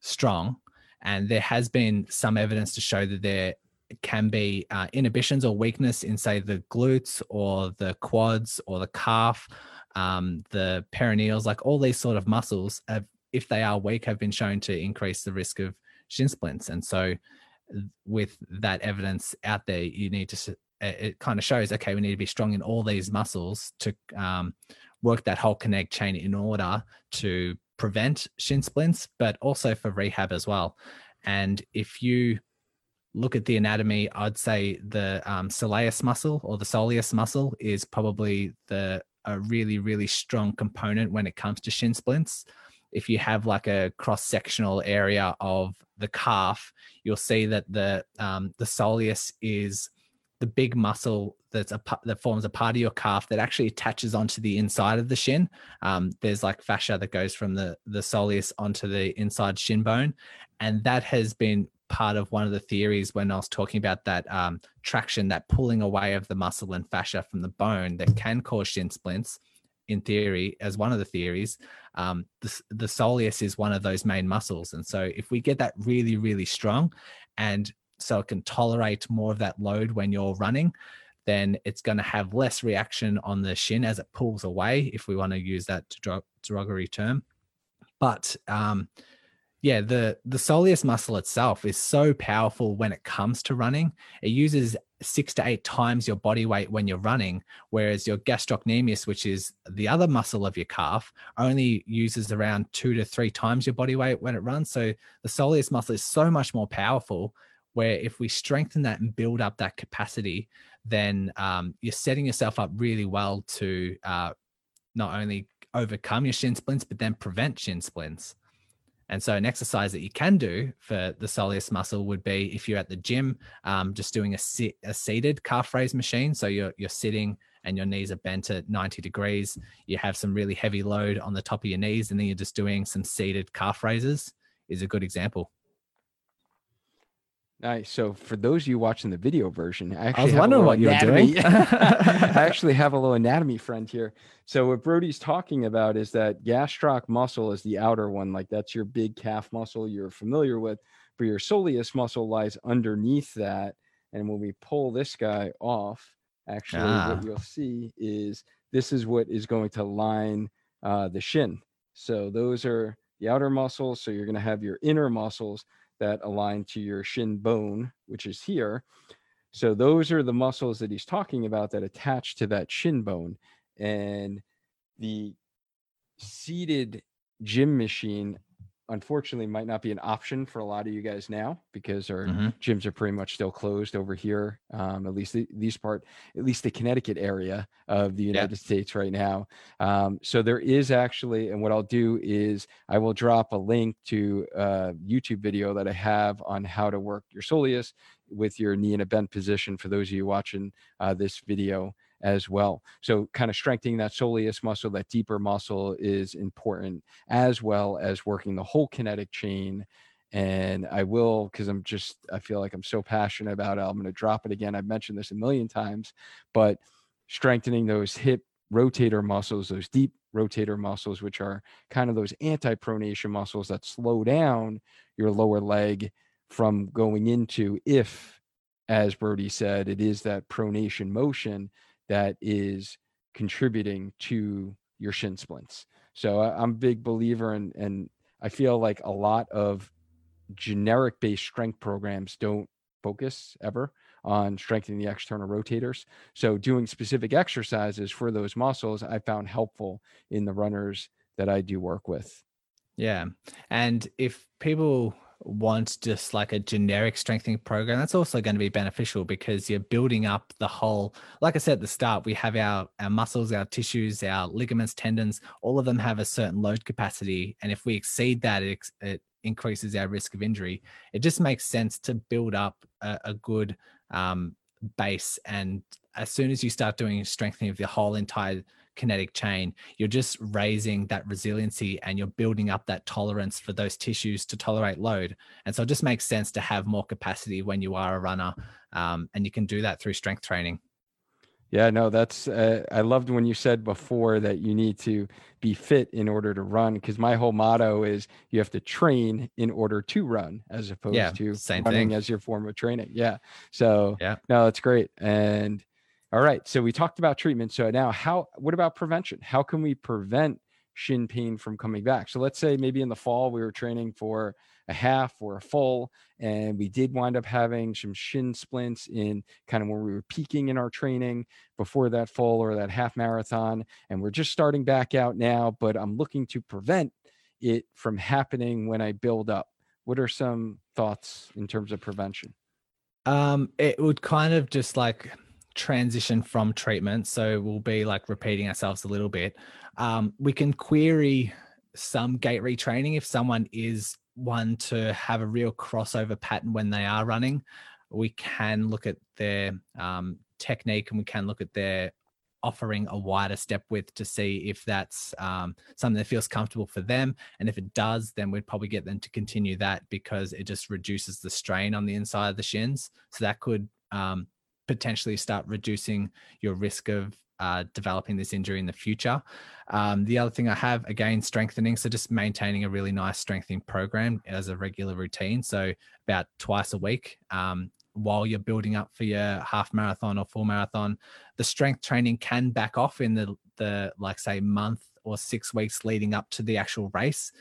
strong, 0.00 0.56
and 1.00 1.28
there 1.28 1.40
has 1.40 1.68
been 1.68 2.06
some 2.10 2.36
evidence 2.36 2.74
to 2.74 2.80
show 2.80 3.06
that 3.06 3.22
there 3.22 3.54
can 4.02 4.28
be 4.28 4.66
uh, 4.70 4.88
inhibitions 4.92 5.44
or 5.44 5.56
weakness 5.56 6.02
in, 6.02 6.16
say, 6.16 6.40
the 6.40 6.62
glutes 6.70 7.22
or 7.28 7.70
the 7.78 7.94
quads 8.00 8.60
or 8.66 8.80
the 8.80 8.86
calf, 8.88 9.48
um, 9.94 10.42
the 10.50 10.84
peroneals, 10.92 11.44
like 11.44 11.64
all 11.64 11.78
these 11.78 11.98
sort 11.98 12.16
of 12.16 12.26
muscles, 12.26 12.82
have, 12.88 13.04
if 13.32 13.48
they 13.48 13.62
are 13.62 13.78
weak, 13.78 14.04
have 14.04 14.18
been 14.18 14.30
shown 14.30 14.60
to 14.60 14.78
increase 14.78 15.22
the 15.22 15.32
risk 15.32 15.60
of 15.60 15.74
shin 16.08 16.28
splints. 16.28 16.68
And 16.68 16.84
so 16.84 17.14
with 18.06 18.36
that 18.60 18.80
evidence 18.82 19.34
out 19.44 19.66
there, 19.66 19.82
you 19.82 20.10
need 20.10 20.28
to 20.30 20.56
it 20.80 21.16
kind 21.20 21.38
of 21.38 21.44
shows 21.44 21.70
okay 21.70 21.94
we 21.94 22.00
need 22.00 22.10
to 22.10 22.16
be 22.16 22.26
strong 22.26 22.54
in 22.54 22.60
all 22.60 22.82
these 22.82 23.12
muscles 23.12 23.72
to 23.78 23.94
um, 24.16 24.52
work 25.00 25.22
that 25.22 25.38
whole 25.38 25.54
kinetic 25.54 25.90
chain 25.90 26.16
in 26.16 26.34
order 26.34 26.82
to 27.12 27.54
prevent 27.76 28.26
shin 28.36 28.60
splints 28.60 29.06
but 29.16 29.36
also 29.40 29.76
for 29.76 29.92
rehab 29.92 30.32
as 30.32 30.44
well 30.44 30.76
and 31.24 31.62
if 31.72 32.02
you 32.02 32.36
look 33.14 33.36
at 33.36 33.44
the 33.44 33.56
anatomy 33.56 34.10
i'd 34.16 34.36
say 34.36 34.76
the 34.88 35.22
um, 35.24 35.48
soleus 35.48 36.02
muscle 36.02 36.40
or 36.42 36.58
the 36.58 36.64
soleus 36.64 37.14
muscle 37.14 37.54
is 37.60 37.84
probably 37.84 38.52
the 38.66 39.00
a 39.24 39.38
really, 39.38 39.78
really 39.78 40.06
strong 40.06 40.52
component 40.52 41.12
when 41.12 41.26
it 41.26 41.36
comes 41.36 41.60
to 41.60 41.70
shin 41.70 41.94
splints. 41.94 42.44
If 42.92 43.08
you 43.08 43.18
have 43.18 43.46
like 43.46 43.66
a 43.66 43.92
cross 43.96 44.22
sectional 44.24 44.82
area 44.84 45.34
of 45.40 45.74
the 45.98 46.08
calf, 46.08 46.72
you'll 47.04 47.16
see 47.16 47.46
that 47.46 47.64
the 47.68 48.04
um, 48.18 48.52
the 48.58 48.64
soleus 48.64 49.32
is 49.40 49.90
the 50.40 50.46
big 50.46 50.74
muscle 50.74 51.36
that's 51.52 51.70
a 51.70 51.80
that 52.04 52.20
forms 52.20 52.44
a 52.44 52.50
part 52.50 52.74
of 52.74 52.80
your 52.80 52.90
calf 52.90 53.28
that 53.28 53.38
actually 53.38 53.68
attaches 53.68 54.14
onto 54.14 54.40
the 54.40 54.58
inside 54.58 54.98
of 54.98 55.08
the 55.08 55.16
shin. 55.16 55.48
Um, 55.82 56.10
there's 56.20 56.42
like 56.42 56.62
fascia 56.62 56.98
that 56.98 57.12
goes 57.12 57.34
from 57.34 57.54
the 57.54 57.76
the 57.86 58.00
soleus 58.00 58.52
onto 58.58 58.88
the 58.88 59.18
inside 59.20 59.58
shin 59.58 59.82
bone, 59.82 60.14
and 60.60 60.82
that 60.84 61.04
has 61.04 61.32
been 61.32 61.68
part 61.88 62.16
of 62.16 62.32
one 62.32 62.44
of 62.44 62.50
the 62.50 62.58
theories 62.58 63.14
when 63.14 63.30
I 63.30 63.36
was 63.36 63.48
talking 63.48 63.78
about 63.78 64.04
that 64.06 64.26
um, 64.32 64.60
traction, 64.82 65.28
that 65.28 65.46
pulling 65.48 65.82
away 65.82 66.14
of 66.14 66.26
the 66.26 66.34
muscle 66.34 66.72
and 66.72 66.88
fascia 66.90 67.22
from 67.30 67.42
the 67.42 67.48
bone 67.48 67.98
that 67.98 68.16
can 68.16 68.40
cause 68.40 68.66
shin 68.66 68.90
splints. 68.90 69.38
In 69.88 70.00
theory, 70.00 70.56
as 70.60 70.78
one 70.78 70.92
of 70.92 70.98
the 70.98 71.04
theories, 71.04 71.58
um, 71.96 72.24
the, 72.40 72.60
the 72.70 72.86
soleus 72.86 73.42
is 73.42 73.58
one 73.58 73.72
of 73.72 73.82
those 73.82 74.04
main 74.04 74.26
muscles, 74.26 74.72
and 74.74 74.86
so 74.86 75.10
if 75.16 75.30
we 75.30 75.40
get 75.40 75.58
that 75.58 75.74
really, 75.78 76.16
really 76.16 76.44
strong, 76.44 76.92
and 77.36 77.72
so 77.98 78.20
it 78.20 78.28
can 78.28 78.42
tolerate 78.42 79.08
more 79.10 79.32
of 79.32 79.38
that 79.38 79.60
load 79.60 79.90
when 79.92 80.12
you're 80.12 80.34
running, 80.34 80.72
then 81.26 81.56
it's 81.64 81.82
going 81.82 81.98
to 81.98 82.02
have 82.02 82.34
less 82.34 82.62
reaction 82.62 83.18
on 83.22 83.42
the 83.42 83.54
shin 83.54 83.84
as 83.84 83.98
it 83.98 84.06
pulls 84.12 84.44
away, 84.44 84.90
if 84.92 85.08
we 85.08 85.16
want 85.16 85.32
to 85.32 85.38
use 85.38 85.66
that 85.66 85.84
derogatory 86.42 86.88
term. 86.88 87.22
But 88.00 88.34
um, 88.48 88.88
yeah, 89.62 89.80
the 89.80 90.18
the 90.24 90.38
soleus 90.38 90.84
muscle 90.84 91.16
itself 91.16 91.64
is 91.64 91.76
so 91.76 92.12
powerful 92.14 92.74
when 92.74 92.92
it 92.92 93.04
comes 93.04 93.42
to 93.44 93.54
running. 93.54 93.92
It 94.20 94.30
uses 94.30 94.76
six 95.02 95.34
to 95.34 95.46
eight 95.46 95.64
times 95.64 96.06
your 96.06 96.16
body 96.16 96.46
weight 96.46 96.70
when 96.70 96.88
you're 96.88 96.98
running, 96.98 97.42
whereas 97.70 98.06
your 98.06 98.18
gastrocnemius, 98.18 99.06
which 99.06 99.26
is 99.26 99.52
the 99.70 99.88
other 99.88 100.06
muscle 100.06 100.46
of 100.46 100.56
your 100.56 100.66
calf, 100.66 101.12
only 101.38 101.84
uses 101.86 102.32
around 102.32 102.66
two 102.72 102.94
to 102.94 103.04
three 103.04 103.30
times 103.30 103.66
your 103.66 103.74
body 103.74 103.96
weight 103.96 104.22
when 104.22 104.34
it 104.34 104.40
runs. 104.40 104.70
So 104.70 104.92
the 105.22 105.28
soleus 105.28 105.70
muscle 105.70 105.94
is 105.94 106.04
so 106.04 106.30
much 106.30 106.54
more 106.54 106.66
powerful 106.66 107.34
where 107.74 107.98
if 107.98 108.20
we 108.20 108.28
strengthen 108.28 108.82
that 108.82 109.00
and 109.00 109.16
build 109.16 109.40
up 109.40 109.56
that 109.58 109.76
capacity, 109.76 110.48
then 110.84 111.32
um, 111.36 111.74
you're 111.80 111.92
setting 111.92 112.26
yourself 112.26 112.58
up 112.58 112.70
really 112.76 113.06
well 113.06 113.44
to 113.46 113.96
uh, 114.04 114.32
not 114.94 115.14
only 115.14 115.46
overcome 115.74 116.26
your 116.26 116.32
shin 116.32 116.54
splints, 116.54 116.84
but 116.84 116.98
then 116.98 117.14
prevent 117.14 117.58
shin 117.58 117.80
splints. 117.80 118.34
And 119.12 119.22
so, 119.22 119.36
an 119.36 119.44
exercise 119.44 119.92
that 119.92 120.00
you 120.00 120.08
can 120.08 120.38
do 120.38 120.72
for 120.78 121.14
the 121.18 121.26
soleus 121.26 121.70
muscle 121.70 122.06
would 122.06 122.24
be 122.24 122.50
if 122.54 122.66
you're 122.66 122.78
at 122.78 122.88
the 122.88 122.96
gym, 122.96 123.38
um, 123.62 123.92
just 123.92 124.14
doing 124.14 124.32
a, 124.32 124.38
sit, 124.38 124.78
a 124.84 124.94
seated 124.94 125.44
calf 125.44 125.74
raise 125.74 125.92
machine. 125.92 126.34
So 126.34 126.46
you're 126.46 126.72
you're 126.78 126.88
sitting 126.88 127.36
and 127.64 127.76
your 127.76 127.84
knees 127.84 128.10
are 128.10 128.16
bent 128.16 128.48
at 128.48 128.70
90 128.70 129.02
degrees. 129.02 129.58
You 129.84 129.98
have 129.98 130.16
some 130.16 130.32
really 130.32 130.54
heavy 130.54 130.82
load 130.82 131.18
on 131.18 131.34
the 131.34 131.42
top 131.42 131.62
of 131.62 131.68
your 131.68 131.78
knees, 131.78 132.10
and 132.10 132.18
then 132.18 132.26
you're 132.26 132.34
just 132.34 132.56
doing 132.56 132.86
some 132.86 133.04
seated 133.04 133.52
calf 133.52 133.84
raises. 133.84 134.32
Is 134.70 134.80
a 134.80 134.86
good 134.86 135.02
example. 135.02 135.50
So 137.84 138.12
for 138.12 138.36
those 138.36 138.64
of 138.64 138.68
you 138.68 138.78
watching 138.78 139.10
the 139.10 139.16
video 139.16 139.48
version, 139.48 139.96
I, 139.96 140.12
I 140.16 140.24
was 140.24 140.34
wondering 140.34 140.64
what 140.64 140.80
you're 140.80 140.98
doing. 140.98 141.38
I 141.44 141.44
actually 142.34 142.72
have 142.74 142.92
a 142.92 142.98
little 142.98 143.14
anatomy 143.14 143.56
friend 143.56 143.88
here. 143.88 144.14
So 144.46 144.66
what 144.66 144.82
Brodie's 144.82 145.20
talking 145.20 145.66
about 145.66 145.96
is 145.96 146.10
that 146.10 146.42
gastroc 146.42 147.08
muscle 147.08 147.52
is 147.52 147.62
the 147.62 147.78
outer 147.78 148.10
one, 148.10 148.32
like 148.32 148.48
that's 148.48 148.74
your 148.74 148.84
big 148.84 149.14
calf 149.14 149.48
muscle 149.52 149.88
you're 149.88 150.10
familiar 150.10 150.58
with, 150.58 150.80
but 151.16 151.24
your 151.24 151.38
soleus 151.38 151.94
muscle 151.94 152.28
lies 152.28 152.58
underneath 152.64 153.32
that. 153.34 153.76
And 154.12 154.28
when 154.28 154.40
we 154.40 154.52
pull 154.60 154.90
this 154.90 155.14
guy 155.14 155.52
off, 155.60 156.04
actually 156.48 156.82
ah. 156.82 157.14
what 157.14 157.24
you'll 157.24 157.38
see 157.38 157.92
is 157.96 158.42
this 158.72 158.92
is 158.92 159.06
what 159.06 159.28
is 159.28 159.46
going 159.46 159.70
to 159.70 159.84
line 159.84 160.50
uh, 160.82 161.08
the 161.08 161.20
shin. 161.20 161.60
So 161.94 162.28
those 162.28 162.64
are 162.64 162.96
the 163.20 163.28
outer 163.28 163.50
muscles. 163.50 164.02
So 164.02 164.10
you're 164.10 164.26
going 164.26 164.34
to 164.34 164.40
have 164.40 164.64
your 164.64 164.78
inner 164.82 165.08
muscles 165.08 165.64
that 166.02 166.20
align 166.24 166.64
to 166.64 166.80
your 166.80 167.04
shin 167.04 167.36
bone, 167.36 167.92
which 168.06 168.26
is 168.26 168.42
here. 168.42 168.82
So 169.52 169.72
those 169.72 170.10
are 170.10 170.24
the 170.24 170.32
muscles 170.32 170.80
that 170.80 170.90
he's 170.90 171.04
talking 171.04 171.46
about 171.46 171.70
that 171.70 171.84
attach 171.84 172.34
to 172.36 172.48
that 172.48 172.72
shin 172.72 173.02
bone. 173.02 173.38
And 173.78 174.42
the 174.98 175.34
seated 176.18 177.02
gym 177.42 177.78
machine 177.78 178.40
unfortunately 178.92 179.46
might 179.46 179.66
not 179.66 179.82
be 179.82 179.90
an 179.90 179.98
option 180.02 180.44
for 180.44 180.60
a 180.60 180.64
lot 180.64 180.86
of 180.86 180.92
you 180.92 181.00
guys 181.00 181.30
now 181.30 181.58
because 181.72 182.10
our 182.10 182.26
mm-hmm. 182.26 182.48
gyms 182.60 182.84
are 182.84 182.92
pretty 182.92 183.12
much 183.12 183.34
still 183.34 183.50
closed 183.50 183.96
over 183.96 184.14
here 184.14 184.60
um, 184.72 185.06
at 185.06 185.14
least 185.14 185.32
the, 185.32 185.46
these 185.50 185.76
part 185.76 186.04
at 186.36 186.44
least 186.44 186.62
the 186.62 186.70
connecticut 186.70 187.16
area 187.18 187.66
of 187.88 188.16
the 188.16 188.22
united 188.22 188.52
yeah. 188.52 188.64
states 188.64 188.94
right 188.94 189.12
now 189.12 189.46
um, 189.80 190.18
so 190.22 190.42
there 190.42 190.58
is 190.58 190.90
actually 190.90 191.50
and 191.50 191.60
what 191.60 191.72
i'll 191.72 191.82
do 191.82 192.20
is 192.22 192.66
i 192.88 192.98
will 192.98 193.14
drop 193.14 193.52
a 193.52 193.56
link 193.56 193.96
to 194.04 194.46
a 194.54 194.92
youtube 195.06 195.40
video 195.40 195.72
that 195.74 195.88
i 195.88 195.92
have 195.92 196.42
on 196.46 196.62
how 196.62 196.90
to 196.90 197.00
work 197.00 197.24
your 197.30 197.42
soleus 197.42 197.92
with 198.30 198.60
your 198.60 198.76
knee 198.76 198.94
in 198.94 199.00
a 199.00 199.06
bent 199.06 199.30
position 199.30 199.76
for 199.76 199.88
those 199.88 200.08
of 200.08 200.12
you 200.12 200.26
watching 200.26 200.72
uh, 201.00 201.14
this 201.14 201.40
video 201.46 201.94
as 202.22 202.48
well. 202.48 202.82
So, 203.00 203.28
kind 203.32 203.50
of 203.50 203.56
strengthening 203.56 203.98
that 203.98 204.12
soleus 204.12 204.62
muscle, 204.62 204.90
that 204.90 205.08
deeper 205.08 205.38
muscle 205.38 205.96
is 205.98 206.34
important, 206.34 207.04
as 207.28 207.62
well 207.62 207.98
as 207.98 208.26
working 208.26 208.54
the 208.54 208.62
whole 208.64 208.88
kinetic 208.88 209.30
chain. 209.30 209.84
And 210.32 210.86
I 210.90 211.02
will, 211.02 211.50
because 211.52 211.68
I'm 211.68 211.82
just, 211.82 212.16
I 212.32 212.38
feel 212.38 212.60
like 212.60 212.72
I'm 212.72 212.82
so 212.82 213.02
passionate 213.02 213.52
about 213.52 213.78
it. 213.78 213.82
I'm 213.82 213.94
going 213.94 214.06
to 214.06 214.12
drop 214.12 214.46
it 214.46 214.52
again. 214.52 214.74
I've 214.74 214.86
mentioned 214.86 215.18
this 215.18 215.30
a 215.30 215.34
million 215.34 215.68
times, 215.68 216.14
but 216.54 216.78
strengthening 217.28 217.86
those 217.86 218.16
hip 218.16 218.40
rotator 218.72 219.22
muscles, 219.22 219.68
those 219.68 219.88
deep 219.88 220.12
rotator 220.34 220.78
muscles, 220.78 221.20
which 221.20 221.40
are 221.40 221.62
kind 221.90 222.08
of 222.08 222.16
those 222.16 222.32
anti 222.40 222.74
pronation 222.74 223.30
muscles 223.30 223.68
that 223.68 223.84
slow 223.84 224.24
down 224.24 224.80
your 225.18 225.30
lower 225.30 225.60
leg 225.60 226.10
from 226.48 226.86
going 226.86 227.26
into 227.26 227.78
if 227.84 228.40
as 228.88 229.14
Brodie 229.14 229.48
said, 229.48 229.88
it 229.88 230.00
is 230.00 230.22
that 230.22 230.48
pronation 230.48 231.08
motion 231.08 231.70
that 232.08 232.36
is 232.40 232.98
contributing 233.34 234.12
to 234.20 234.76
your 234.98 235.12
shin 235.12 235.36
splints. 235.36 235.86
So 236.14 236.40
I, 236.40 236.62
am 236.62 236.70
a 236.70 236.74
big 236.74 237.02
believer 237.02 237.54
in, 237.54 237.72
and 237.76 238.10
I 238.40 238.48
feel 238.48 238.78
like 238.78 239.00
a 239.04 239.10
lot 239.10 239.48
of 239.50 239.90
generic 240.54 241.20
based 241.20 241.44
strength 241.44 241.80
programs 241.80 242.36
don't 242.36 242.68
focus 243.02 243.56
ever 243.62 243.92
on 244.24 244.56
strengthening 244.56 245.00
the 245.00 245.10
external 245.10 245.48
rotators. 245.48 246.04
So 246.34 246.56
doing 246.56 246.86
specific 246.86 247.32
exercises 247.32 248.12
for 248.12 248.30
those 248.30 248.54
muscles, 248.54 249.02
I 249.02 249.18
found 249.18 249.48
helpful 249.48 250.00
in 250.30 250.44
the 250.44 250.52
runners 250.52 251.08
that 251.38 251.48
I 251.48 251.60
do 251.60 251.80
work 251.80 252.06
with. 252.06 252.42
Yeah. 252.96 253.26
And 253.70 254.06
if 254.18 254.46
people 254.60 255.14
want 255.44 255.98
just 256.00 256.34
like 256.34 256.52
a 256.52 256.58
generic 256.58 257.16
strengthening 257.16 257.58
program, 257.58 257.98
that's 257.98 258.14
also 258.14 258.40
going 258.40 258.54
to 258.54 258.60
be 258.60 258.68
beneficial 258.68 259.24
because 259.24 259.68
you're 259.68 259.80
building 259.80 260.26
up 260.26 260.52
the 260.58 260.68
whole. 260.68 261.14
Like 261.40 261.56
I 261.56 261.58
said 261.58 261.74
at 261.74 261.80
the 261.80 261.86
start, 261.86 262.24
we 262.24 262.34
have 262.34 262.56
our 262.56 262.88
our 263.00 263.10
muscles, 263.10 263.52
our 263.52 263.64
tissues, 263.64 264.22
our 264.22 264.46
ligaments, 264.46 264.94
tendons. 264.94 265.40
All 265.60 265.78
of 265.78 265.84
them 265.84 265.98
have 265.98 266.18
a 266.18 266.24
certain 266.24 266.62
load 266.62 266.84
capacity, 266.84 267.56
and 267.62 267.72
if 267.72 267.84
we 267.84 267.94
exceed 267.94 268.42
that, 268.42 268.62
it, 268.62 268.78
it 269.00 269.22
increases 269.44 269.96
our 269.96 270.08
risk 270.08 270.34
of 270.34 270.42
injury. 270.42 270.82
It 271.12 271.20
just 271.20 271.40
makes 271.40 271.64
sense 271.64 271.98
to 272.00 272.14
build 272.14 272.54
up 272.54 272.76
a, 273.00 273.18
a 273.24 273.34
good 273.34 273.76
um, 274.10 274.54
base, 274.96 275.38
and 275.44 275.82
as 276.16 276.30
soon 276.30 276.50
as 276.50 276.62
you 276.62 276.70
start 276.70 276.96
doing 276.96 277.24
strengthening 277.24 277.70
of 277.70 277.76
the 277.76 277.86
whole 277.86 278.14
entire 278.16 278.62
kinetic 278.96 279.32
chain, 279.32 279.74
you're 279.98 280.08
just 280.08 280.36
raising 280.40 281.06
that 281.06 281.26
resiliency 281.26 282.00
and 282.02 282.18
you're 282.18 282.26
building 282.28 282.70
up 282.70 282.86
that 282.86 283.06
tolerance 283.06 283.58
for 283.58 283.72
those 283.72 283.96
tissues 283.96 284.44
to 284.46 284.56
tolerate 284.56 284.98
load. 284.98 285.36
And 285.66 285.74
so 285.74 285.82
it 285.82 285.86
just 285.86 286.02
makes 286.02 286.24
sense 286.24 286.52
to 286.52 286.60
have 286.60 286.86
more 286.86 287.04
capacity 287.04 287.62
when 287.62 287.82
you 287.82 287.94
are 287.94 288.16
a 288.16 288.20
runner. 288.20 288.54
Um, 288.92 289.28
and 289.34 289.44
you 289.44 289.50
can 289.50 289.66
do 289.66 289.82
that 289.82 290.00
through 290.00 290.12
strength 290.14 290.42
training. 290.42 290.80
Yeah, 291.70 291.88
no, 291.88 292.10
that's, 292.10 292.48
uh, 292.48 292.84
I 292.92 293.00
loved 293.00 293.30
when 293.30 293.46
you 293.46 293.54
said 293.54 293.82
before 293.82 294.40
that 294.40 294.58
you 294.58 294.74
need 294.74 294.98
to 295.00 295.26
be 295.62 295.72
fit 295.72 296.10
in 296.12 296.28
order 296.28 296.52
to 296.52 296.60
run. 296.60 297.00
Cause 297.00 297.18
my 297.18 297.34
whole 297.34 297.52
motto 297.52 298.04
is 298.04 298.28
you 298.50 298.58
have 298.58 298.70
to 298.72 298.80
train 298.80 299.48
in 299.56 299.70
order 299.70 300.02
to 300.02 300.26
run 300.26 300.62
as 300.68 300.90
opposed 300.90 301.16
yeah, 301.16 301.30
to 301.30 301.54
running 301.68 302.10
thing. 302.10 302.12
as 302.12 302.28
your 302.28 302.40
form 302.40 302.68
of 302.68 302.74
training. 302.74 303.12
Yeah. 303.14 303.38
So, 303.70 304.18
yeah, 304.20 304.36
no, 304.50 304.64
that's 304.66 304.80
great. 304.80 305.10
And, 305.16 305.82
all 306.32 306.40
right. 306.40 306.66
So 306.66 306.80
we 306.80 306.92
talked 306.92 307.18
about 307.18 307.36
treatment. 307.36 307.72
So 307.72 307.90
now 307.90 308.10
how 308.10 308.48
what 308.56 308.74
about 308.74 308.94
prevention? 308.94 309.38
How 309.42 309.62
can 309.62 309.82
we 309.82 309.94
prevent 309.94 310.60
shin 310.94 311.28
pain 311.28 311.58
from 311.58 311.76
coming 311.76 312.04
back? 312.04 312.30
So 312.30 312.40
let's 312.40 312.58
say 312.58 312.76
maybe 312.76 313.02
in 313.02 313.10
the 313.10 313.16
fall 313.16 313.50
we 313.50 313.60
were 313.60 313.72
training 313.72 314.12
for 314.12 314.54
a 314.88 314.94
half 314.94 315.34
or 315.40 315.56
a 315.56 315.60
full 315.60 316.10
and 316.40 316.78
we 316.78 316.88
did 316.88 317.12
wind 317.12 317.36
up 317.36 317.44
having 317.44 317.94
some 317.94 318.14
shin 318.14 318.54
splints 318.54 319.08
in 319.08 319.44
kind 319.68 319.82
of 319.82 319.88
when 319.88 320.02
we 320.02 320.12
were 320.12 320.24
peaking 320.28 320.68
in 320.68 320.78
our 320.78 320.90
training 320.90 321.46
before 321.76 322.08
that 322.08 322.30
full 322.30 322.60
or 322.60 322.74
that 322.76 322.90
half 322.90 323.16
marathon 323.16 323.84
and 324.08 324.20
we're 324.20 324.30
just 324.30 324.52
starting 324.52 324.84
back 324.84 325.14
out 325.14 325.36
now, 325.36 325.76
but 325.80 325.96
I'm 325.96 326.16
looking 326.16 326.46
to 326.48 326.62
prevent 326.62 327.12
it 327.60 327.84
from 327.94 328.16
happening 328.16 328.88
when 328.88 329.00
I 329.00 329.12
build 329.12 329.50
up. 329.50 329.68
What 330.04 330.18
are 330.18 330.28
some 330.28 330.78
thoughts 330.96 331.48
in 331.54 331.68
terms 331.68 331.92
of 331.92 332.00
prevention? 332.00 332.54
Um, 333.24 333.70
it 333.78 334.00
would 334.00 334.20
kind 334.20 334.52
of 334.52 334.68
just 334.68 334.96
like 334.96 335.30
transition 335.74 336.42
from 336.42 336.72
treatment. 336.72 337.26
So 337.26 337.60
we'll 337.60 337.80
be 337.80 338.04
like 338.04 338.28
repeating 338.28 338.68
ourselves 338.68 339.04
a 339.04 339.08
little 339.08 339.28
bit. 339.28 339.56
Um, 339.96 340.32
we 340.38 340.52
can 340.52 340.72
query 340.72 341.52
some 341.94 342.36
gait 342.36 342.62
retraining 342.62 343.16
if 343.16 343.24
someone 343.24 343.68
is 343.72 344.16
one 344.34 344.76
to 344.76 345.12
have 345.12 345.40
a 345.40 345.46
real 345.46 345.72
crossover 345.72 346.40
pattern 346.40 346.72
when 346.72 346.90
they 346.90 347.04
are 347.04 347.24
running. 347.24 347.62
We 348.10 348.30
can 348.30 348.88
look 348.88 349.06
at 349.06 349.16
their 349.36 349.72
um, 349.98 350.38
technique 350.58 351.10
and 351.10 351.18
we 351.18 351.24
can 351.24 351.46
look 351.46 351.60
at 351.60 351.72
their 351.74 352.12
offering 352.62 353.06
a 353.10 353.18
wider 353.18 353.56
step 353.56 353.82
width 353.90 354.14
to 354.14 354.24
see 354.24 354.68
if 354.68 354.84
that's 354.84 355.34
um, 355.38 355.74
something 355.96 356.18
that 356.18 356.26
feels 356.26 356.46
comfortable 356.46 356.86
for 356.86 357.00
them. 357.00 357.34
And 357.58 357.68
if 357.68 357.76
it 357.76 357.92
does, 357.92 358.32
then 358.36 358.50
we'd 358.50 358.66
probably 358.66 358.88
get 358.88 359.04
them 359.04 359.18
to 359.20 359.30
continue 359.30 359.76
that 359.78 360.02
because 360.10 360.52
it 360.52 360.64
just 360.64 360.88
reduces 360.88 361.40
the 361.40 361.50
strain 361.50 361.94
on 361.94 362.06
the 362.06 362.14
inside 362.14 362.50
of 362.50 362.56
the 362.56 362.62
shins. 362.62 363.10
So 363.30 363.44
that 363.44 363.60
could 363.60 363.88
um, 364.12 364.46
potentially 364.86 365.36
start 365.36 365.64
reducing 365.66 366.30
your 366.60 366.74
risk 366.74 367.08
of 367.08 367.36
uh, 367.60 367.84
developing 367.94 368.36
this 368.36 368.52
injury 368.52 368.80
in 368.80 368.86
the 368.86 368.92
future. 368.92 369.40
Um, 369.88 370.24
the 370.24 370.36
other 370.38 370.50
thing 370.50 370.68
I 370.68 370.74
have, 370.74 371.04
again, 371.04 371.40
strengthening. 371.40 371.96
So 371.96 372.08
just 372.08 372.30
maintaining 372.30 372.84
a 372.84 372.88
really 372.88 373.12
nice 373.12 373.38
strengthening 373.38 373.82
program 373.82 374.42
as 374.46 374.68
a 374.68 374.76
regular 374.76 375.14
routine. 375.14 375.62
So 375.62 375.92
about 376.26 376.46
twice 376.58 376.92
a 376.92 376.98
week. 376.98 377.38
Um, 377.50 377.92
while 378.14 378.46
you're 378.46 378.58
building 378.58 378.96
up 378.96 379.10
for 379.14 379.24
your 379.24 379.60
half 379.60 379.94
marathon 379.94 380.38
or 380.38 380.44
full 380.44 380.64
marathon, 380.64 381.18
the 381.56 381.64
strength 381.64 382.02
training 382.02 382.38
can 382.38 382.70
back 382.70 382.98
off 382.98 383.20
in 383.20 383.34
the 383.34 383.54
the 383.76 384.12
like 384.18 384.38
say 384.38 384.60
month 384.60 385.02
or 385.24 385.38
six 385.38 385.72
weeks 385.72 386.04
leading 386.04 386.34
up 386.34 386.50
to 386.50 386.62
the 386.62 386.76
actual 386.76 387.10
race. 387.14 387.52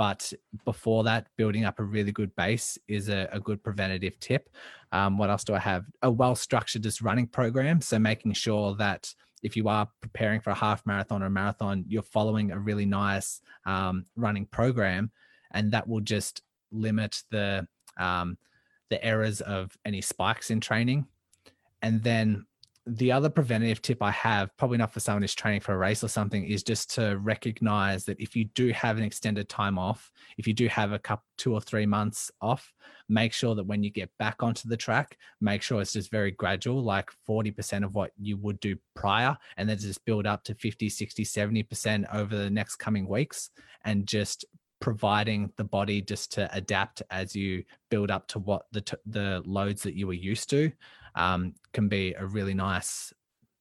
But 0.00 0.32
before 0.64 1.04
that, 1.04 1.26
building 1.36 1.66
up 1.66 1.78
a 1.78 1.84
really 1.84 2.10
good 2.10 2.34
base 2.34 2.78
is 2.88 3.10
a, 3.10 3.28
a 3.32 3.38
good 3.38 3.62
preventative 3.62 4.18
tip. 4.18 4.48
Um, 4.92 5.18
what 5.18 5.28
else 5.28 5.44
do 5.44 5.52
I 5.52 5.58
have? 5.58 5.84
A 6.00 6.10
well 6.10 6.34
structured 6.34 6.84
just 6.84 7.02
running 7.02 7.26
program. 7.26 7.82
So 7.82 7.98
making 7.98 8.32
sure 8.32 8.74
that 8.76 9.14
if 9.42 9.58
you 9.58 9.68
are 9.68 9.86
preparing 10.00 10.40
for 10.40 10.48
a 10.52 10.54
half 10.54 10.86
marathon 10.86 11.22
or 11.22 11.26
a 11.26 11.30
marathon, 11.30 11.84
you're 11.86 12.00
following 12.00 12.50
a 12.50 12.58
really 12.58 12.86
nice 12.86 13.42
um, 13.66 14.06
running 14.16 14.46
program, 14.46 15.10
and 15.50 15.70
that 15.72 15.86
will 15.86 16.00
just 16.00 16.40
limit 16.72 17.22
the 17.30 17.68
um, 17.98 18.38
the 18.88 19.04
errors 19.04 19.42
of 19.42 19.76
any 19.84 20.00
spikes 20.00 20.50
in 20.50 20.60
training. 20.60 21.08
And 21.82 22.02
then 22.02 22.46
the 22.96 23.12
other 23.12 23.30
preventative 23.30 23.80
tip 23.82 24.02
I 24.02 24.10
have, 24.10 24.56
probably 24.56 24.78
not 24.78 24.92
for 24.92 25.00
someone 25.00 25.22
who's 25.22 25.34
training 25.34 25.60
for 25.60 25.74
a 25.74 25.78
race 25.78 26.02
or 26.02 26.08
something, 26.08 26.44
is 26.44 26.62
just 26.62 26.92
to 26.94 27.18
recognize 27.18 28.04
that 28.04 28.20
if 28.20 28.34
you 28.34 28.46
do 28.46 28.70
have 28.70 28.98
an 28.98 29.04
extended 29.04 29.48
time 29.48 29.78
off, 29.78 30.10
if 30.38 30.46
you 30.46 30.54
do 30.54 30.66
have 30.68 30.92
a 30.92 30.98
couple, 30.98 31.24
two 31.38 31.54
or 31.54 31.60
three 31.60 31.86
months 31.86 32.30
off, 32.40 32.72
make 33.08 33.32
sure 33.32 33.54
that 33.54 33.66
when 33.66 33.82
you 33.82 33.90
get 33.90 34.10
back 34.18 34.42
onto 34.42 34.68
the 34.68 34.76
track, 34.76 35.16
make 35.40 35.62
sure 35.62 35.80
it's 35.80 35.92
just 35.92 36.10
very 36.10 36.32
gradual, 36.32 36.82
like 36.82 37.10
40% 37.28 37.84
of 37.84 37.94
what 37.94 38.10
you 38.18 38.36
would 38.38 38.58
do 38.60 38.76
prior, 38.94 39.36
and 39.56 39.68
then 39.68 39.78
just 39.78 40.04
build 40.04 40.26
up 40.26 40.42
to 40.44 40.54
50, 40.54 40.88
60, 40.88 41.24
70% 41.24 42.14
over 42.14 42.36
the 42.36 42.50
next 42.50 42.76
coming 42.76 43.08
weeks 43.08 43.50
and 43.84 44.06
just 44.06 44.44
providing 44.80 45.52
the 45.56 45.64
body 45.64 46.00
just 46.00 46.32
to 46.32 46.48
adapt 46.56 47.02
as 47.10 47.36
you 47.36 47.62
build 47.90 48.10
up 48.10 48.26
to 48.28 48.38
what 48.38 48.64
the 48.72 48.80
t- 48.80 48.96
the 49.06 49.42
loads 49.44 49.82
that 49.82 49.94
you 49.94 50.06
were 50.06 50.14
used 50.14 50.48
to 50.48 50.72
um, 51.14 51.54
can 51.72 51.88
be 51.88 52.14
a 52.14 52.26
really 52.26 52.54
nice 52.54 53.12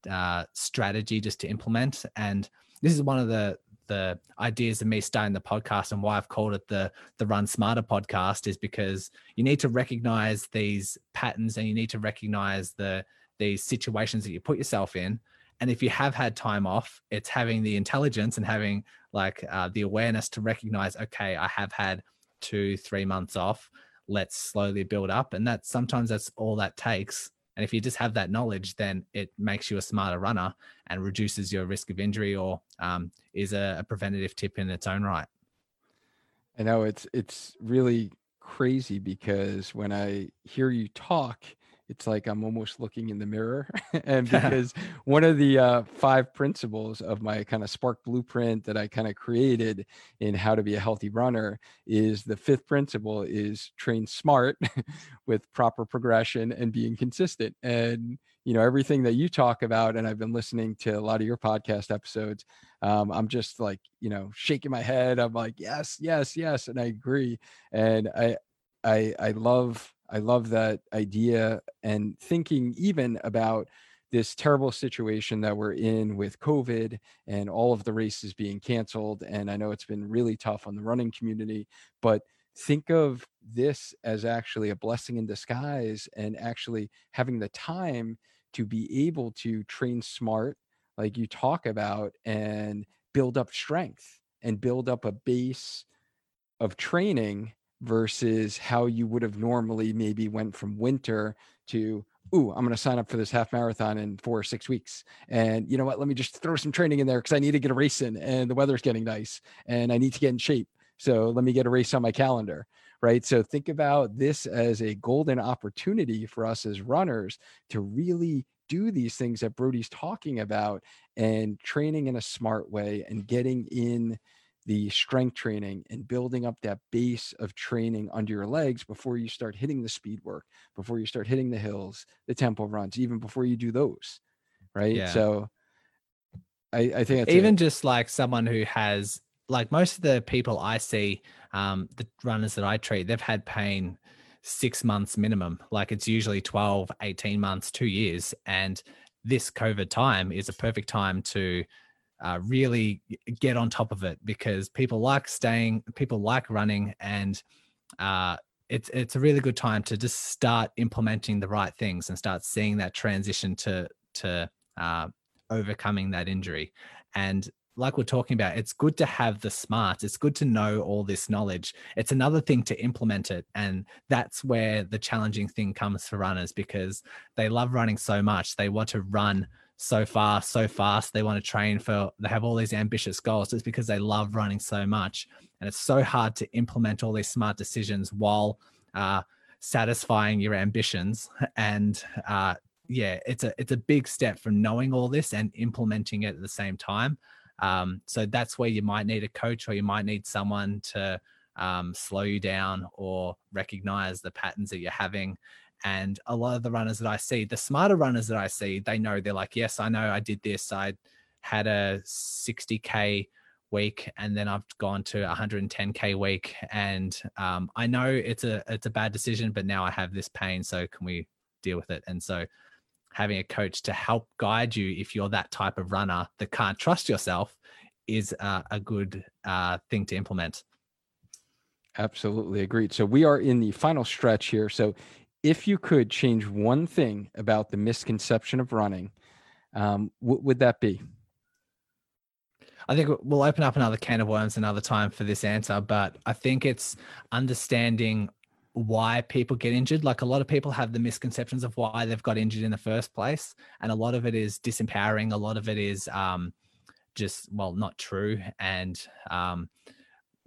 uh, 0.10 0.46
strategy 0.54 1.20
just 1.20 1.40
to 1.42 1.48
implement. 1.48 2.06
And 2.16 2.50
this 2.82 2.94
is 2.94 3.02
one 3.02 3.20
of 3.20 3.28
the 3.28 3.58
the 3.88 4.20
ideas 4.40 4.82
of 4.82 4.88
me 4.88 5.02
starting 5.02 5.34
the 5.34 5.42
podcast 5.42 5.92
and 5.92 6.04
why 6.04 6.16
I've 6.16 6.30
called 6.30 6.54
it 6.54 6.68
the 6.68 6.92
the 7.18 7.26
Run 7.26 7.48
Smarter 7.48 7.82
podcast 7.82 8.48
is 8.48 8.56
because 8.56 9.12
you 9.36 9.44
need 9.44 9.60
to 9.62 9.68
recognize 9.68 10.48
these 10.52 10.98
patterns 11.14 11.58
and 11.58 11.68
you 11.68 11.74
need 11.74 11.90
to 11.90 12.00
recognize 12.00 12.74
the 12.74 13.04
these 13.40 13.64
situations 13.64 14.24
that 14.24 14.32
you 14.32 14.40
put 14.40 14.58
yourself 14.58 14.96
in. 14.96 15.20
And 15.60 15.70
if 15.70 15.84
you 15.84 15.90
have 15.90 16.16
had 16.16 16.36
time 16.36 16.66
off, 16.66 17.02
it's 17.10 17.28
having 17.28 17.64
the 17.64 17.76
intelligence 17.76 18.38
and 18.38 18.46
having 18.46 18.84
like 19.12 19.44
uh, 19.50 19.70
the 19.74 19.82
awareness 19.82 20.30
to 20.30 20.42
recognize, 20.42 20.96
okay, 20.96 21.36
I 21.36 21.48
have 21.48 21.74
had 21.74 22.04
two, 22.42 22.78
three 22.78 23.06
months 23.06 23.36
off. 23.36 23.70
Let's 24.08 24.38
slowly 24.38 24.84
build 24.84 25.10
up. 25.10 25.34
And 25.34 25.48
that 25.48 25.66
sometimes 25.66 26.10
that's 26.10 26.32
all 26.38 26.56
that 26.58 26.78
takes 26.78 27.32
and 27.60 27.66
if 27.66 27.74
you 27.74 27.82
just 27.82 27.98
have 27.98 28.14
that 28.14 28.32
knowledge, 28.32 28.78
then 28.78 29.04
it 29.14 29.34
makes 29.38 29.70
you 29.70 29.76
a 29.76 29.82
smarter 29.82 30.18
runner 30.18 30.56
and 30.88 31.04
reduces 31.04 31.52
your 31.52 31.66
risk 31.66 31.90
of 31.90 32.00
injury 32.00 32.34
or 32.34 32.62
um, 32.80 33.12
is 33.34 33.52
a, 33.52 33.76
a 33.80 33.84
preventative 33.84 34.34
tip 34.34 34.58
in 34.58 34.70
its 34.70 34.88
own 34.88 35.04
right. 35.04 35.28
I 36.58 36.64
know 36.64 36.84
it's 36.84 37.06
it's 37.12 37.58
really 37.60 38.14
crazy 38.40 38.98
because 38.98 39.76
when 39.76 39.92
I 39.92 40.30
hear 40.46 40.70
you 40.70 40.88
talk, 40.88 41.44
it's 41.90 42.06
like 42.06 42.28
I'm 42.28 42.44
almost 42.44 42.80
looking 42.80 43.10
in 43.10 43.18
the 43.18 43.26
mirror. 43.26 43.68
and 44.06 44.30
because 44.32 44.74
one 45.06 45.24
of 45.24 45.38
the 45.38 45.58
uh, 45.58 45.84
five 45.84 46.34
principles 46.34 47.02
of 47.02 47.22
my 47.22 47.44
kind 47.44 47.64
of 47.64 47.70
spark 47.70 48.04
blueprint 48.04 48.64
that 48.66 48.78
I 48.78 48.88
kind 48.88 49.08
of 49.08 49.16
created 49.16 49.86
in 50.20 50.36
how 50.36 50.56
to 50.56 50.64
be 50.64 50.76
a 50.76 50.80
healthy 50.80 51.10
runner 51.10 51.60
is 51.88 52.24
the 52.24 52.38
fifth 52.38 52.68
principle 52.68 53.24
is 53.24 53.72
train 53.76 54.06
smart 54.06 54.58
with 55.28 55.52
proper 55.54 55.86
progression 55.86 56.52
and 56.52 56.72
being 56.72 56.96
consistent. 56.96 57.56
And, 57.64 58.20
you 58.46 58.54
know, 58.54 58.62
everything 58.62 59.04
that 59.04 59.14
you 59.14 59.28
talk 59.28 59.64
about, 59.64 59.98
and 59.98 60.08
I've 60.08 60.20
been 60.20 60.34
listening 60.34 60.76
to 60.82 60.92
a 60.92 61.02
lot 61.02 61.22
of 61.22 61.28
your 61.28 61.38
podcast 61.38 61.92
episodes, 61.92 62.46
um, 62.82 63.12
I'm 63.12 63.28
just 63.28 63.60
like, 63.60 63.80
you 64.00 64.10
know, 64.10 64.30
shaking 64.34 64.72
my 64.72 64.82
head. 64.82 65.20
I'm 65.20 65.34
like, 65.34 65.56
yes, 65.58 65.98
yes, 66.00 66.38
yes. 66.38 66.68
And 66.68 66.80
I 66.80 66.86
agree. 66.86 67.40
And 67.72 68.08
I, 68.16 68.38
I, 68.84 69.14
I 69.20 69.32
love 69.32 69.94
I 70.12 70.20
love 70.20 70.50
that 70.50 70.82
idea 70.94 71.62
and 71.84 72.18
thinking 72.20 72.74
even 72.78 73.20
about 73.24 73.70
this 74.12 74.34
terrible 74.34 74.72
situation 74.72 75.42
that 75.42 75.56
we're 75.56 75.74
in 75.74 76.16
with 76.18 76.40
COVID 76.40 76.98
and 77.28 77.50
all 77.50 77.74
of 77.74 77.84
the 77.84 77.94
races 77.94 78.34
being 78.34 78.60
canceled. 78.60 79.24
And 79.24 79.52
I 79.52 79.58
know 79.58 79.72
it's 79.72 79.86
been 79.86 80.10
really 80.10 80.36
tough 80.36 80.66
on 80.66 80.76
the 80.76 80.82
running 80.82 81.12
community, 81.12 81.68
but 82.02 82.24
think 82.58 82.90
of 82.90 83.26
this 83.54 83.94
as 84.04 84.26
actually 84.26 84.72
a 84.72 84.76
blessing 84.76 85.18
in 85.18 85.26
disguise 85.28 86.10
and 86.18 86.38
actually 86.40 86.90
having 87.12 87.40
the 87.40 87.50
time 87.50 88.18
to 88.54 88.66
be 88.66 89.06
able 89.08 89.32
to 89.32 89.64
train 89.66 90.02
smart, 90.02 90.58
like 90.98 91.16
you 91.16 91.28
talk 91.28 91.68
about, 91.68 92.14
and 92.26 92.86
build 93.14 93.38
up 93.38 93.54
strength 93.54 94.20
and 94.42 94.60
build 94.60 94.90
up 94.90 95.06
a 95.06 95.12
base 95.12 95.86
of 96.60 96.78
training 96.78 97.54
versus 97.82 98.58
how 98.58 98.86
you 98.86 99.08
would 99.08 99.22
have 99.22 99.38
normally 99.38 99.94
maybe 99.94 100.28
went 100.28 100.56
from 100.56 100.78
winter 100.78 101.36
to 101.68 102.04
ooh 102.36 102.52
i'm 102.52 102.64
going 102.64 102.70
to 102.70 102.78
sign 102.78 103.00
up 103.00 103.10
for 103.10 103.18
this 103.18 103.32
half 103.32 103.54
marathon 103.54 103.98
in 103.98 104.18
four 104.18 104.40
or 104.40 104.44
six 104.44 104.68
weeks 104.68 105.04
and 105.30 105.70
you 105.72 105.78
know 105.78 105.86
what? 105.86 105.98
Let 106.00 106.08
me 106.08 106.14
just 106.14 106.42
throw 106.42 106.56
some 106.56 106.72
training 106.72 107.00
in 107.00 107.08
there 107.08 107.20
because 107.20 107.34
i 107.34 107.40
need 107.40 107.52
to 107.52 107.60
get 107.60 107.72
a 107.72 107.76
race 107.76 108.02
in 108.02 108.18
and 108.18 108.50
the 108.50 108.56
weather's 108.56 108.82
getting 108.82 109.04
nice 109.04 109.42
and 109.66 109.92
i 109.92 109.98
need 109.98 110.14
to 110.14 110.20
get 110.20 110.30
in 110.30 110.38
shape 110.38 110.68
so 110.98 111.30
let 111.30 111.44
me 111.46 111.54
get 111.54 111.66
a 111.66 111.70
race 111.70 111.94
on 111.94 112.02
my 112.02 112.12
calendar 112.12 112.68
right? 113.02 113.24
So 113.26 113.42
think 113.44 113.70
about 113.70 114.18
this 114.18 114.46
as 114.46 114.82
a 114.82 114.96
golden 114.96 115.40
opportunity 115.40 116.26
for 116.26 116.46
us 116.46 116.66
as 116.66 116.82
runners 116.82 117.38
to 117.70 117.82
really 117.82 118.46
do 118.68 118.92
these 118.92 119.16
things 119.16 119.40
that 119.40 119.56
brodie's 119.56 119.90
talking 119.90 120.42
about 120.42 120.84
and 121.18 121.60
training 121.60 122.06
in 122.06 122.18
a 122.18 122.22
smart 122.22 122.70
way 122.72 123.04
and 123.10 123.26
getting 123.26 123.66
in 123.72 124.20
the 124.66 124.90
strength 124.90 125.36
training 125.36 125.84
and 125.90 126.08
building 126.08 126.46
up 126.46 126.56
that 126.62 126.80
base 126.92 127.34
of 127.40 127.56
training 127.56 128.10
under 128.14 128.34
your 128.34 128.48
legs 128.48 128.84
before 128.84 129.18
you 129.18 129.28
start 129.28 129.56
hitting 129.56 129.82
the 129.82 129.90
speed 129.90 130.20
work, 130.24 130.46
before 130.76 131.00
you 131.00 131.06
start 131.06 131.28
hitting 131.28 131.50
the 131.50 131.58
hills, 131.58 132.06
the 132.28 132.36
tempo 132.36 132.66
runs, 132.66 133.00
even 133.00 133.20
before 133.20 133.46
you 133.46 133.56
do 133.56 133.72
those. 133.72 134.20
Right. 134.76 134.96
Yeah. 134.96 135.12
So 135.12 135.50
I, 136.72 136.80
I 136.98 137.04
think 137.04 137.30
even 137.30 137.58
just 137.58 137.84
like 137.84 138.10
someone 138.10 138.46
who 138.46 138.64
has 138.66 139.22
like 139.48 139.72
most 139.72 139.98
of 139.98 140.04
the 140.04 140.22
people 140.22 140.60
I 140.60 140.78
see, 140.78 141.24
um, 141.54 141.90
the 141.98 142.08
runners 142.24 142.56
that 142.56 142.64
I 142.64 142.78
treat, 142.78 143.08
they've 143.08 143.20
had 143.20 143.46
pain 143.46 143.98
six 144.42 144.84
months 144.84 145.18
minimum. 145.18 145.60
Like 145.72 145.92
it's 145.92 146.08
usually 146.08 146.42
12, 146.42 146.92
18 147.02 147.40
months, 147.40 147.72
two 147.72 147.88
years. 147.88 148.34
And 148.46 148.82
this 149.24 149.50
COVID 149.50 149.90
time 149.90 150.32
is 150.32 150.50
a 150.50 150.54
perfect 150.54 150.88
time 150.88 151.22
to 151.24 151.64
uh, 152.22 152.40
really 152.44 153.02
get 153.40 153.58
on 153.58 153.70
top 153.70 153.92
of 153.92 154.04
it 154.04 154.20
because 154.26 154.70
people 154.70 155.00
like 155.00 155.28
staying, 155.28 155.84
people 155.96 156.22
like 156.22 156.50
running, 156.50 156.94
and 157.00 157.42
uh, 157.98 158.38
it's 158.70 158.90
it's 158.94 159.16
a 159.16 159.20
really 159.20 159.40
good 159.40 159.58
time 159.58 159.84
to 159.84 159.98
just 159.98 160.26
start 160.26 160.72
implementing 160.78 161.40
the 161.40 161.48
right 161.48 161.74
things 161.78 162.10
and 162.10 162.18
start 162.18 162.44
seeing 162.44 162.78
that 162.78 162.94
transition 162.94 163.56
to 163.56 163.88
to 164.16 164.50
uh, 164.78 165.08
overcoming 165.50 166.12
that 166.12 166.28
injury. 166.28 166.72
And 167.16 167.50
like 167.76 167.98
we're 167.98 168.04
talking 168.04 168.36
about, 168.36 168.58
it's 168.58 168.74
good 168.74 168.98
to 168.98 169.06
have 169.06 169.40
the 169.40 169.50
smarts. 169.50 170.04
It's 170.04 170.18
good 170.18 170.36
to 170.36 170.46
know 170.46 170.82
all 170.82 171.04
this 171.04 171.30
knowledge. 171.30 171.74
It's 171.96 172.12
another 172.12 172.42
thing 172.42 172.62
to 172.64 172.84
implement 172.84 173.32
it. 173.32 173.46
And 173.56 173.86
that's 174.10 174.44
where 174.44 174.84
the 174.84 175.00
challenging 175.00 175.48
thing 175.48 175.74
comes 175.74 176.08
for 176.08 176.18
runners 176.18 176.52
because 176.52 177.02
they 177.38 177.48
love 177.48 177.74
running 177.74 177.98
so 177.98 178.22
much. 178.22 178.58
They 178.58 178.68
want 178.68 178.90
to 178.90 179.02
run 179.02 179.48
so 179.82 180.06
fast, 180.06 180.50
so 180.50 180.68
fast. 180.68 181.14
They 181.14 181.24
want 181.24 181.42
to 181.44 181.50
train 181.50 181.80
for, 181.80 182.12
they 182.20 182.28
have 182.28 182.44
all 182.44 182.56
these 182.56 182.74
ambitious 182.74 183.22
goals 183.22 183.52
just 183.52 183.64
because 183.64 183.88
they 183.88 183.98
love 183.98 184.36
running 184.36 184.60
so 184.60 184.86
much. 184.86 185.30
And 185.62 185.70
it's 185.70 185.80
so 185.80 186.04
hard 186.04 186.36
to 186.36 186.52
implement 186.52 187.02
all 187.02 187.14
these 187.14 187.30
smart 187.30 187.56
decisions 187.56 188.12
while 188.12 188.60
uh, 188.94 189.22
satisfying 189.62 190.42
your 190.42 190.54
ambitions 190.54 191.30
and 191.56 192.04
uh, 192.28 192.56
yeah, 192.90 193.20
it's 193.26 193.44
a 193.44 193.54
it's 193.58 193.72
a 193.72 193.78
big 193.78 194.08
step 194.08 194.40
from 194.40 194.62
knowing 194.62 194.94
all 194.94 195.08
this 195.08 195.34
and 195.34 195.52
implementing 195.54 196.24
it 196.24 196.36
at 196.36 196.42
the 196.42 196.48
same 196.48 196.76
time. 196.76 197.18
Um, 197.60 198.02
so 198.06 198.26
that's 198.26 198.58
where 198.58 198.70
you 198.70 198.82
might 198.82 199.06
need 199.06 199.24
a 199.24 199.30
coach 199.30 199.70
or 199.70 199.74
you 199.74 199.84
might 199.84 200.06
need 200.06 200.26
someone 200.26 200.82
to 200.94 201.22
um, 201.56 201.94
slow 201.94 202.22
you 202.22 202.40
down 202.40 202.88
or 202.94 203.38
recognize 203.54 204.22
the 204.22 204.32
patterns 204.32 204.72
that 204.72 204.80
you're 204.80 204.92
having. 204.92 205.38
And 205.84 206.20
a 206.26 206.36
lot 206.36 206.56
of 206.56 206.64
the 206.64 206.72
runners 206.72 207.00
that 207.00 207.08
I 207.08 207.18
see, 207.18 207.46
the 207.46 207.58
smarter 207.58 207.96
runners 207.96 208.28
that 208.28 208.38
I 208.38 208.48
see, 208.48 208.80
they 208.80 208.98
know 208.98 209.20
they're 209.20 209.34
like, 209.34 209.56
yes, 209.56 209.80
I 209.80 209.90
know 209.90 210.10
I 210.10 210.20
did 210.20 210.42
this. 210.44 210.72
I 210.72 210.94
had 211.42 211.68
a 211.68 212.02
60K 212.06 213.28
week 213.72 214.10
and 214.18 214.36
then 214.36 214.48
I've 214.48 214.64
gone 214.78 215.04
to 215.06 215.18
110K 215.18 216.18
week. 216.18 216.56
And 216.72 217.18
um, 217.38 217.72
I 217.76 217.88
know 217.88 218.08
it's 218.10 218.44
a 218.44 218.64
it's 218.68 218.88
a 218.88 218.92
bad 218.92 219.12
decision, 219.14 219.52
but 219.52 219.66
now 219.66 219.86
I 219.86 219.92
have 219.92 220.14
this 220.14 220.28
pain. 220.28 220.64
So 220.64 220.88
can 220.88 221.06
we 221.06 221.28
deal 221.64 221.78
with 221.78 221.90
it? 221.90 222.04
And 222.08 222.22
so 222.22 222.46
having 223.14 223.38
a 223.40 223.44
coach 223.44 223.82
to 223.84 223.94
help 223.94 224.28
guide 224.38 224.76
you 224.76 224.96
if 224.98 225.16
you're 225.16 225.30
that 225.30 225.52
type 225.52 225.78
of 225.78 225.92
runner 225.92 226.28
that 226.38 226.52
can't 226.52 226.78
trust 226.78 227.10
yourself 227.10 227.56
is 228.08 228.36
a 228.40 228.80
good 228.84 229.24
uh, 229.46 229.78
thing 229.90 230.06
to 230.08 230.16
implement. 230.16 230.64
Absolutely 231.98 232.62
agreed. 232.62 232.94
So 232.94 233.06
we 233.06 233.24
are 233.24 233.40
in 233.40 233.60
the 233.60 233.72
final 233.72 234.04
stretch 234.04 234.48
here. 234.48 234.70
So 234.70 234.96
if 235.44 235.68
you 235.68 235.78
could 235.78 236.10
change 236.10 236.48
one 236.48 236.86
thing 236.88 237.30
about 237.36 237.70
the 237.70 237.78
misconception 237.78 238.60
of 238.60 238.74
running, 238.74 239.12
um, 239.74 240.12
what 240.20 240.44
would 240.44 240.60
that 240.60 240.80
be? 240.80 241.02
I 242.88 242.96
think 242.96 243.10
we'll 243.22 243.44
open 243.44 243.64
up 243.64 243.76
another 243.76 243.98
can 243.98 244.20
of 244.20 244.28
worms 244.28 244.58
another 244.58 244.82
time 244.82 245.12
for 245.12 245.24
this 245.24 245.44
answer, 245.44 245.80
but 245.80 246.18
I 246.26 246.34
think 246.34 246.66
it's 246.66 246.96
understanding 247.32 248.30
why 248.74 249.22
people 249.22 249.56
get 249.56 249.74
injured. 249.74 250.04
Like 250.04 250.22
a 250.22 250.26
lot 250.26 250.42
of 250.42 250.48
people 250.48 250.72
have 250.72 250.92
the 250.92 251.00
misconceptions 251.00 251.64
of 251.64 251.76
why 251.78 252.06
they've 252.06 252.24
got 252.24 252.38
injured 252.38 252.64
in 252.64 252.72
the 252.72 252.78
first 252.78 253.14
place, 253.14 253.54
and 253.82 253.92
a 253.92 253.96
lot 253.96 254.16
of 254.16 254.26
it 254.26 254.34
is 254.34 254.58
disempowering. 254.60 255.34
A 255.34 255.38
lot 255.38 255.58
of 255.58 255.70
it 255.70 255.78
is 255.78 256.08
um, 256.12 256.54
just 257.16 257.48
well 257.52 257.74
not 257.74 257.98
true, 257.98 258.40
and 258.60 259.00
um, 259.30 259.70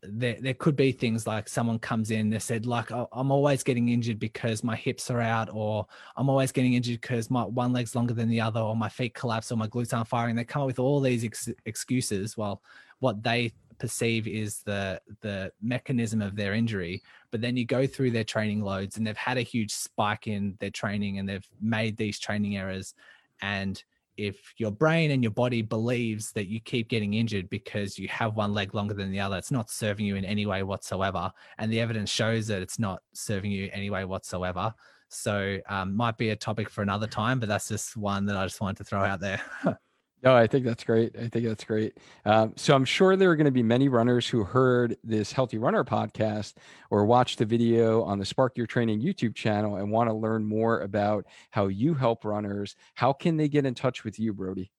there 0.03 0.36
there 0.40 0.55
could 0.55 0.74
be 0.74 0.90
things 0.90 1.26
like 1.26 1.48
someone 1.48 1.78
comes 1.78 2.11
in 2.11 2.28
they 2.28 2.38
said 2.38 2.66
like 2.66 2.90
oh, 2.90 3.09
i'm 3.12 3.30
always 3.30 3.62
getting 3.62 3.88
injured 3.88 4.18
because 4.18 4.64
my 4.64 4.74
hips 4.74 5.11
are 5.11 5.20
out 5.20 5.48
or 5.53 5.86
i'm 6.16 6.28
always 6.28 6.50
getting 6.50 6.74
injured 6.74 7.00
because 7.00 7.30
my 7.30 7.42
one 7.44 7.72
leg's 7.72 7.94
longer 7.94 8.12
than 8.12 8.28
the 8.28 8.40
other 8.40 8.61
or 8.61 8.74
my 8.74 8.88
feet 8.88 9.14
collapse 9.14 9.53
or 9.53 9.57
my 9.57 9.68
glutes 9.68 9.94
aren't 9.94 10.09
firing. 10.09 10.34
They 10.34 10.44
come 10.44 10.62
up 10.62 10.66
with 10.66 10.80
all 10.80 11.00
these 11.00 11.24
ex- 11.24 11.48
excuses. 11.66 12.36
Well 12.36 12.62
what 12.98 13.22
they 13.22 13.53
perceive 13.78 14.28
is 14.28 14.61
the 14.61 15.00
the 15.22 15.53
mechanism 15.61 16.22
of 16.22 16.36
their 16.36 16.55
injury 16.55 17.03
but 17.30 17.40
then 17.40 17.57
you 17.57 17.64
go 17.64 17.86
through 17.86 18.11
their 18.12 18.22
training 18.22 18.61
loads 18.61 18.96
and 18.96 19.07
they've 19.07 19.16
had 19.16 19.38
a 19.38 19.42
huge 19.42 19.72
spike 19.72 20.28
in 20.28 20.57
their 20.61 20.70
training 20.70 21.18
and 21.18 21.28
they've 21.28 21.48
made 21.61 21.96
these 21.96 22.18
training 22.18 22.57
errors 22.57 22.94
and 23.40 23.82
if 24.17 24.55
your 24.57 24.71
brain 24.71 25.11
and 25.11 25.23
your 25.23 25.33
body 25.33 25.63
believes 25.63 26.33
that 26.33 26.49
you 26.49 26.61
keep 26.61 26.89
getting 26.89 27.15
injured 27.15 27.49
because 27.49 27.99
you 27.99 28.09
have 28.09 28.37
one 28.37 28.53
leg 28.53 28.75
longer 28.75 28.95
than 28.95 29.11
the 29.11 29.21
other, 29.21 29.37
it's 29.37 29.51
not 29.51 29.71
serving 29.71 30.07
you 30.07 30.17
in 30.17 30.25
any 30.25 30.47
way 30.47 30.63
whatsoever. 30.63 31.31
And 31.59 31.73
the 31.73 31.81
evidence 31.81 32.11
shows 32.11 32.47
that 32.49 32.63
it's 32.63 32.79
not 32.79 33.03
serving 33.15 33.51
you 33.51 33.71
any 33.73 33.91
way 33.91 34.05
whatsoever. 34.05 34.75
So, 35.09 35.59
um, 35.69 35.95
might 35.95 36.17
be 36.17 36.31
a 36.31 36.37
topic 36.37 36.71
for 36.71 36.83
another 36.83 37.07
time, 37.07 37.39
but 37.39 37.49
that's 37.49 37.69
just 37.69 37.97
one 37.97 38.25
that 38.27 38.37
I 38.37 38.45
just 38.45 38.61
wanted 38.61 38.79
to 38.79 38.85
throw 38.85 39.05
out 39.05 39.21
there. 39.21 39.43
No, 40.23 40.37
I 40.37 40.47
think 40.47 40.64
that's 40.64 40.85
great. 40.85 41.16
I 41.16 41.27
think 41.27 41.47
that's 41.47 41.64
great. 41.64 41.99
Um, 42.25 42.53
so 42.57 42.77
I'm 42.77 42.85
sure 42.85 43.16
there 43.16 43.31
are 43.31 43.37
going 43.37 43.47
to 43.47 43.51
be 43.51 43.62
many 43.64 43.89
runners 43.89 44.29
who 44.29 44.45
heard 44.45 44.97
this 45.03 45.33
Healthy 45.33 45.59
Runner 45.59 45.83
podcast 45.83 46.55
or 46.91 47.05
watched 47.05 47.39
the 47.39 47.45
video 47.45 48.05
on 48.05 48.20
the 48.20 48.25
Spark 48.25 48.57
Your 48.57 48.68
Training 48.68 49.03
YouTube 49.03 49.35
channel 49.35 49.77
and 49.77 49.91
want 49.91 50.09
to 50.09 50.14
learn 50.14 50.45
more 50.45 50.81
about 50.81 51.27
how 51.51 51.66
you 51.66 51.95
help 51.95 52.25
runners. 52.25 52.77
How 52.95 53.12
can 53.12 53.37
they 53.37 53.49
get 53.49 53.66
in 53.66 53.75
touch 53.75 54.05
with 54.05 54.20
you, 54.20 54.33
Brodie? 54.33 54.70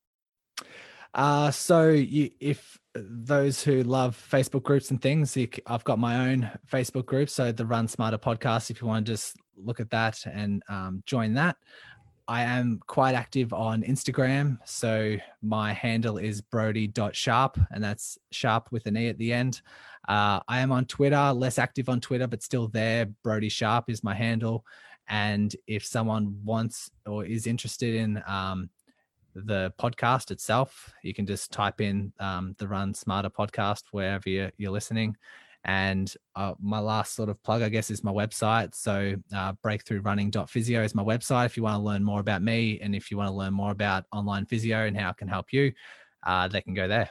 Uh, 1.13 1.51
so 1.51 1.89
you, 1.89 2.31
if 2.39 2.79
those 2.95 3.61
who 3.61 3.83
love 3.83 4.17
Facebook 4.31 4.63
groups 4.63 4.91
and 4.91 5.01
things, 5.01 5.35
you, 5.35 5.49
I've 5.67 5.83
got 5.83 5.99
my 5.99 6.29
own 6.29 6.49
Facebook 6.71 7.05
group. 7.05 7.29
So 7.29 7.51
the 7.51 7.65
Run 7.65 7.89
Smarter 7.89 8.17
podcast, 8.17 8.71
if 8.71 8.81
you 8.81 8.87
want 8.87 9.05
to 9.05 9.11
just 9.11 9.35
look 9.57 9.79
at 9.79 9.89
that 9.91 10.25
and 10.25 10.63
um, 10.69 11.03
join 11.05 11.33
that. 11.33 11.57
I 12.27 12.43
am 12.43 12.79
quite 12.87 13.15
active 13.15 13.51
on 13.51 13.83
Instagram. 13.83 14.57
So 14.65 15.17
my 15.41 15.73
handle 15.73 16.17
is 16.17 16.41
brody.sharp, 16.41 17.59
and 17.71 17.83
that's 17.83 18.17
sharp 18.31 18.71
with 18.71 18.85
an 18.85 18.95
E 18.95 19.09
at 19.09 19.17
the 19.17 19.33
end. 19.33 19.61
Uh, 20.07 20.39
I 20.47 20.59
am 20.59 20.71
on 20.71 20.85
Twitter, 20.85 21.33
less 21.33 21.59
active 21.59 21.89
on 21.89 21.99
Twitter, 21.99 22.27
but 22.27 22.41
still 22.41 22.67
there. 22.69 23.07
Brodie 23.23 23.49
Sharp 23.49 23.89
is 23.89 24.03
my 24.03 24.13
handle. 24.13 24.65
And 25.07 25.53
if 25.67 25.85
someone 25.85 26.37
wants 26.43 26.89
or 27.05 27.25
is 27.25 27.45
interested 27.45 27.95
in 27.95 28.23
um, 28.25 28.69
the 29.35 29.73
podcast 29.77 30.31
itself, 30.31 30.93
you 31.03 31.13
can 31.13 31.25
just 31.25 31.51
type 31.51 31.81
in 31.81 32.13
um, 32.19 32.55
the 32.57 32.67
Run 32.67 32.93
Smarter 32.93 33.29
podcast 33.29 33.83
wherever 33.91 34.29
you're, 34.29 34.51
you're 34.57 34.71
listening. 34.71 35.17
And 35.65 36.13
uh, 36.35 36.53
my 36.59 36.79
last 36.79 37.15
sort 37.15 37.29
of 37.29 37.41
plug, 37.43 37.61
I 37.61 37.69
guess, 37.69 37.89
is 37.89 38.03
my 38.03 38.11
website. 38.11 38.75
So, 38.75 39.15
uh, 39.33 39.53
breakthroughrunning.physio 39.65 40.83
is 40.83 40.93
my 40.93 41.03
website. 41.03 41.45
If 41.45 41.57
you 41.57 41.63
want 41.63 41.75
to 41.75 41.83
learn 41.83 42.03
more 42.03 42.19
about 42.19 42.41
me 42.41 42.79
and 42.81 42.93
if 42.93 43.09
you 43.09 43.17
want 43.17 43.29
to 43.29 43.35
learn 43.35 43.53
more 43.53 43.71
about 43.71 44.03
online 44.11 44.45
physio 44.45 44.85
and 44.85 44.99
how 44.99 45.11
it 45.11 45.17
can 45.17 45.27
help 45.29 45.53
you, 45.53 45.71
uh, 46.25 46.47
they 46.49 46.61
can 46.61 46.73
go 46.73 46.87
there. 46.87 47.09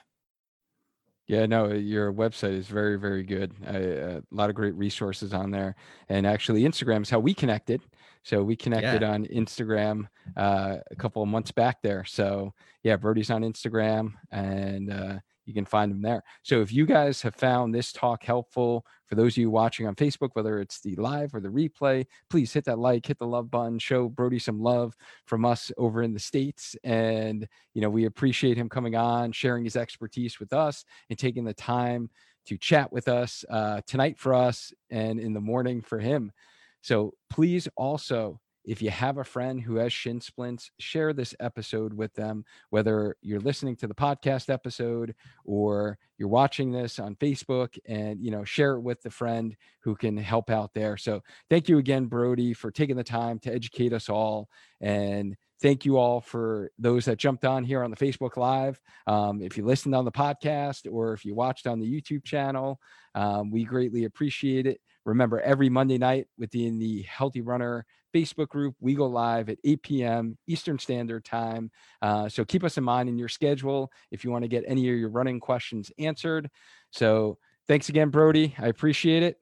Yeah, 1.29 1.47
no, 1.47 1.69
your 1.69 2.13
website 2.13 2.59
is 2.59 2.67
very, 2.67 2.99
very 2.99 3.23
good. 3.23 3.55
a 3.67 4.23
lot 4.31 4.51
of 4.51 4.57
great 4.57 4.75
resources 4.75 5.33
on 5.33 5.51
there. 5.51 5.77
And 6.09 6.27
actually, 6.27 6.65
Instagram 6.65 7.03
is 7.03 7.11
how 7.11 7.21
we 7.21 7.33
connected. 7.33 7.81
So 8.25 8.43
we 8.43 8.55
connected 8.55 9.03
yeah. 9.03 9.13
on 9.13 9.27
Instagram 9.27 10.09
uh, 10.37 10.77
a 10.91 10.97
couple 10.97 11.23
of 11.23 11.29
months 11.29 11.51
back 11.51 11.81
there. 11.83 12.05
So 12.05 12.53
yeah, 12.83 12.97
Brodie's 12.97 13.31
on 13.31 13.43
Instagram, 13.43 14.13
and 14.31 14.93
uh, 14.93 15.19
you 15.45 15.55
can 15.55 15.65
find 15.65 15.91
them 15.91 16.03
there. 16.03 16.23
So 16.43 16.61
if 16.61 16.73
you 16.73 16.87
guys 16.87 17.23
have 17.23 17.35
found 17.35 17.75
this 17.75 17.93
talk 17.93 18.23
helpful, 18.23 18.85
for 19.07 19.15
those 19.15 19.35
of 19.35 19.39
you 19.39 19.51
watching 19.51 19.87
on 19.87 19.95
Facebook, 19.95 20.31
whether 20.35 20.61
it's 20.61 20.81
the 20.81 20.95
live 20.97 21.35
or 21.35 21.41
the 21.41 21.49
replay, 21.49 22.07
please 22.31 22.53
hit 22.53 22.65
that 22.65 22.79
like, 22.79 23.07
hit 23.07 23.19
the 23.19 23.27
love 23.27 23.51
button, 23.51 23.79
show 23.79 24.09
Brodie 24.09 24.39
some 24.39 24.61
love 24.61 24.97
from 25.27 25.45
us 25.45 25.71
over 25.77 26.03
in 26.03 26.15
the 26.15 26.21
States. 26.21 26.77
And, 26.85 27.47
you 27.75 27.83
know, 27.83 27.91
we 27.91 28.05
appreciate 28.07 28.57
him 28.57 28.69
coming 28.69 28.95
on, 28.95 29.33
sharing 29.33 29.65
his 29.65 29.77
expertise 29.77 30.41
with 30.41 30.53
us, 30.53 30.85
and 31.11 31.19
taking 31.19 31.45
the 31.45 31.55
time 31.55 32.09
to 32.47 32.57
chat 32.57 32.93
with 32.93 33.09
us 33.09 33.45
uh, 33.51 33.81
tonight 33.87 34.19
for 34.19 34.35
us 34.35 34.73
and 34.91 35.21
in 35.21 35.33
the 35.33 35.41
morning 35.41 35.83
for 35.83 35.99
him. 35.99 36.33
So 36.81 37.15
please 37.31 37.69
also 37.77 38.41
if 38.65 38.81
you 38.81 38.91
have 38.91 39.19
a 39.19 39.25
friend 39.25 39.61
who 39.61 39.77
has 39.77 39.93
shin 39.93 40.21
splints, 40.21 40.71
share 40.79 41.13
this 41.13 41.35
episode 41.41 41.93
with 41.93 42.15
them, 42.15 42.45
whether 42.71 43.17
you're 43.21 43.41
listening 43.41 43.77
to 43.77 43.87
the 43.87 43.95
podcast 43.95 44.49
episode 44.51 45.15
or 45.45 45.99
you're 46.19 46.29
watching 46.29 46.71
this 46.71 46.99
on 46.99 47.17
Facebook 47.17 47.77
and, 47.87 48.21
you 48.21 48.31
know, 48.31 48.45
share 48.45 48.75
it 48.75 48.81
with 48.81 49.03
the 49.03 49.11
friend 49.11 49.57
who 49.81 49.97
can 49.97 50.17
help 50.17 50.51
out 50.51 50.73
there. 50.75 50.97
So 50.97 51.23
thank 51.51 51.69
you 51.69 51.79
again, 51.79 52.07
Brodie, 52.07 52.55
for 52.55 52.71
taking 52.71 52.97
the 52.97 53.05
time 53.05 53.39
to 53.41 53.53
educate 53.53 53.93
us 53.93 54.09
all. 54.09 54.49
And 54.81 55.37
thank 55.61 55.85
you 55.85 55.97
all 55.97 56.21
for 56.21 56.71
those 56.79 57.05
that 57.07 57.19
jumped 57.19 57.45
on 57.45 57.65
here 57.65 57.83
on 57.83 57.91
the 57.91 57.97
Facebook 57.97 58.37
Live. 58.37 58.81
Um, 59.07 59.43
if 59.43 59.57
you 59.57 59.65
listened 59.65 59.95
on 59.95 60.05
the 60.05 60.13
podcast 60.13 60.93
or 60.93 61.13
if 61.13 61.25
you 61.25 61.35
watched 61.35 61.67
on 61.67 61.81
the 61.81 61.87
YouTube 61.87 62.25
channel, 62.25 62.81
um, 63.15 63.51
we 63.51 63.65
greatly 63.65 64.05
appreciate 64.05 64.67
it. 64.67 64.81
Remember, 65.05 65.41
every 65.41 65.69
Monday 65.69 65.99
night 65.99 66.27
within 66.39 66.79
the 66.79 67.03
Healthy 67.03 67.41
Runner 67.41 67.85
Facebook 68.15 68.49
group, 68.49 68.75
we 68.81 68.95
go 68.95 69.07
live 69.07 69.49
at 69.49 69.59
8 69.65 69.83
p.m. 69.83 70.39
Eastern 70.47 70.79
Standard 70.79 71.25
Time. 71.25 71.71
Uh, 72.01 72.29
so 72.29 72.45
keep 72.45 72.65
us 72.65 72.79
in 72.79 72.85
mind 72.85 73.09
in 73.09 73.19
your 73.19 73.29
schedule 73.29 73.91
if 74.11 74.25
you 74.25 74.31
want 74.31 74.43
to 74.45 74.49
get 74.49 74.65
any 74.67 74.89
of 74.89 74.97
your 74.97 75.09
running 75.11 75.41
questions 75.41 75.91
answered. 75.99 76.51
So 76.91 77.39
thanks 77.69 77.89
again, 77.89 78.11
Brodie. 78.11 78.55
I 78.59 78.69
appreciate 78.69 79.23
it. 79.23 79.39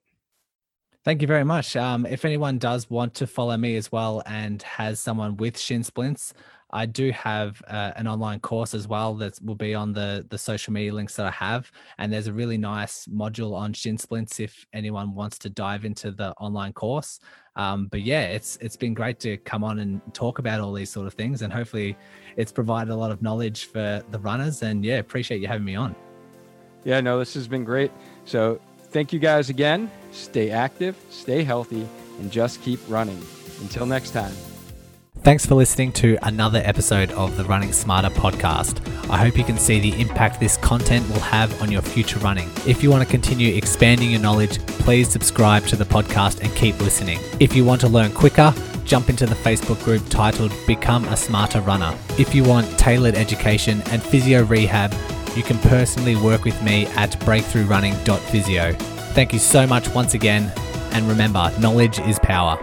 Thank 1.03 1.23
you 1.23 1.27
very 1.27 1.43
much. 1.43 1.75
Um, 1.75 2.05
if 2.05 2.25
anyone 2.25 2.59
does 2.59 2.87
want 2.87 3.15
to 3.15 3.27
follow 3.27 3.57
me 3.57 3.75
as 3.75 3.91
well 3.91 4.21
and 4.27 4.61
has 4.61 4.99
someone 4.99 5.35
with 5.35 5.57
shin 5.57 5.83
splints, 5.83 6.35
I 6.73 6.85
do 6.85 7.11
have 7.11 7.61
uh, 7.67 7.91
an 7.95 8.07
online 8.07 8.39
course 8.39 8.73
as 8.73 8.87
well 8.87 9.15
that 9.15 9.39
will 9.43 9.55
be 9.55 9.75
on 9.75 9.93
the 9.93 10.25
the 10.29 10.37
social 10.37 10.73
media 10.73 10.93
links 10.93 11.15
that 11.15 11.25
I 11.25 11.31
have, 11.31 11.71
and 11.97 12.11
there's 12.11 12.27
a 12.27 12.33
really 12.33 12.57
nice 12.57 13.05
module 13.07 13.53
on 13.53 13.73
shin 13.73 13.97
splints 13.97 14.39
if 14.39 14.65
anyone 14.73 15.13
wants 15.13 15.37
to 15.39 15.49
dive 15.49 15.85
into 15.85 16.11
the 16.11 16.31
online 16.33 16.73
course. 16.73 17.19
Um, 17.55 17.87
but 17.87 18.01
yeah, 18.01 18.23
it's 18.23 18.57
it's 18.61 18.77
been 18.77 18.93
great 18.93 19.19
to 19.21 19.37
come 19.37 19.63
on 19.63 19.79
and 19.79 20.01
talk 20.13 20.39
about 20.39 20.59
all 20.61 20.73
these 20.73 20.89
sort 20.89 21.07
of 21.07 21.13
things, 21.13 21.41
and 21.41 21.51
hopefully, 21.51 21.97
it's 22.37 22.51
provided 22.51 22.91
a 22.91 22.95
lot 22.95 23.11
of 23.11 23.21
knowledge 23.21 23.65
for 23.65 24.01
the 24.11 24.19
runners. 24.19 24.63
And 24.63 24.85
yeah, 24.85 24.97
appreciate 24.97 25.41
you 25.41 25.47
having 25.47 25.65
me 25.65 25.75
on. 25.75 25.95
Yeah, 26.83 27.01
no, 27.01 27.19
this 27.19 27.33
has 27.35 27.47
been 27.47 27.63
great. 27.63 27.91
So 28.25 28.59
thank 28.89 29.13
you 29.13 29.19
guys 29.19 29.49
again. 29.49 29.91
Stay 30.11 30.49
active, 30.49 30.95
stay 31.09 31.43
healthy, 31.43 31.87
and 32.19 32.31
just 32.31 32.61
keep 32.61 32.79
running. 32.87 33.21
Until 33.61 33.85
next 33.85 34.11
time. 34.11 34.33
Thanks 35.23 35.45
for 35.45 35.53
listening 35.53 35.91
to 35.93 36.17
another 36.23 36.63
episode 36.65 37.11
of 37.11 37.37
the 37.37 37.43
Running 37.43 37.71
Smarter 37.73 38.09
podcast. 38.09 38.81
I 39.07 39.17
hope 39.17 39.37
you 39.37 39.43
can 39.43 39.55
see 39.55 39.79
the 39.79 40.01
impact 40.01 40.39
this 40.39 40.57
content 40.57 41.07
will 41.09 41.19
have 41.19 41.61
on 41.61 41.71
your 41.71 41.83
future 41.83 42.17
running. 42.21 42.49
If 42.65 42.81
you 42.81 42.89
want 42.89 43.03
to 43.03 43.09
continue 43.09 43.53
expanding 43.53 44.09
your 44.09 44.19
knowledge, 44.19 44.57
please 44.65 45.09
subscribe 45.09 45.67
to 45.67 45.75
the 45.75 45.85
podcast 45.85 46.41
and 46.41 46.51
keep 46.55 46.79
listening. 46.79 47.19
If 47.39 47.55
you 47.55 47.63
want 47.63 47.81
to 47.81 47.87
learn 47.87 48.11
quicker, 48.13 48.51
jump 48.83 49.11
into 49.11 49.27
the 49.27 49.35
Facebook 49.35 49.83
group 49.83 50.01
titled 50.09 50.51
Become 50.65 51.05
a 51.05 51.15
Smarter 51.15 51.61
Runner. 51.61 51.95
If 52.17 52.33
you 52.33 52.43
want 52.43 52.79
tailored 52.79 53.13
education 53.13 53.83
and 53.91 54.01
physio 54.01 54.43
rehab, 54.45 54.91
you 55.37 55.43
can 55.43 55.59
personally 55.59 56.15
work 56.15 56.45
with 56.45 56.59
me 56.63 56.87
at 56.95 57.11
breakthroughrunning.physio. 57.19 58.73
Thank 59.13 59.33
you 59.33 59.39
so 59.39 59.67
much 59.67 59.87
once 59.89 60.15
again, 60.15 60.51
and 60.93 61.07
remember, 61.07 61.53
knowledge 61.59 61.99
is 61.99 62.17
power. 62.17 62.57